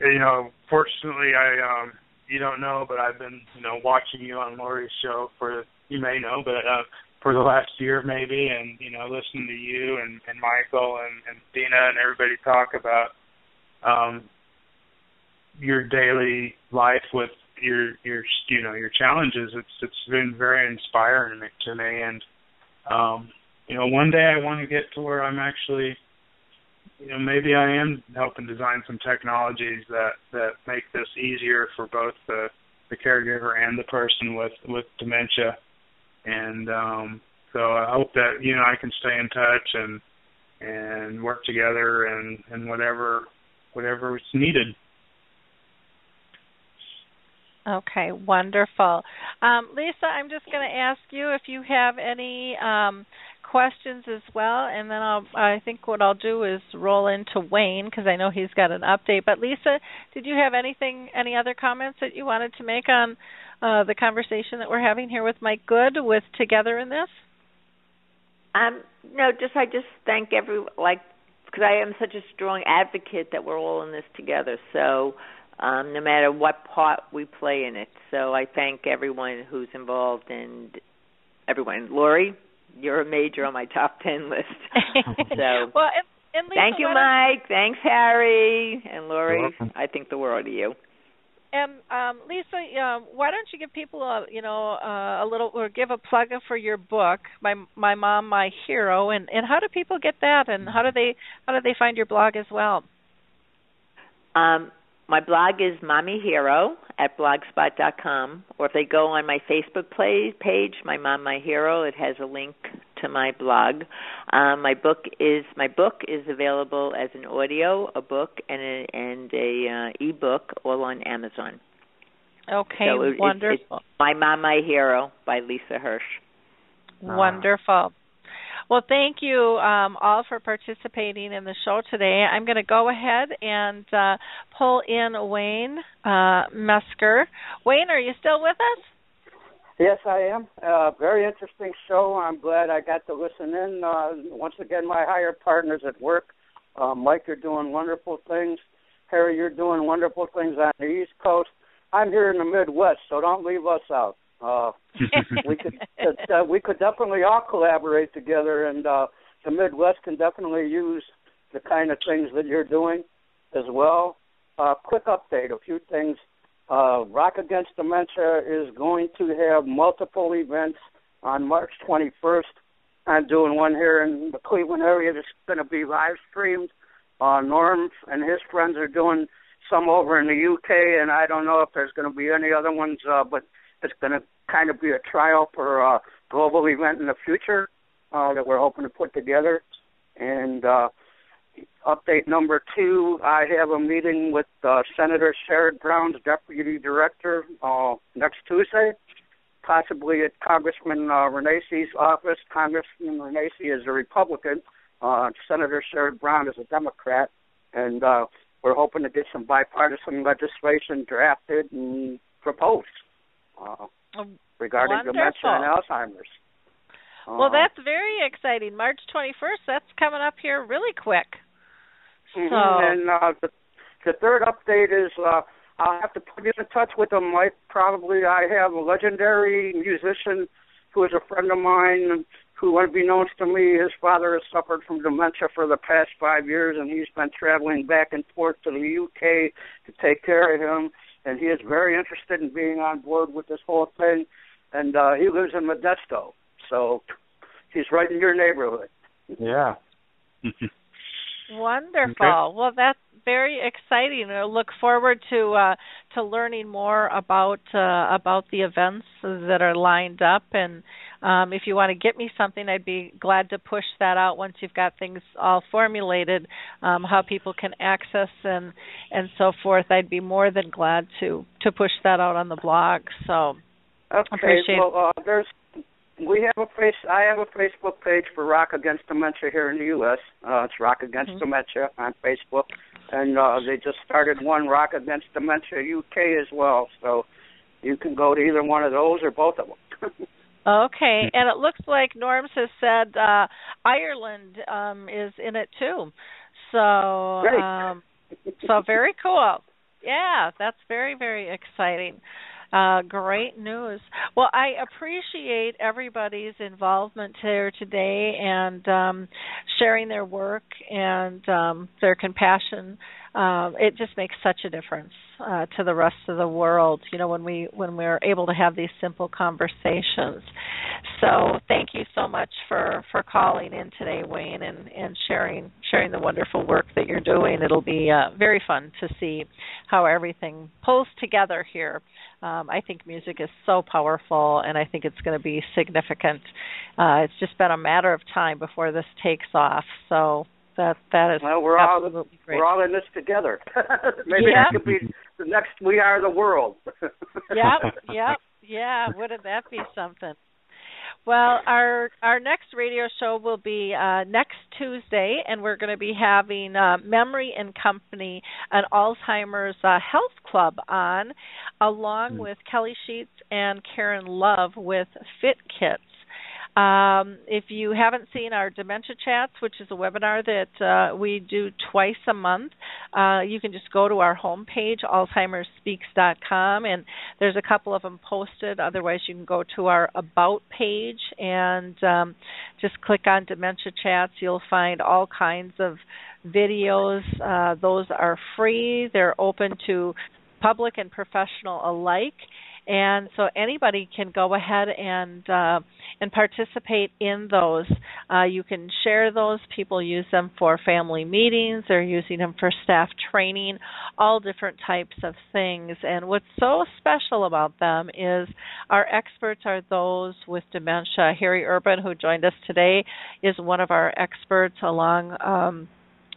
you 0.00 0.18
know, 0.18 0.50
fortunately, 0.68 1.32
I 1.34 1.82
um, 1.82 1.92
you 2.28 2.38
don't 2.38 2.60
know, 2.60 2.84
but 2.88 2.98
I've 2.98 3.18
been 3.18 3.40
you 3.54 3.62
know 3.62 3.80
watching 3.84 4.20
you 4.20 4.38
on 4.38 4.56
Lori's 4.56 4.90
show 5.02 5.30
for 5.38 5.64
you 5.88 6.00
may 6.00 6.18
know, 6.18 6.42
but 6.44 6.66
uh, 6.66 6.82
for 7.22 7.32
the 7.32 7.40
last 7.40 7.70
year 7.78 8.02
maybe, 8.02 8.48
and 8.48 8.78
you 8.80 8.90
know, 8.90 9.04
listening 9.04 9.46
to 9.46 9.54
you 9.54 9.98
and 10.02 10.20
and 10.28 10.38
Michael 10.40 10.98
and 10.98 11.22
and 11.28 11.38
Dina 11.52 11.88
and 11.88 11.98
everybody 11.98 12.36
talk 12.44 12.74
about 12.74 13.10
um 13.82 14.24
your 15.60 15.84
daily 15.84 16.54
life 16.72 17.04
with 17.12 17.30
your 17.62 17.92
your 18.02 18.24
you 18.48 18.62
know 18.62 18.74
your 18.74 18.90
challenges. 18.90 19.50
It's 19.54 19.68
it's 19.82 20.10
been 20.10 20.34
very 20.36 20.66
inspiring 20.66 21.40
to 21.64 21.74
me, 21.74 22.02
and 22.02 22.24
um 22.90 23.28
you 23.68 23.76
know, 23.76 23.86
one 23.86 24.10
day 24.10 24.34
I 24.36 24.42
want 24.42 24.60
to 24.60 24.66
get 24.66 24.84
to 24.94 25.00
where 25.00 25.22
I'm 25.22 25.38
actually, 25.38 25.96
you 26.98 27.08
know, 27.08 27.18
maybe 27.18 27.54
I 27.54 27.76
am 27.76 28.02
helping 28.14 28.46
design 28.46 28.82
some 28.86 28.98
technologies 29.06 29.84
that 29.88 30.12
that 30.32 30.50
make 30.66 30.84
this 30.92 31.08
easier 31.16 31.68
for 31.76 31.86
both 31.86 32.14
the 32.26 32.48
the 32.90 32.96
caregiver 32.96 33.58
and 33.58 33.78
the 33.78 33.84
person 33.84 34.34
with 34.34 34.52
with 34.68 34.84
dementia. 34.98 35.56
And 36.26 36.68
um, 36.68 37.20
so 37.52 37.72
I 37.72 37.86
hope 37.90 38.12
that 38.14 38.38
you 38.42 38.54
know 38.54 38.62
I 38.62 38.76
can 38.78 38.90
stay 39.00 39.18
in 39.18 39.28
touch 39.30 39.68
and 39.74 40.00
and 40.60 41.22
work 41.22 41.44
together 41.44 42.04
and 42.04 42.38
and 42.50 42.68
whatever 42.68 43.24
whatever 43.72 44.16
is 44.16 44.22
needed. 44.34 44.68
Okay, 47.66 48.12
wonderful. 48.12 49.02
Um, 49.40 49.70
Lisa, 49.74 50.04
I'm 50.04 50.28
just 50.28 50.44
going 50.52 50.68
to 50.68 50.76
ask 50.76 51.00
you 51.10 51.30
if 51.30 51.42
you 51.46 51.62
have 51.66 51.96
any 51.96 52.56
um, 52.62 53.06
questions 53.54 54.02
as 54.08 54.22
well, 54.34 54.66
and 54.66 54.90
then 54.90 55.00
I'll. 55.00 55.24
I 55.32 55.62
think 55.64 55.86
what 55.86 56.02
I'll 56.02 56.14
do 56.14 56.42
is 56.42 56.60
roll 56.74 57.06
into 57.06 57.38
Wayne 57.38 57.84
because 57.84 58.04
I 58.04 58.16
know 58.16 58.30
he's 58.30 58.50
got 58.56 58.72
an 58.72 58.80
update. 58.80 59.24
But 59.24 59.38
Lisa, 59.38 59.78
did 60.12 60.26
you 60.26 60.34
have 60.34 60.54
anything, 60.54 61.08
any 61.14 61.36
other 61.36 61.54
comments 61.54 61.98
that 62.00 62.16
you 62.16 62.26
wanted 62.26 62.52
to 62.58 62.64
make 62.64 62.88
on 62.88 63.12
uh, 63.62 63.84
the 63.84 63.94
conversation 63.94 64.58
that 64.58 64.68
we're 64.68 64.82
having 64.82 65.08
here 65.08 65.22
with 65.22 65.36
Mike 65.40 65.60
Good 65.66 65.92
with 65.98 66.24
Together 66.36 66.80
in 66.80 66.88
this? 66.88 67.06
Um, 68.56 68.82
no, 69.14 69.30
just 69.30 69.54
I 69.54 69.66
just 69.66 69.86
thank 70.04 70.30
every 70.32 70.58
like 70.76 71.02
because 71.46 71.62
I 71.62 71.80
am 71.80 71.94
such 72.00 72.16
a 72.16 72.24
strong 72.34 72.64
advocate 72.66 73.28
that 73.30 73.44
we're 73.44 73.56
all 73.56 73.84
in 73.84 73.92
this 73.92 74.02
together. 74.16 74.58
So 74.72 75.14
um, 75.60 75.92
no 75.92 76.00
matter 76.00 76.32
what 76.32 76.64
part 76.74 77.04
we 77.12 77.24
play 77.24 77.66
in 77.68 77.76
it. 77.76 77.88
So 78.10 78.34
I 78.34 78.46
thank 78.52 78.88
everyone 78.88 79.44
who's 79.48 79.68
involved 79.74 80.28
and 80.28 80.76
everyone. 81.46 81.88
Lori, 81.92 82.34
you're 82.78 83.00
a 83.00 83.04
major 83.04 83.44
on 83.44 83.52
my 83.52 83.64
top 83.66 84.00
ten 84.00 84.30
list. 84.30 84.44
so 85.30 85.70
well, 85.74 85.90
and, 85.94 86.06
and 86.34 86.48
Lisa, 86.48 86.54
thank 86.54 86.78
you, 86.78 86.86
why 86.86 86.94
don't- 86.94 87.40
Mike. 87.40 87.48
Thanks, 87.48 87.78
Harry 87.82 88.82
and 88.90 89.08
Lori. 89.08 89.54
I 89.74 89.86
think 89.86 90.08
the 90.08 90.18
world 90.18 90.46
of 90.46 90.52
you. 90.52 90.74
And 91.52 91.74
um, 91.88 92.20
Lisa, 92.28 92.56
um, 92.82 93.06
why 93.14 93.30
don't 93.30 93.46
you 93.52 93.60
give 93.60 93.72
people 93.72 94.02
a 94.02 94.26
you 94.28 94.42
know 94.42 94.72
uh, 94.72 95.24
a 95.24 95.26
little 95.30 95.52
or 95.54 95.68
give 95.68 95.92
a 95.92 95.98
plug 95.98 96.28
for 96.48 96.56
your 96.56 96.76
book, 96.76 97.20
my 97.40 97.54
my 97.76 97.94
mom, 97.94 98.28
my 98.28 98.50
hero, 98.66 99.10
and 99.10 99.28
and 99.32 99.46
how 99.46 99.60
do 99.60 99.68
people 99.68 99.98
get 100.02 100.14
that, 100.20 100.48
and 100.48 100.68
how 100.68 100.82
do 100.82 100.90
they 100.92 101.14
how 101.46 101.54
do 101.54 101.60
they 101.62 101.76
find 101.78 101.96
your 101.96 102.06
blog 102.06 102.34
as 102.34 102.46
well? 102.50 102.82
Um, 104.34 104.72
my 105.08 105.20
blog 105.20 105.60
is 105.60 105.80
Mommy 105.82 106.20
Hero 106.22 106.76
at 106.98 107.16
blogspot.com, 107.18 108.44
or 108.58 108.66
if 108.66 108.72
they 108.72 108.84
go 108.84 109.08
on 109.08 109.26
my 109.26 109.38
Facebook 109.50 109.90
play, 109.90 110.32
page, 110.40 110.74
My 110.84 110.96
Mom 110.96 111.22
My 111.22 111.38
Hero, 111.44 111.82
it 111.82 111.94
has 111.96 112.16
a 112.20 112.24
link 112.26 112.54
to 113.02 113.08
my 113.08 113.32
blog. 113.38 113.82
Um, 114.32 114.62
my 114.62 114.74
book 114.74 115.04
is 115.20 115.44
my 115.56 115.68
book 115.68 116.02
is 116.08 116.24
available 116.28 116.94
as 116.98 117.10
an 117.14 117.26
audio, 117.26 117.90
a 117.94 118.00
book, 118.00 118.38
and 118.48 118.60
a 118.62 118.86
and 118.94 119.30
a 119.34 119.68
uh, 120.00 120.06
ebook, 120.08 120.52
all 120.64 120.82
on 120.84 121.02
Amazon. 121.02 121.60
Okay, 122.50 122.86
So 122.86 123.02
it- 123.02 123.18
wonderful, 123.18 123.82
My 123.98 124.14
Mom 124.14 124.40
My 124.42 124.60
Hero 124.64 125.12
by 125.26 125.40
Lisa 125.40 125.78
Hirsch. 125.78 126.02
wonderful. 127.00 127.92
Well, 128.70 128.82
thank 128.88 129.16
you 129.20 129.38
um, 129.58 129.96
all 130.00 130.24
for 130.28 130.40
participating 130.40 131.32
in 131.32 131.44
the 131.44 131.54
show 131.64 131.82
today. 131.90 132.24
I'm 132.30 132.44
going 132.44 132.56
to 132.56 132.62
go 132.62 132.88
ahead 132.88 133.28
and 133.42 133.84
uh, 133.92 134.16
pull 134.56 134.82
in 134.86 135.12
Wayne 135.28 135.78
uh, 136.04 136.48
Mesker. 136.54 137.24
Wayne, 137.66 137.90
are 137.90 138.00
you 138.00 138.12
still 138.20 138.40
with 138.40 138.56
us? 138.56 138.84
Yes, 139.78 139.98
I 140.06 140.18
am. 140.18 140.46
Uh, 140.62 140.92
very 140.98 141.26
interesting 141.26 141.72
show. 141.88 142.14
I'm 142.14 142.40
glad 142.40 142.70
I 142.70 142.80
got 142.80 143.06
to 143.08 143.14
listen 143.14 143.54
in. 143.54 143.82
Uh, 143.84 144.10
once 144.30 144.54
again, 144.60 144.86
my 144.86 145.04
hired 145.06 145.40
partners 145.40 145.82
at 145.86 146.00
work. 146.00 146.28
Uh, 146.76 146.94
Mike, 146.94 147.24
you're 147.26 147.36
doing 147.36 147.72
wonderful 147.72 148.18
things. 148.28 148.58
Harry, 149.08 149.36
you're 149.36 149.50
doing 149.50 149.84
wonderful 149.84 150.26
things 150.34 150.56
on 150.58 150.72
the 150.78 150.86
East 150.86 151.12
Coast. 151.22 151.50
I'm 151.92 152.10
here 152.10 152.30
in 152.30 152.38
the 152.38 152.44
Midwest, 152.44 153.00
so 153.08 153.20
don't 153.20 153.44
leave 153.44 153.66
us 153.66 153.82
out. 153.92 154.16
Uh, 154.44 154.72
we 155.48 155.56
could 155.56 155.78
uh, 156.30 156.44
we 156.44 156.60
could 156.60 156.78
definitely 156.78 157.22
all 157.22 157.42
collaborate 157.48 158.12
together, 158.12 158.66
and 158.66 158.86
uh, 158.86 159.06
the 159.44 159.50
Midwest 159.50 160.02
can 160.04 160.16
definitely 160.16 160.68
use 160.68 161.04
the 161.54 161.60
kind 161.60 161.90
of 161.90 161.98
things 162.06 162.28
that 162.34 162.46
you're 162.46 162.64
doing 162.64 163.04
as 163.54 163.64
well. 163.70 164.18
Uh, 164.58 164.74
quick 164.84 165.06
update: 165.06 165.50
a 165.50 165.58
few 165.64 165.80
things. 165.90 166.18
Uh, 166.70 167.04
Rock 167.06 167.38
Against 167.38 167.70
Dementia 167.76 168.40
is 168.46 168.74
going 168.76 169.08
to 169.18 169.28
have 169.28 169.66
multiple 169.66 170.32
events 170.34 170.78
on 171.22 171.46
March 171.46 171.70
21st. 171.88 172.42
I'm 173.06 173.26
doing 173.26 173.54
one 173.54 173.72
here 173.72 174.02
in 174.02 174.30
the 174.30 174.38
Cleveland 174.38 174.82
area 174.82 175.12
that's 175.12 175.26
going 175.46 175.58
to 175.58 175.64
be 175.64 175.84
live 175.84 176.16
streamed. 176.30 176.70
Uh, 177.20 177.40
Norm 177.40 177.90
and 178.08 178.22
his 178.22 178.40
friends 178.50 178.76
are 178.76 178.88
doing 178.88 179.26
some 179.70 179.88
over 179.88 180.18
in 180.18 180.26
the 180.26 180.54
UK, 180.54 181.00
and 181.00 181.10
I 181.10 181.26
don't 181.26 181.44
know 181.44 181.60
if 181.60 181.70
there's 181.74 181.92
going 181.92 182.10
to 182.10 182.14
be 182.14 182.30
any 182.30 182.48
other 182.56 182.72
ones, 182.72 182.98
uh, 183.10 183.24
but 183.24 183.44
it's 183.82 183.92
going 184.00 184.12
to 184.12 184.22
kind 184.50 184.70
of 184.70 184.80
be 184.80 184.90
a 184.90 184.98
trial 184.98 185.50
for 185.54 185.80
a 185.80 186.00
global 186.30 186.66
event 186.66 187.00
in 187.00 187.06
the 187.06 187.14
future 187.24 187.68
uh, 188.12 188.34
that 188.34 188.46
we're 188.46 188.58
hoping 188.58 188.84
to 188.84 188.90
put 188.90 189.12
together. 189.12 189.62
And 190.16 190.64
uh, 190.64 190.88
update 191.86 192.26
number 192.26 192.62
two, 192.76 193.18
I 193.22 193.46
have 193.58 193.70
a 193.70 193.78
meeting 193.78 194.32
with 194.32 194.46
uh, 194.62 194.82
Senator 194.96 195.34
Sherrod 195.48 195.80
Brown's 195.80 196.16
deputy 196.24 196.78
director 196.78 197.44
uh, 197.62 197.94
next 198.14 198.38
Tuesday, 198.46 198.92
possibly 199.62 200.22
at 200.22 200.38
Congressman 200.40 201.10
uh, 201.10 201.28
Renacci's 201.30 201.90
office. 201.98 202.38
Congressman 202.52 203.18
Renacci 203.18 203.74
is 203.74 203.82
a 203.86 203.92
Republican. 203.92 204.62
Uh, 205.02 205.30
Senator 205.48 205.82
Sherrod 205.92 206.20
Brown 206.20 206.48
is 206.48 206.54
a 206.58 206.64
Democrat, 206.64 207.30
and 207.72 208.02
uh, 208.02 208.26
we're 208.62 208.74
hoping 208.74 209.02
to 209.02 209.10
get 209.10 209.26
some 209.32 209.44
bipartisan 209.44 210.22
legislation 210.22 211.04
drafted 211.06 211.70
and 211.72 212.18
proposed 212.40 212.86
uh, 213.60 213.86
regarding 214.58 214.98
dementia 215.04 215.32
and 215.44 215.62
Wonderful. 215.62 215.96
Alzheimer's. 215.96 216.28
Well, 217.26 217.44
Uh, 217.44 217.48
that's 217.50 217.78
very 217.82 218.24
exciting. 218.26 218.76
March 218.76 219.00
21st, 219.12 219.64
that's 219.66 219.90
coming 219.98 220.20
up 220.20 220.34
here 220.40 220.62
really 220.62 220.92
quick. 220.92 221.38
Mhm, 222.36 222.48
So- 222.50 222.78
And 222.78 223.08
uh, 223.10 223.32
the, 223.40 223.50
the 224.04 224.12
third 224.14 224.42
update 224.42 224.92
is 224.92 225.10
uh, 225.18 225.42
I'll 225.78 226.00
have 226.00 226.12
to 226.12 226.20
put 226.20 226.44
you 226.44 226.52
in 226.58 226.66
touch 226.66 226.92
with 226.96 227.10
them. 227.10 227.32
Like 227.32 227.54
probably 227.68 228.24
I 228.24 228.46
have 228.48 228.72
a 228.72 228.80
legendary 228.80 229.72
musician 229.72 230.48
who 230.90 231.04
is 231.04 231.12
a 231.12 231.20
friend 231.20 231.50
of 231.50 231.58
mine 231.58 232.24
who, 232.52 232.78
unbeknownst 232.78 233.32
to 233.38 233.46
me, 233.46 233.76
his 233.76 233.90
father 234.00 234.34
has 234.34 234.42
suffered 234.52 234.84
from 234.84 235.02
dementia 235.02 235.48
for 235.52 235.66
the 235.66 235.76
past 235.76 236.10
five 236.20 236.46
years, 236.46 236.76
and 236.78 236.88
he's 236.88 237.08
been 237.16 237.30
traveling 237.36 237.84
back 237.84 238.12
and 238.12 238.24
forth 238.34 238.54
to 238.62 238.70
the 238.70 238.96
UK 239.04 239.50
to 239.86 239.92
take 240.00 240.22
care 240.22 240.54
of 240.54 240.60
him. 240.60 240.92
And 241.24 241.38
he 241.38 241.46
is 241.46 241.60
very 241.66 241.96
interested 241.96 242.40
in 242.40 242.54
being 242.54 242.80
on 242.80 243.00
board 243.00 243.32
with 243.32 243.46
this 243.46 243.60
whole 243.66 243.90
thing. 243.96 244.26
And 244.72 244.96
uh, 244.96 245.14
he 245.14 245.28
lives 245.28 245.52
in 245.54 245.64
Modesto, 245.64 246.32
so 246.68 247.02
he's 247.72 247.84
right 247.92 248.10
in 248.10 248.18
your 248.18 248.34
neighborhood. 248.34 248.88
Yeah. 249.38 249.74
Wonderful. 251.50 252.10
Okay. 252.10 252.56
Well, 252.56 252.72
that's 252.74 252.98
very 253.24 253.60
exciting. 253.62 254.30
I 254.30 254.44
look 254.44 254.68
forward 254.80 255.20
to 255.30 255.52
uh, 255.52 255.76
to 256.14 256.22
learning 256.22 256.68
more 256.68 257.08
about 257.08 257.60
uh, 257.72 258.08
about 258.14 258.46
the 258.50 258.62
events 258.62 259.06
that 259.22 259.58
are 259.60 259.76
lined 259.76 260.22
up. 260.22 260.44
And 260.52 260.82
um, 261.24 261.52
if 261.52 261.62
you 261.66 261.74
want 261.74 261.90
to 261.90 261.94
get 261.94 262.16
me 262.16 262.30
something, 262.36 262.68
I'd 262.68 262.84
be 262.84 263.12
glad 263.18 263.50
to 263.50 263.58
push 263.58 263.84
that 263.98 264.16
out 264.16 264.36
once 264.36 264.54
you've 264.60 264.74
got 264.74 264.98
things 264.98 265.20
all 265.40 265.62
formulated, 265.70 266.46
um, 266.82 267.02
how 267.02 267.22
people 267.22 267.54
can 267.54 267.72
access 267.80 268.28
and 268.44 268.72
and 269.10 269.28
so 269.38 269.52
forth. 269.62 269.86
I'd 269.90 270.10
be 270.10 270.20
more 270.20 270.50
than 270.50 270.70
glad 270.70 271.08
to 271.20 271.44
to 271.62 271.72
push 271.72 271.92
that 272.04 272.20
out 272.20 272.36
on 272.36 272.48
the 272.48 272.56
blog. 272.56 273.02
So 273.26 273.56
Okay. 274.12 274.28
Appreciate- 274.32 274.78
Well, 274.78 275.12
uh, 275.16 275.22
there's 275.24 275.46
we 276.20 276.42
have 276.42 276.56
a 276.56 276.66
face. 276.78 276.94
I 277.10 277.22
have 277.22 277.38
a 277.40 277.46
Facebook 277.46 278.00
page 278.04 278.26
for 278.34 278.44
Rock 278.44 278.72
Against 278.72 279.04
Dementia 279.08 279.50
here 279.50 279.70
in 279.70 279.78
the 279.78 279.86
U.S. 279.86 280.18
Uh, 280.46 280.62
it's 280.64 280.78
Rock 280.78 281.02
Against 281.02 281.32
Mhm. 281.32 281.38
Dementia 281.40 281.90
on 281.98 282.14
Facebook, 282.22 282.66
and 283.10 283.36
uh, 283.36 283.58
they 283.66 283.76
just 283.78 283.98
started 284.04 284.40
one 284.40 284.68
Rock 284.68 284.92
Against 284.94 285.32
Dementia 285.34 285.80
UK 285.98 286.36
as 286.40 286.46
well. 286.52 286.88
So 287.00 287.26
you 287.82 287.96
can 287.96 288.14
go 288.14 288.34
to 288.34 288.40
either 288.40 288.62
one 288.62 288.84
of 288.84 288.92
those 288.92 289.22
or 289.24 289.32
both 289.32 289.58
of 289.58 289.66
them. 290.00 290.12
Okay, 290.66 291.30
and 291.32 291.50
it 291.50 291.58
looks 291.58 291.80
like 291.86 292.16
Norms 292.16 292.50
has 292.54 292.68
said 292.80 293.16
uh, 293.16 293.46
Ireland 293.84 294.56
um, 294.66 295.08
is 295.08 295.32
in 295.38 295.56
it 295.56 295.68
too. 295.78 296.10
So, 296.72 296.78
um, 296.78 298.02
so 298.66 298.82
very 298.86 299.14
cool. 299.22 299.58
Yeah, 300.02 300.50
that's 300.58 300.76
very 300.88 301.14
very 301.18 301.52
exciting. 301.52 302.20
Uh, 302.72 303.02
great 303.02 303.56
news. 303.58 304.00
Well, 304.36 304.48
I 304.52 304.72
appreciate 304.82 305.76
everybody's 305.78 306.54
involvement 306.58 307.36
here 307.40 307.70
today 307.78 308.36
and 308.40 308.88
um, 308.88 309.28
sharing 309.78 310.08
their 310.08 310.24
work 310.24 310.64
and 310.90 311.48
um, 311.48 311.88
their 312.00 312.16
compassion. 312.16 312.98
Um, 313.34 313.76
it 313.78 313.96
just 313.96 314.16
makes 314.16 314.34
such 314.42 314.60
a 314.64 314.70
difference 314.70 315.12
uh, 315.40 315.66
to 315.76 315.84
the 315.84 315.94
rest 315.94 316.16
of 316.28 316.36
the 316.36 316.48
world. 316.48 317.00
You 317.12 317.18
know, 317.18 317.28
when 317.28 317.44
we 317.44 317.68
when 317.72 317.96
we're 317.96 318.18
able 318.22 318.46
to 318.46 318.54
have 318.54 318.76
these 318.76 318.90
simple 319.00 319.28
conversations. 319.28 320.42
So, 321.20 321.58
thank 321.68 321.90
you 321.92 322.04
so 322.14 322.26
much 322.28 322.50
for 322.68 323.04
for 323.10 323.22
calling 323.22 323.72
in 323.72 323.90
today, 323.98 324.22
Wayne, 324.26 324.62
and 324.62 324.90
and 324.92 325.16
sharing 325.28 325.70
sharing 325.90 326.10
the 326.10 326.18
wonderful 326.18 326.66
work 326.66 326.86
that 326.96 327.06
you're 327.06 327.20
doing. 327.20 327.62
It'll 327.62 327.80
be 327.80 328.10
uh, 328.10 328.36
very 328.36 328.62
fun 328.66 328.92
to 329.00 329.08
see 329.20 329.44
how 329.88 330.06
everything 330.06 330.70
pulls 330.84 331.08
together 331.18 331.64
here. 331.72 332.02
Um, 332.42 332.68
I 332.68 332.82
think 332.86 333.06
music 333.06 333.36
is 333.40 333.48
so 333.64 333.82
powerful, 333.90 334.62
and 334.66 334.76
I 334.76 334.84
think 334.84 335.04
it's 335.04 335.20
going 335.24 335.38
to 335.38 335.42
be 335.42 335.62
significant. 335.74 336.42
Uh, 336.98 337.24
it's 337.24 337.32
just 337.40 337.56
been 337.58 337.70
a 337.70 337.76
matter 337.76 338.12
of 338.12 338.20
time 338.34 338.58
before 338.58 338.92
this 338.92 339.06
takes 339.22 339.46
off. 339.54 339.84
So 340.08 340.46
that 340.76 340.96
that 341.12 341.34
is 341.36 341.42
well, 341.42 341.62
we're 341.62 341.78
all 341.78 342.04
absolutely 342.04 342.38
great. 342.44 342.56
we're 342.58 342.64
all 342.66 342.82
in 342.84 342.92
this 342.92 343.02
together. 343.14 343.60
Maybe 344.26 344.46
Yeah. 344.50 344.64
that 344.64 344.72
could 344.72 344.84
be 344.84 344.98
the 345.38 345.44
next 345.44 345.70
We 345.80 345.98
Are 346.00 346.20
the 346.20 346.30
World. 346.30 346.76
yep, 347.02 347.94
yep, 348.12 348.38
yeah. 348.62 349.08
Wouldn't 349.16 349.42
that 349.44 349.64
be 349.70 349.78
something? 349.94 350.34
Well, 351.26 351.60
our 351.66 352.10
our 352.22 352.38
next 352.38 352.66
radio 352.76 353.08
show 353.18 353.40
will 353.42 353.56
be 353.56 353.94
uh, 353.98 354.24
next 354.24 354.56
Tuesday, 354.76 355.42
and 355.48 355.62
we're 355.62 355.76
going 355.78 355.90
to 355.92 355.96
be 355.96 356.12
having 356.18 356.76
uh, 356.76 356.98
Memory 357.02 357.54
and 357.56 357.74
Company, 357.74 358.42
an 358.70 358.84
Alzheimer's 358.92 359.76
uh, 359.82 359.98
Health 360.12 360.32
Club 360.46 360.76
on, 360.86 361.32
along 361.80 362.36
with 362.36 362.58
Kelly 362.70 362.94
Sheets 363.06 363.30
and 363.50 363.80
Karen 363.96 364.26
Love 364.26 364.72
with 364.76 365.08
Fit 365.40 365.56
Kits. 365.78 366.02
Um, 366.76 367.38
if 367.46 367.64
you 367.68 367.92
haven't 367.92 368.28
seen 368.32 368.52
our 368.52 368.68
Dementia 368.68 369.14
Chats, 369.24 369.52
which 369.60 369.74
is 369.80 369.86
a 369.92 369.94
webinar 369.94 370.44
that 370.44 370.84
uh, 370.84 371.14
we 371.14 371.38
do 371.38 371.70
twice 371.92 372.16
a 372.26 372.34
month, 372.34 372.72
uh, 373.16 373.42
you 373.42 373.60
can 373.60 373.70
just 373.70 373.92
go 373.92 374.08
to 374.08 374.18
our 374.18 374.36
homepage, 374.36 375.04
alzheimersspeaks.com, 375.04 376.84
and 376.84 377.04
there's 377.38 377.54
a 377.54 377.62
couple 377.62 377.94
of 377.94 378.02
them 378.02 378.18
posted. 378.28 378.80
Otherwise, 378.80 379.20
you 379.28 379.36
can 379.36 379.44
go 379.44 379.62
to 379.76 379.86
our 379.86 380.10
About 380.16 380.62
page 380.76 381.20
and 381.38 382.02
um, 382.02 382.34
just 382.80 383.00
click 383.02 383.28
on 383.28 383.44
Dementia 383.44 383.92
Chats. 384.02 384.32
You'll 384.40 384.62
find 384.68 385.00
all 385.00 385.28
kinds 385.28 385.74
of 385.78 385.98
videos. 386.44 387.22
Uh, 387.40 387.76
those 387.80 388.06
are 388.10 388.36
free, 388.56 389.08
they're 389.12 389.40
open 389.40 389.72
to 389.86 390.14
public 390.60 390.94
and 390.96 391.10
professional 391.10 391.80
alike. 391.84 392.34
And 392.86 393.28
so 393.36 393.48
anybody 393.56 394.08
can 394.14 394.30
go 394.30 394.54
ahead 394.54 394.88
and 394.88 395.48
uh, 395.48 395.80
and 396.20 396.30
participate 396.30 397.10
in 397.18 397.48
those. 397.50 397.86
Uh, 398.30 398.44
you 398.44 398.62
can 398.62 398.90
share 399.02 399.32
those. 399.32 399.58
People 399.74 400.02
use 400.02 400.26
them 400.30 400.50
for 400.58 400.78
family 400.84 401.24
meetings. 401.24 401.84
They're 401.88 402.02
using 402.02 402.38
them 402.38 402.54
for 402.58 402.70
staff 402.84 403.08
training, 403.30 403.78
all 404.18 404.38
different 404.38 404.76
types 404.86 405.16
of 405.22 405.34
things. 405.52 405.96
And 406.02 406.28
what's 406.28 406.44
so 406.60 406.84
special 406.98 407.46
about 407.46 407.78
them 407.80 408.10
is 408.10 408.48
our 408.90 409.06
experts 409.10 409.62
are 409.64 409.80
those 409.88 410.34
with 410.46 410.64
dementia. 410.72 411.32
Harry 411.38 411.64
Urban, 411.64 412.00
who 412.02 412.14
joined 412.14 412.44
us 412.44 412.52
today, 412.66 413.04
is 413.42 413.54
one 413.58 413.80
of 413.80 413.90
our 413.90 414.12
experts, 414.16 414.76
along. 414.82 415.36
Um, 415.40 415.88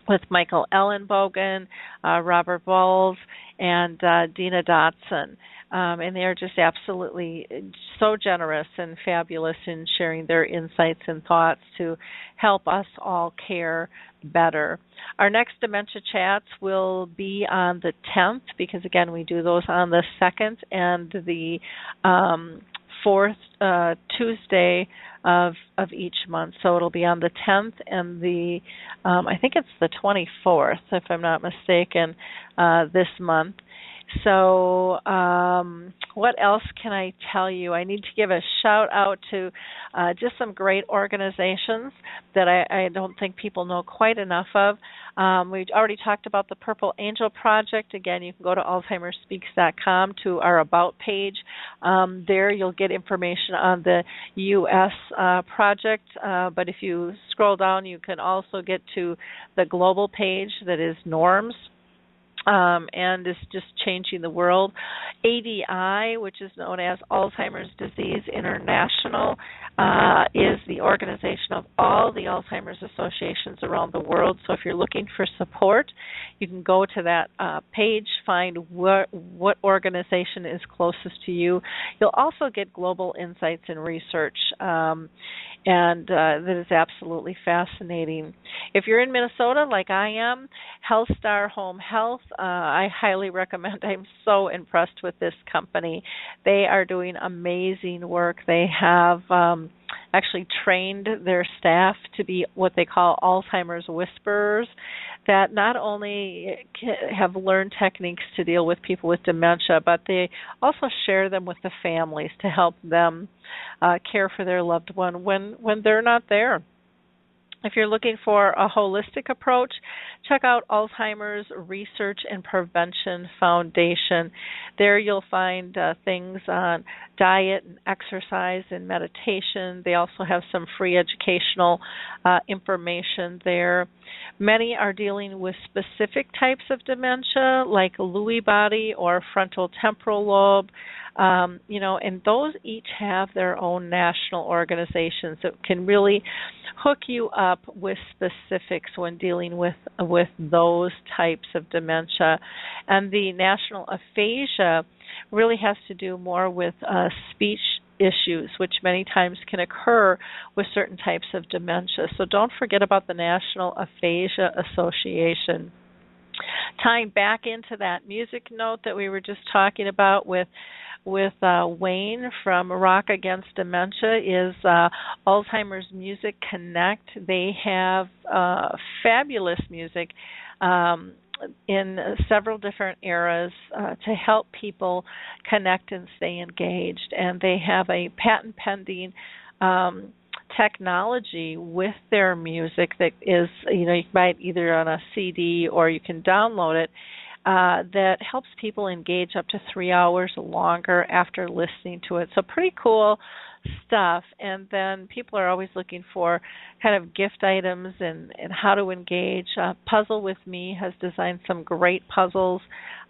with 0.07 0.21
Michael 0.29 0.65
Ellenbogen, 0.73 1.67
uh, 2.03 2.21
Robert 2.21 2.63
Bowles, 2.65 3.17
and 3.59 4.01
uh, 4.03 4.27
Dina 4.35 4.63
Dotson. 4.63 5.35
Um, 5.69 5.99
and 5.99 6.15
they 6.15 6.21
are 6.21 6.35
just 6.35 6.57
absolutely 6.57 7.45
so 7.99 8.15
generous 8.15 8.67
and 8.77 8.97
fabulous 9.03 9.57
in 9.65 9.85
sharing 9.97 10.25
their 10.25 10.45
insights 10.45 11.01
and 11.07 11.21
thoughts 11.25 11.59
to 11.77 11.97
help 12.37 12.67
us 12.67 12.85
all 12.99 13.33
care 13.47 13.89
better. 14.23 14.79
Our 15.19 15.29
next 15.29 15.53
dementia 15.59 16.01
chats 16.11 16.45
will 16.61 17.07
be 17.07 17.45
on 17.49 17.81
the 17.81 17.93
10th 18.15 18.41
because 18.57 18.85
again 18.85 19.11
we 19.11 19.23
do 19.23 19.43
those 19.43 19.63
on 19.67 19.89
the 19.89 20.03
2nd 20.21 20.57
and 20.71 21.11
the 21.25 21.59
um, 22.07 22.61
fourth 23.03 23.37
uh, 23.61 23.95
Tuesday 24.17 24.87
of 25.25 25.53
of 25.77 25.91
each 25.91 26.15
month. 26.27 26.53
So 26.63 26.75
it'll 26.75 26.89
be 26.89 27.05
on 27.05 27.19
the 27.19 27.31
10th 27.47 27.73
and 27.85 28.21
the 28.21 28.59
um, 29.03 29.27
I 29.27 29.37
think 29.37 29.53
it's 29.55 29.67
the 29.79 29.89
24th 30.03 30.79
if 30.91 31.03
I'm 31.09 31.21
not 31.21 31.41
mistaken 31.41 32.15
uh, 32.57 32.85
this 32.93 33.07
month. 33.19 33.55
So, 34.23 34.99
um, 35.05 35.93
what 36.15 36.35
else 36.41 36.63
can 36.81 36.93
I 36.93 37.13
tell 37.31 37.51
you? 37.51 37.73
I 37.73 37.83
need 37.83 38.01
to 38.01 38.09
give 38.15 38.31
a 38.31 38.39
shout 38.63 38.87
out 38.91 39.19
to 39.31 39.51
uh, 39.93 40.13
just 40.13 40.33
some 40.39 40.53
great 40.53 40.85
organizations 40.89 41.91
that 42.33 42.47
I, 42.47 42.85
I, 42.85 42.89
don't 42.89 43.13
think 43.19 43.35
people 43.35 43.65
know 43.65 43.83
quite 43.83 44.17
enough 44.17 44.47
of. 44.55 44.77
Um, 45.17 45.51
we've 45.51 45.67
already 45.75 45.97
talked 46.03 46.25
about 46.25 46.47
the 46.47 46.55
Purple 46.55 46.93
Angel 46.99 47.29
Project. 47.29 47.93
Again, 47.93 48.23
you 48.23 48.33
can 48.33 48.43
go 48.43 48.55
to 48.55 48.61
AlzheimersSpeaks.com 48.61 50.13
to 50.23 50.39
our 50.39 50.59
About 50.59 50.95
page. 50.99 51.35
Um, 51.81 52.23
there, 52.27 52.49
you'll 52.49 52.71
get 52.71 52.91
information 52.91 53.55
on 53.55 53.83
the 53.83 54.03
U.S. 54.35 54.91
Uh, 55.17 55.41
project. 55.55 56.07
Uh, 56.23 56.49
but 56.49 56.69
if 56.69 56.77
you 56.81 57.13
scroll 57.31 57.57
down, 57.57 57.85
you 57.85 57.99
can 57.99 58.19
also 58.19 58.61
get 58.65 58.81
to 58.95 59.17
the 59.55 59.65
global 59.65 60.07
page 60.07 60.51
that 60.65 60.79
is 60.79 60.95
Norms 61.05 61.55
um, 62.47 62.87
and 62.93 63.27
is 63.27 63.35
just 63.51 63.65
changing 63.85 64.21
the 64.21 64.29
world. 64.29 64.71
ADI, 65.23 66.17
which 66.17 66.41
is 66.41 66.51
known 66.57 66.79
as 66.79 66.97
Alzheimer's 67.11 67.69
Disease 67.77 68.23
International, 68.33 69.35
uh, 69.77 70.23
is 70.33 70.57
the 70.67 70.81
organization 70.81 71.51
of 71.51 71.65
all 71.77 72.11
the 72.11 72.21
Alzheimer's 72.21 72.81
associations 72.81 73.59
around 73.61 73.93
the 73.93 73.99
world. 73.99 74.39
So 74.47 74.53
if 74.53 74.61
you're 74.63 74.73
looking 74.73 75.07
for 75.15 75.27
support, 75.37 75.91
you 76.39 76.47
can 76.47 76.63
go 76.63 76.85
to 76.85 77.03
that 77.03 77.29
uh, 77.37 77.59
page, 77.73 78.07
find 78.25 78.57
what 78.69 79.13
what 79.13 79.57
organization 79.63 80.45
is 80.45 80.61
closest 80.75 81.23
to 81.25 81.31
you. 81.31 81.61
You'll 81.99 82.11
also 82.13 82.49
get 82.53 82.73
global 82.73 83.13
insights 83.19 83.63
and 83.67 83.83
research. 83.83 84.37
Um, 84.59 85.09
and 85.67 86.09
uh, 86.09 86.39
that 86.45 86.61
is 86.61 86.71
absolutely 86.71 87.35
fascinating. 87.43 88.33
If 88.73 88.85
you're 88.87 89.01
in 89.01 89.11
Minnesota, 89.11 89.65
like 89.69 89.89
I 89.89 90.31
am, 90.31 90.47
Health 90.81 91.09
Star 91.19 91.49
Home 91.49 91.77
Health, 91.77 92.21
uh, 92.37 92.41
I 92.41 92.89
highly 92.93 93.29
recommend. 93.29 93.79
I'm 93.83 94.05
so 94.25 94.47
impressed 94.47 95.03
with 95.03 95.15
this 95.19 95.33
company. 95.51 96.03
They 96.45 96.65
are 96.69 96.85
doing 96.85 97.15
amazing 97.15 98.07
work. 98.07 98.37
They 98.45 98.67
have 98.79 99.21
um, 99.29 99.69
actually 100.13 100.47
trained 100.63 101.07
their 101.25 101.45
staff 101.59 101.95
to 102.17 102.23
be 102.23 102.45
what 102.55 102.73
they 102.75 102.85
call 102.85 103.17
Alzheimer's 103.21 103.87
whisperers, 103.87 104.67
that 105.25 105.53
not 105.53 105.75
only 105.75 106.55
have 107.17 107.35
learned 107.35 107.73
techniques 107.77 108.23
to 108.35 108.43
deal 108.43 108.65
with 108.65 108.81
people 108.81 109.09
with 109.09 109.21
dementia, 109.23 109.81
but 109.83 110.01
they 110.07 110.29
also 110.61 110.87
share 111.05 111.29
them 111.29 111.45
with 111.45 111.57
the 111.63 111.71
families 111.83 112.31
to 112.41 112.47
help 112.47 112.75
them 112.83 113.27
uh, 113.81 113.97
care 114.09 114.31
for 114.35 114.45
their 114.45 114.63
loved 114.63 114.95
one 114.95 115.23
when 115.23 115.55
when 115.59 115.81
they're 115.83 116.01
not 116.01 116.23
there. 116.29 116.63
If 117.63 117.73
you're 117.75 117.87
looking 117.87 118.17
for 118.23 118.51
a 118.51 118.69
holistic 118.69 119.29
approach, 119.29 119.73
check 120.27 120.43
out 120.43 120.63
Alzheimer's 120.69 121.47
Research 121.55 122.19
and 122.29 122.43
Prevention 122.43 123.27
Foundation. 123.39 124.31
There 124.77 124.99
you'll 124.99 125.23
find 125.29 125.75
uh, 125.77 125.95
things 126.05 126.39
on 126.47 126.85
diet 127.17 127.63
and 127.65 127.79
exercise 127.85 128.63
and 128.69 128.87
meditation. 128.87 129.81
They 129.83 129.95
also 129.95 130.23
have 130.27 130.41
some 130.51 130.65
free 130.77 130.97
educational 130.97 131.79
uh, 132.25 132.39
information 132.47 133.41
there. 133.43 133.87
Many 134.39 134.75
are 134.79 134.93
dealing 134.93 135.39
with 135.39 135.55
specific 135.65 136.27
types 136.39 136.63
of 136.69 136.83
dementia, 136.85 137.63
like 137.67 137.97
Lewy 137.97 138.43
body 138.43 138.93
or 138.97 139.21
frontal 139.33 139.69
temporal 139.81 140.25
lobe. 140.25 140.69
Um, 141.15 141.59
you 141.67 141.79
know, 141.79 141.97
and 141.97 142.21
those 142.25 142.53
each 142.63 142.85
have 142.99 143.29
their 143.33 143.57
own 143.57 143.89
national 143.89 144.45
organizations 144.45 145.39
that 145.41 145.63
can 145.63 145.87
really 145.87 146.21
hook 146.83 146.99
you 147.07 147.29
up 147.29 147.59
with 147.75 147.97
specifics 148.15 148.91
when 148.95 149.17
dealing 149.17 149.57
with 149.57 149.73
with 149.99 150.27
those 150.37 150.91
types 151.15 151.47
of 151.55 151.67
dementia. 151.71 152.37
And 152.87 153.11
the 153.11 153.33
national 153.33 153.87
aphasia 153.87 154.85
really 155.31 155.57
has 155.61 155.77
to 155.87 155.93
do 155.93 156.17
more 156.17 156.49
with 156.49 156.75
uh, 156.87 157.09
speech 157.31 157.59
issues, 157.99 158.49
which 158.57 158.73
many 158.83 159.03
times 159.03 159.37
can 159.49 159.59
occur 159.59 160.17
with 160.55 160.65
certain 160.73 160.97
types 160.97 161.27
of 161.33 161.49
dementia. 161.49 162.07
So 162.17 162.25
don't 162.25 162.51
forget 162.59 162.81
about 162.81 163.07
the 163.07 163.13
National 163.13 163.73
Aphasia 163.75 164.51
Association. 164.71 165.71
Tying 166.83 167.09
back 167.09 167.41
into 167.45 167.77
that 167.79 168.07
music 168.07 168.47
note 168.51 168.81
that 168.85 168.95
we 168.95 169.09
were 169.09 169.21
just 169.21 169.39
talking 169.51 169.87
about 169.87 170.27
with 170.27 170.47
with 171.05 171.33
uh, 171.41 171.65
Wayne 171.65 172.29
from 172.43 172.69
Rock 172.69 173.07
Against 173.07 173.47
Dementia 173.55 174.17
is 174.17 174.53
uh, 174.65 174.89
Alzheimer's 175.25 175.85
Music 175.93 176.35
Connect. 176.49 177.07
They 177.15 177.51
have 177.63 178.07
uh, 178.31 178.75
fabulous 179.01 179.59
music 179.69 180.09
um, 180.59 181.13
in 181.67 181.97
several 182.29 182.57
different 182.57 182.97
eras 183.03 183.51
uh, 183.75 183.95
to 184.05 184.13
help 184.13 184.47
people 184.59 185.05
connect 185.49 185.91
and 185.91 186.07
stay 186.17 186.39
engaged. 186.39 187.13
And 187.17 187.39
they 187.41 187.57
have 187.65 187.89
a 187.89 188.09
patent 188.17 188.55
pending. 188.57 189.13
Um, 189.61 190.13
technology 190.55 191.57
with 191.57 191.95
their 192.09 192.33
music 192.33 192.91
that 192.99 193.11
is 193.21 193.49
you 193.69 193.85
know 193.85 193.93
you 193.93 194.03
buy 194.13 194.27
it 194.27 194.37
either 194.39 194.73
on 194.73 194.87
a 194.87 194.97
CD 195.13 195.67
or 195.67 195.89
you 195.89 195.99
can 195.99 196.21
download 196.23 196.81
it 196.81 196.89
uh, 197.47 197.83
that 197.93 198.17
helps 198.29 198.47
people 198.59 198.89
engage 198.89 199.31
up 199.37 199.47
to 199.47 199.57
three 199.71 199.89
hours 199.89 200.31
longer 200.35 201.05
after 201.09 201.47
listening 201.47 202.01
to 202.05 202.17
it. 202.17 202.27
So 202.35 202.41
pretty 202.41 202.75
cool 202.81 203.17
stuff 203.85 204.23
and 204.39 204.67
then 204.71 205.07
people 205.07 205.37
are 205.39 205.49
always 205.49 205.69
looking 205.75 206.03
for 206.13 206.41
kind 206.81 207.01
of 207.01 207.13
gift 207.15 207.43
items 207.43 207.93
and 207.99 208.31
and 208.37 208.51
how 208.51 208.75
to 208.75 208.89
engage. 208.91 209.47
Uh, 209.61 209.73
puzzle 209.89 210.21
with 210.21 210.37
me 210.45 210.77
has 210.79 210.93
designed 211.01 211.39
some 211.47 211.63
great 211.63 212.03
puzzles 212.07 212.61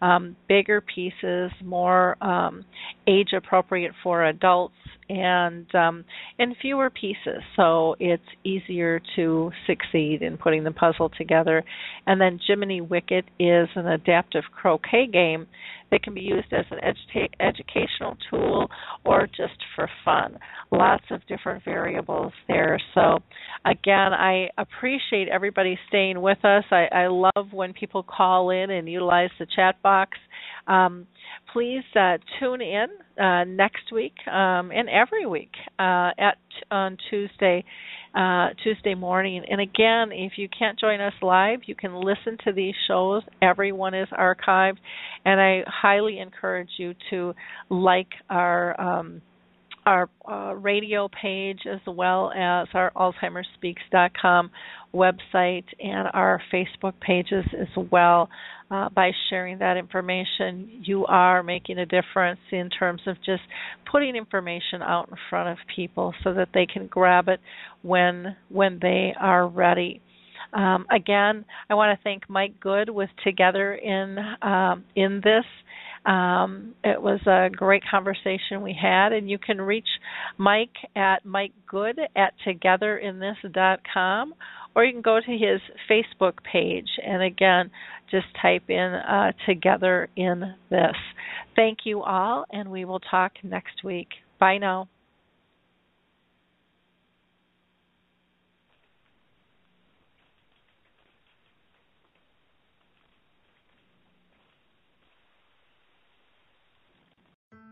um, 0.02 0.36
bigger 0.48 0.82
pieces 0.82 1.52
more 1.64 2.22
um, 2.24 2.64
age 3.08 3.30
appropriate 3.36 3.92
for 4.04 4.26
adults 4.26 4.76
and 5.10 5.74
um, 5.74 6.04
and 6.38 6.56
fewer 6.62 6.90
pieces. 6.90 7.42
So 7.56 7.96
it's 8.00 8.22
easier 8.44 9.02
to 9.16 9.52
succeed 9.66 10.22
in 10.22 10.38
putting 10.38 10.64
the 10.64 10.72
puzzle 10.72 11.10
together. 11.18 11.64
And 12.06 12.20
then 12.20 12.40
Jiminy 12.46 12.82
Wicket 12.82 13.26
is 13.40 13.70
an 13.76 13.88
adaptive 13.88 14.44
croquet 14.52 15.08
game 15.12 15.48
that 15.92 16.04
can 16.04 16.14
be 16.14 16.22
used 16.22 16.52
as 16.52 16.66
an 16.72 16.80
edu- 16.84 17.30
educational 17.40 18.18
tool 18.30 18.70
or 19.06 19.28
just 19.28 19.58
for 19.76 19.90
fun. 20.04 20.38
Lots 20.72 21.04
of 21.12 21.26
different 21.28 21.64
variables 21.64 22.34
there. 22.48 22.80
So, 22.94 23.20
again, 23.66 24.14
I 24.14 24.50
appreciate 24.58 25.30
everybody 25.30 25.78
staying 25.88 26.22
with 26.22 26.44
us. 26.44 26.64
I, 26.72 26.88
I 26.92 27.08
love 27.08 27.52
when 27.52 27.74
people 27.74 28.04
call 28.04 28.50
in 28.50 28.70
and 28.70 28.90
utilize 28.90 29.30
the 29.40 29.48
chat 29.56 29.82
box. 29.82 30.18
Um, 30.68 31.08
please 31.54 31.84
uh, 31.96 32.18
tune 32.40 32.62
in 32.62 32.88
uh, 33.24 33.44
next 33.46 33.92
week 33.94 34.16
um, 34.28 34.72
and 34.72 34.90
every 34.90 35.26
week 35.26 35.52
uh, 35.80 36.12
at 36.18 36.38
on 36.72 36.98
Tuesday 37.10 37.64
uh, 38.16 38.50
Tuesday 38.64 38.96
morning. 38.96 39.44
And 39.50 39.62
again, 39.62 40.12
if 40.12 40.34
you 40.38 40.50
can't 40.58 40.80
join 40.80 41.00
us 41.00 41.14
live, 41.22 41.60
you 41.66 41.76
can 41.76 41.96
listen 41.96 42.38
to 42.46 42.54
these 42.54 42.74
shows. 42.88 43.22
Everyone 43.42 43.94
is 43.94 44.08
archived, 44.10 44.78
and 45.24 45.40
I 45.40 45.64
highly 45.68 46.20
encourage 46.20 46.70
you 46.78 46.94
to 47.12 47.34
like 47.70 48.10
our. 48.30 48.80
Um, 48.80 49.22
our 49.88 50.10
uh, 50.30 50.54
radio 50.54 51.10
page 51.22 51.60
as 51.66 51.80
well 51.88 52.30
as 52.36 52.68
our 52.74 52.92
alzheimersspeaks.com 52.92 54.52
website 54.94 55.64
and 55.80 56.10
our 56.14 56.42
Facebook 56.54 56.94
pages 57.00 57.46
as 57.58 57.86
well. 57.90 58.30
Uh, 58.70 58.90
by 58.90 59.12
sharing 59.30 59.60
that 59.60 59.78
information, 59.78 60.82
you 60.84 61.06
are 61.06 61.42
making 61.42 61.78
a 61.78 61.86
difference 61.86 62.42
in 62.52 62.70
terms 62.70 63.00
of 63.08 63.16
just 63.26 63.44
putting 63.90 64.18
information 64.18 64.82
out 64.82 65.08
in 65.10 65.16
front 65.30 65.48
of 65.50 65.58
people 65.74 66.14
so 66.22 66.34
that 66.34 66.50
they 66.54 66.66
can 66.66 66.88
grab 66.88 67.30
it 67.30 67.40
when 67.82 68.36
when 68.50 68.78
they 68.82 69.14
are 69.18 69.48
ready. 69.48 70.02
Um, 70.52 70.86
again, 70.92 71.46
I 71.70 71.76
want 71.76 71.98
to 71.98 72.04
thank 72.04 72.30
Mike 72.30 72.60
Good 72.60 72.90
with 72.90 73.10
Together 73.24 73.74
in 73.74 74.18
um, 74.42 74.84
in 74.98 75.22
this. 75.24 75.46
Um, 76.08 76.74
it 76.86 77.02
was 77.02 77.20
a 77.28 77.50
great 77.54 77.84
conversation 77.92 78.62
we 78.62 78.78
had, 78.80 79.12
and 79.12 79.30
you 79.30 79.38
can 79.38 79.60
reach 79.60 79.88
Mike 80.38 80.76
at 80.96 81.26
Mike 81.26 81.52
Good 81.70 82.00
at 82.16 82.34
togetherinthis.com, 82.46 84.34
or 84.74 84.86
you 84.86 84.94
can 84.94 85.02
go 85.02 85.20
to 85.20 85.32
his 85.32 85.60
Facebook 85.92 86.36
page 86.50 86.88
and 87.06 87.22
again 87.22 87.70
just 88.10 88.28
type 88.42 88.70
in 88.70 88.94
uh, 88.94 89.34
Together 89.46 90.08
in 90.16 90.56
This. 90.70 90.96
Thank 91.58 91.80
you 91.84 92.04
all, 92.04 92.46
and 92.52 92.72
we 92.72 92.86
will 92.86 93.02
talk 93.02 93.34
next 93.44 93.84
week. 93.84 94.08
Bye 94.40 94.60
now. 94.60 94.88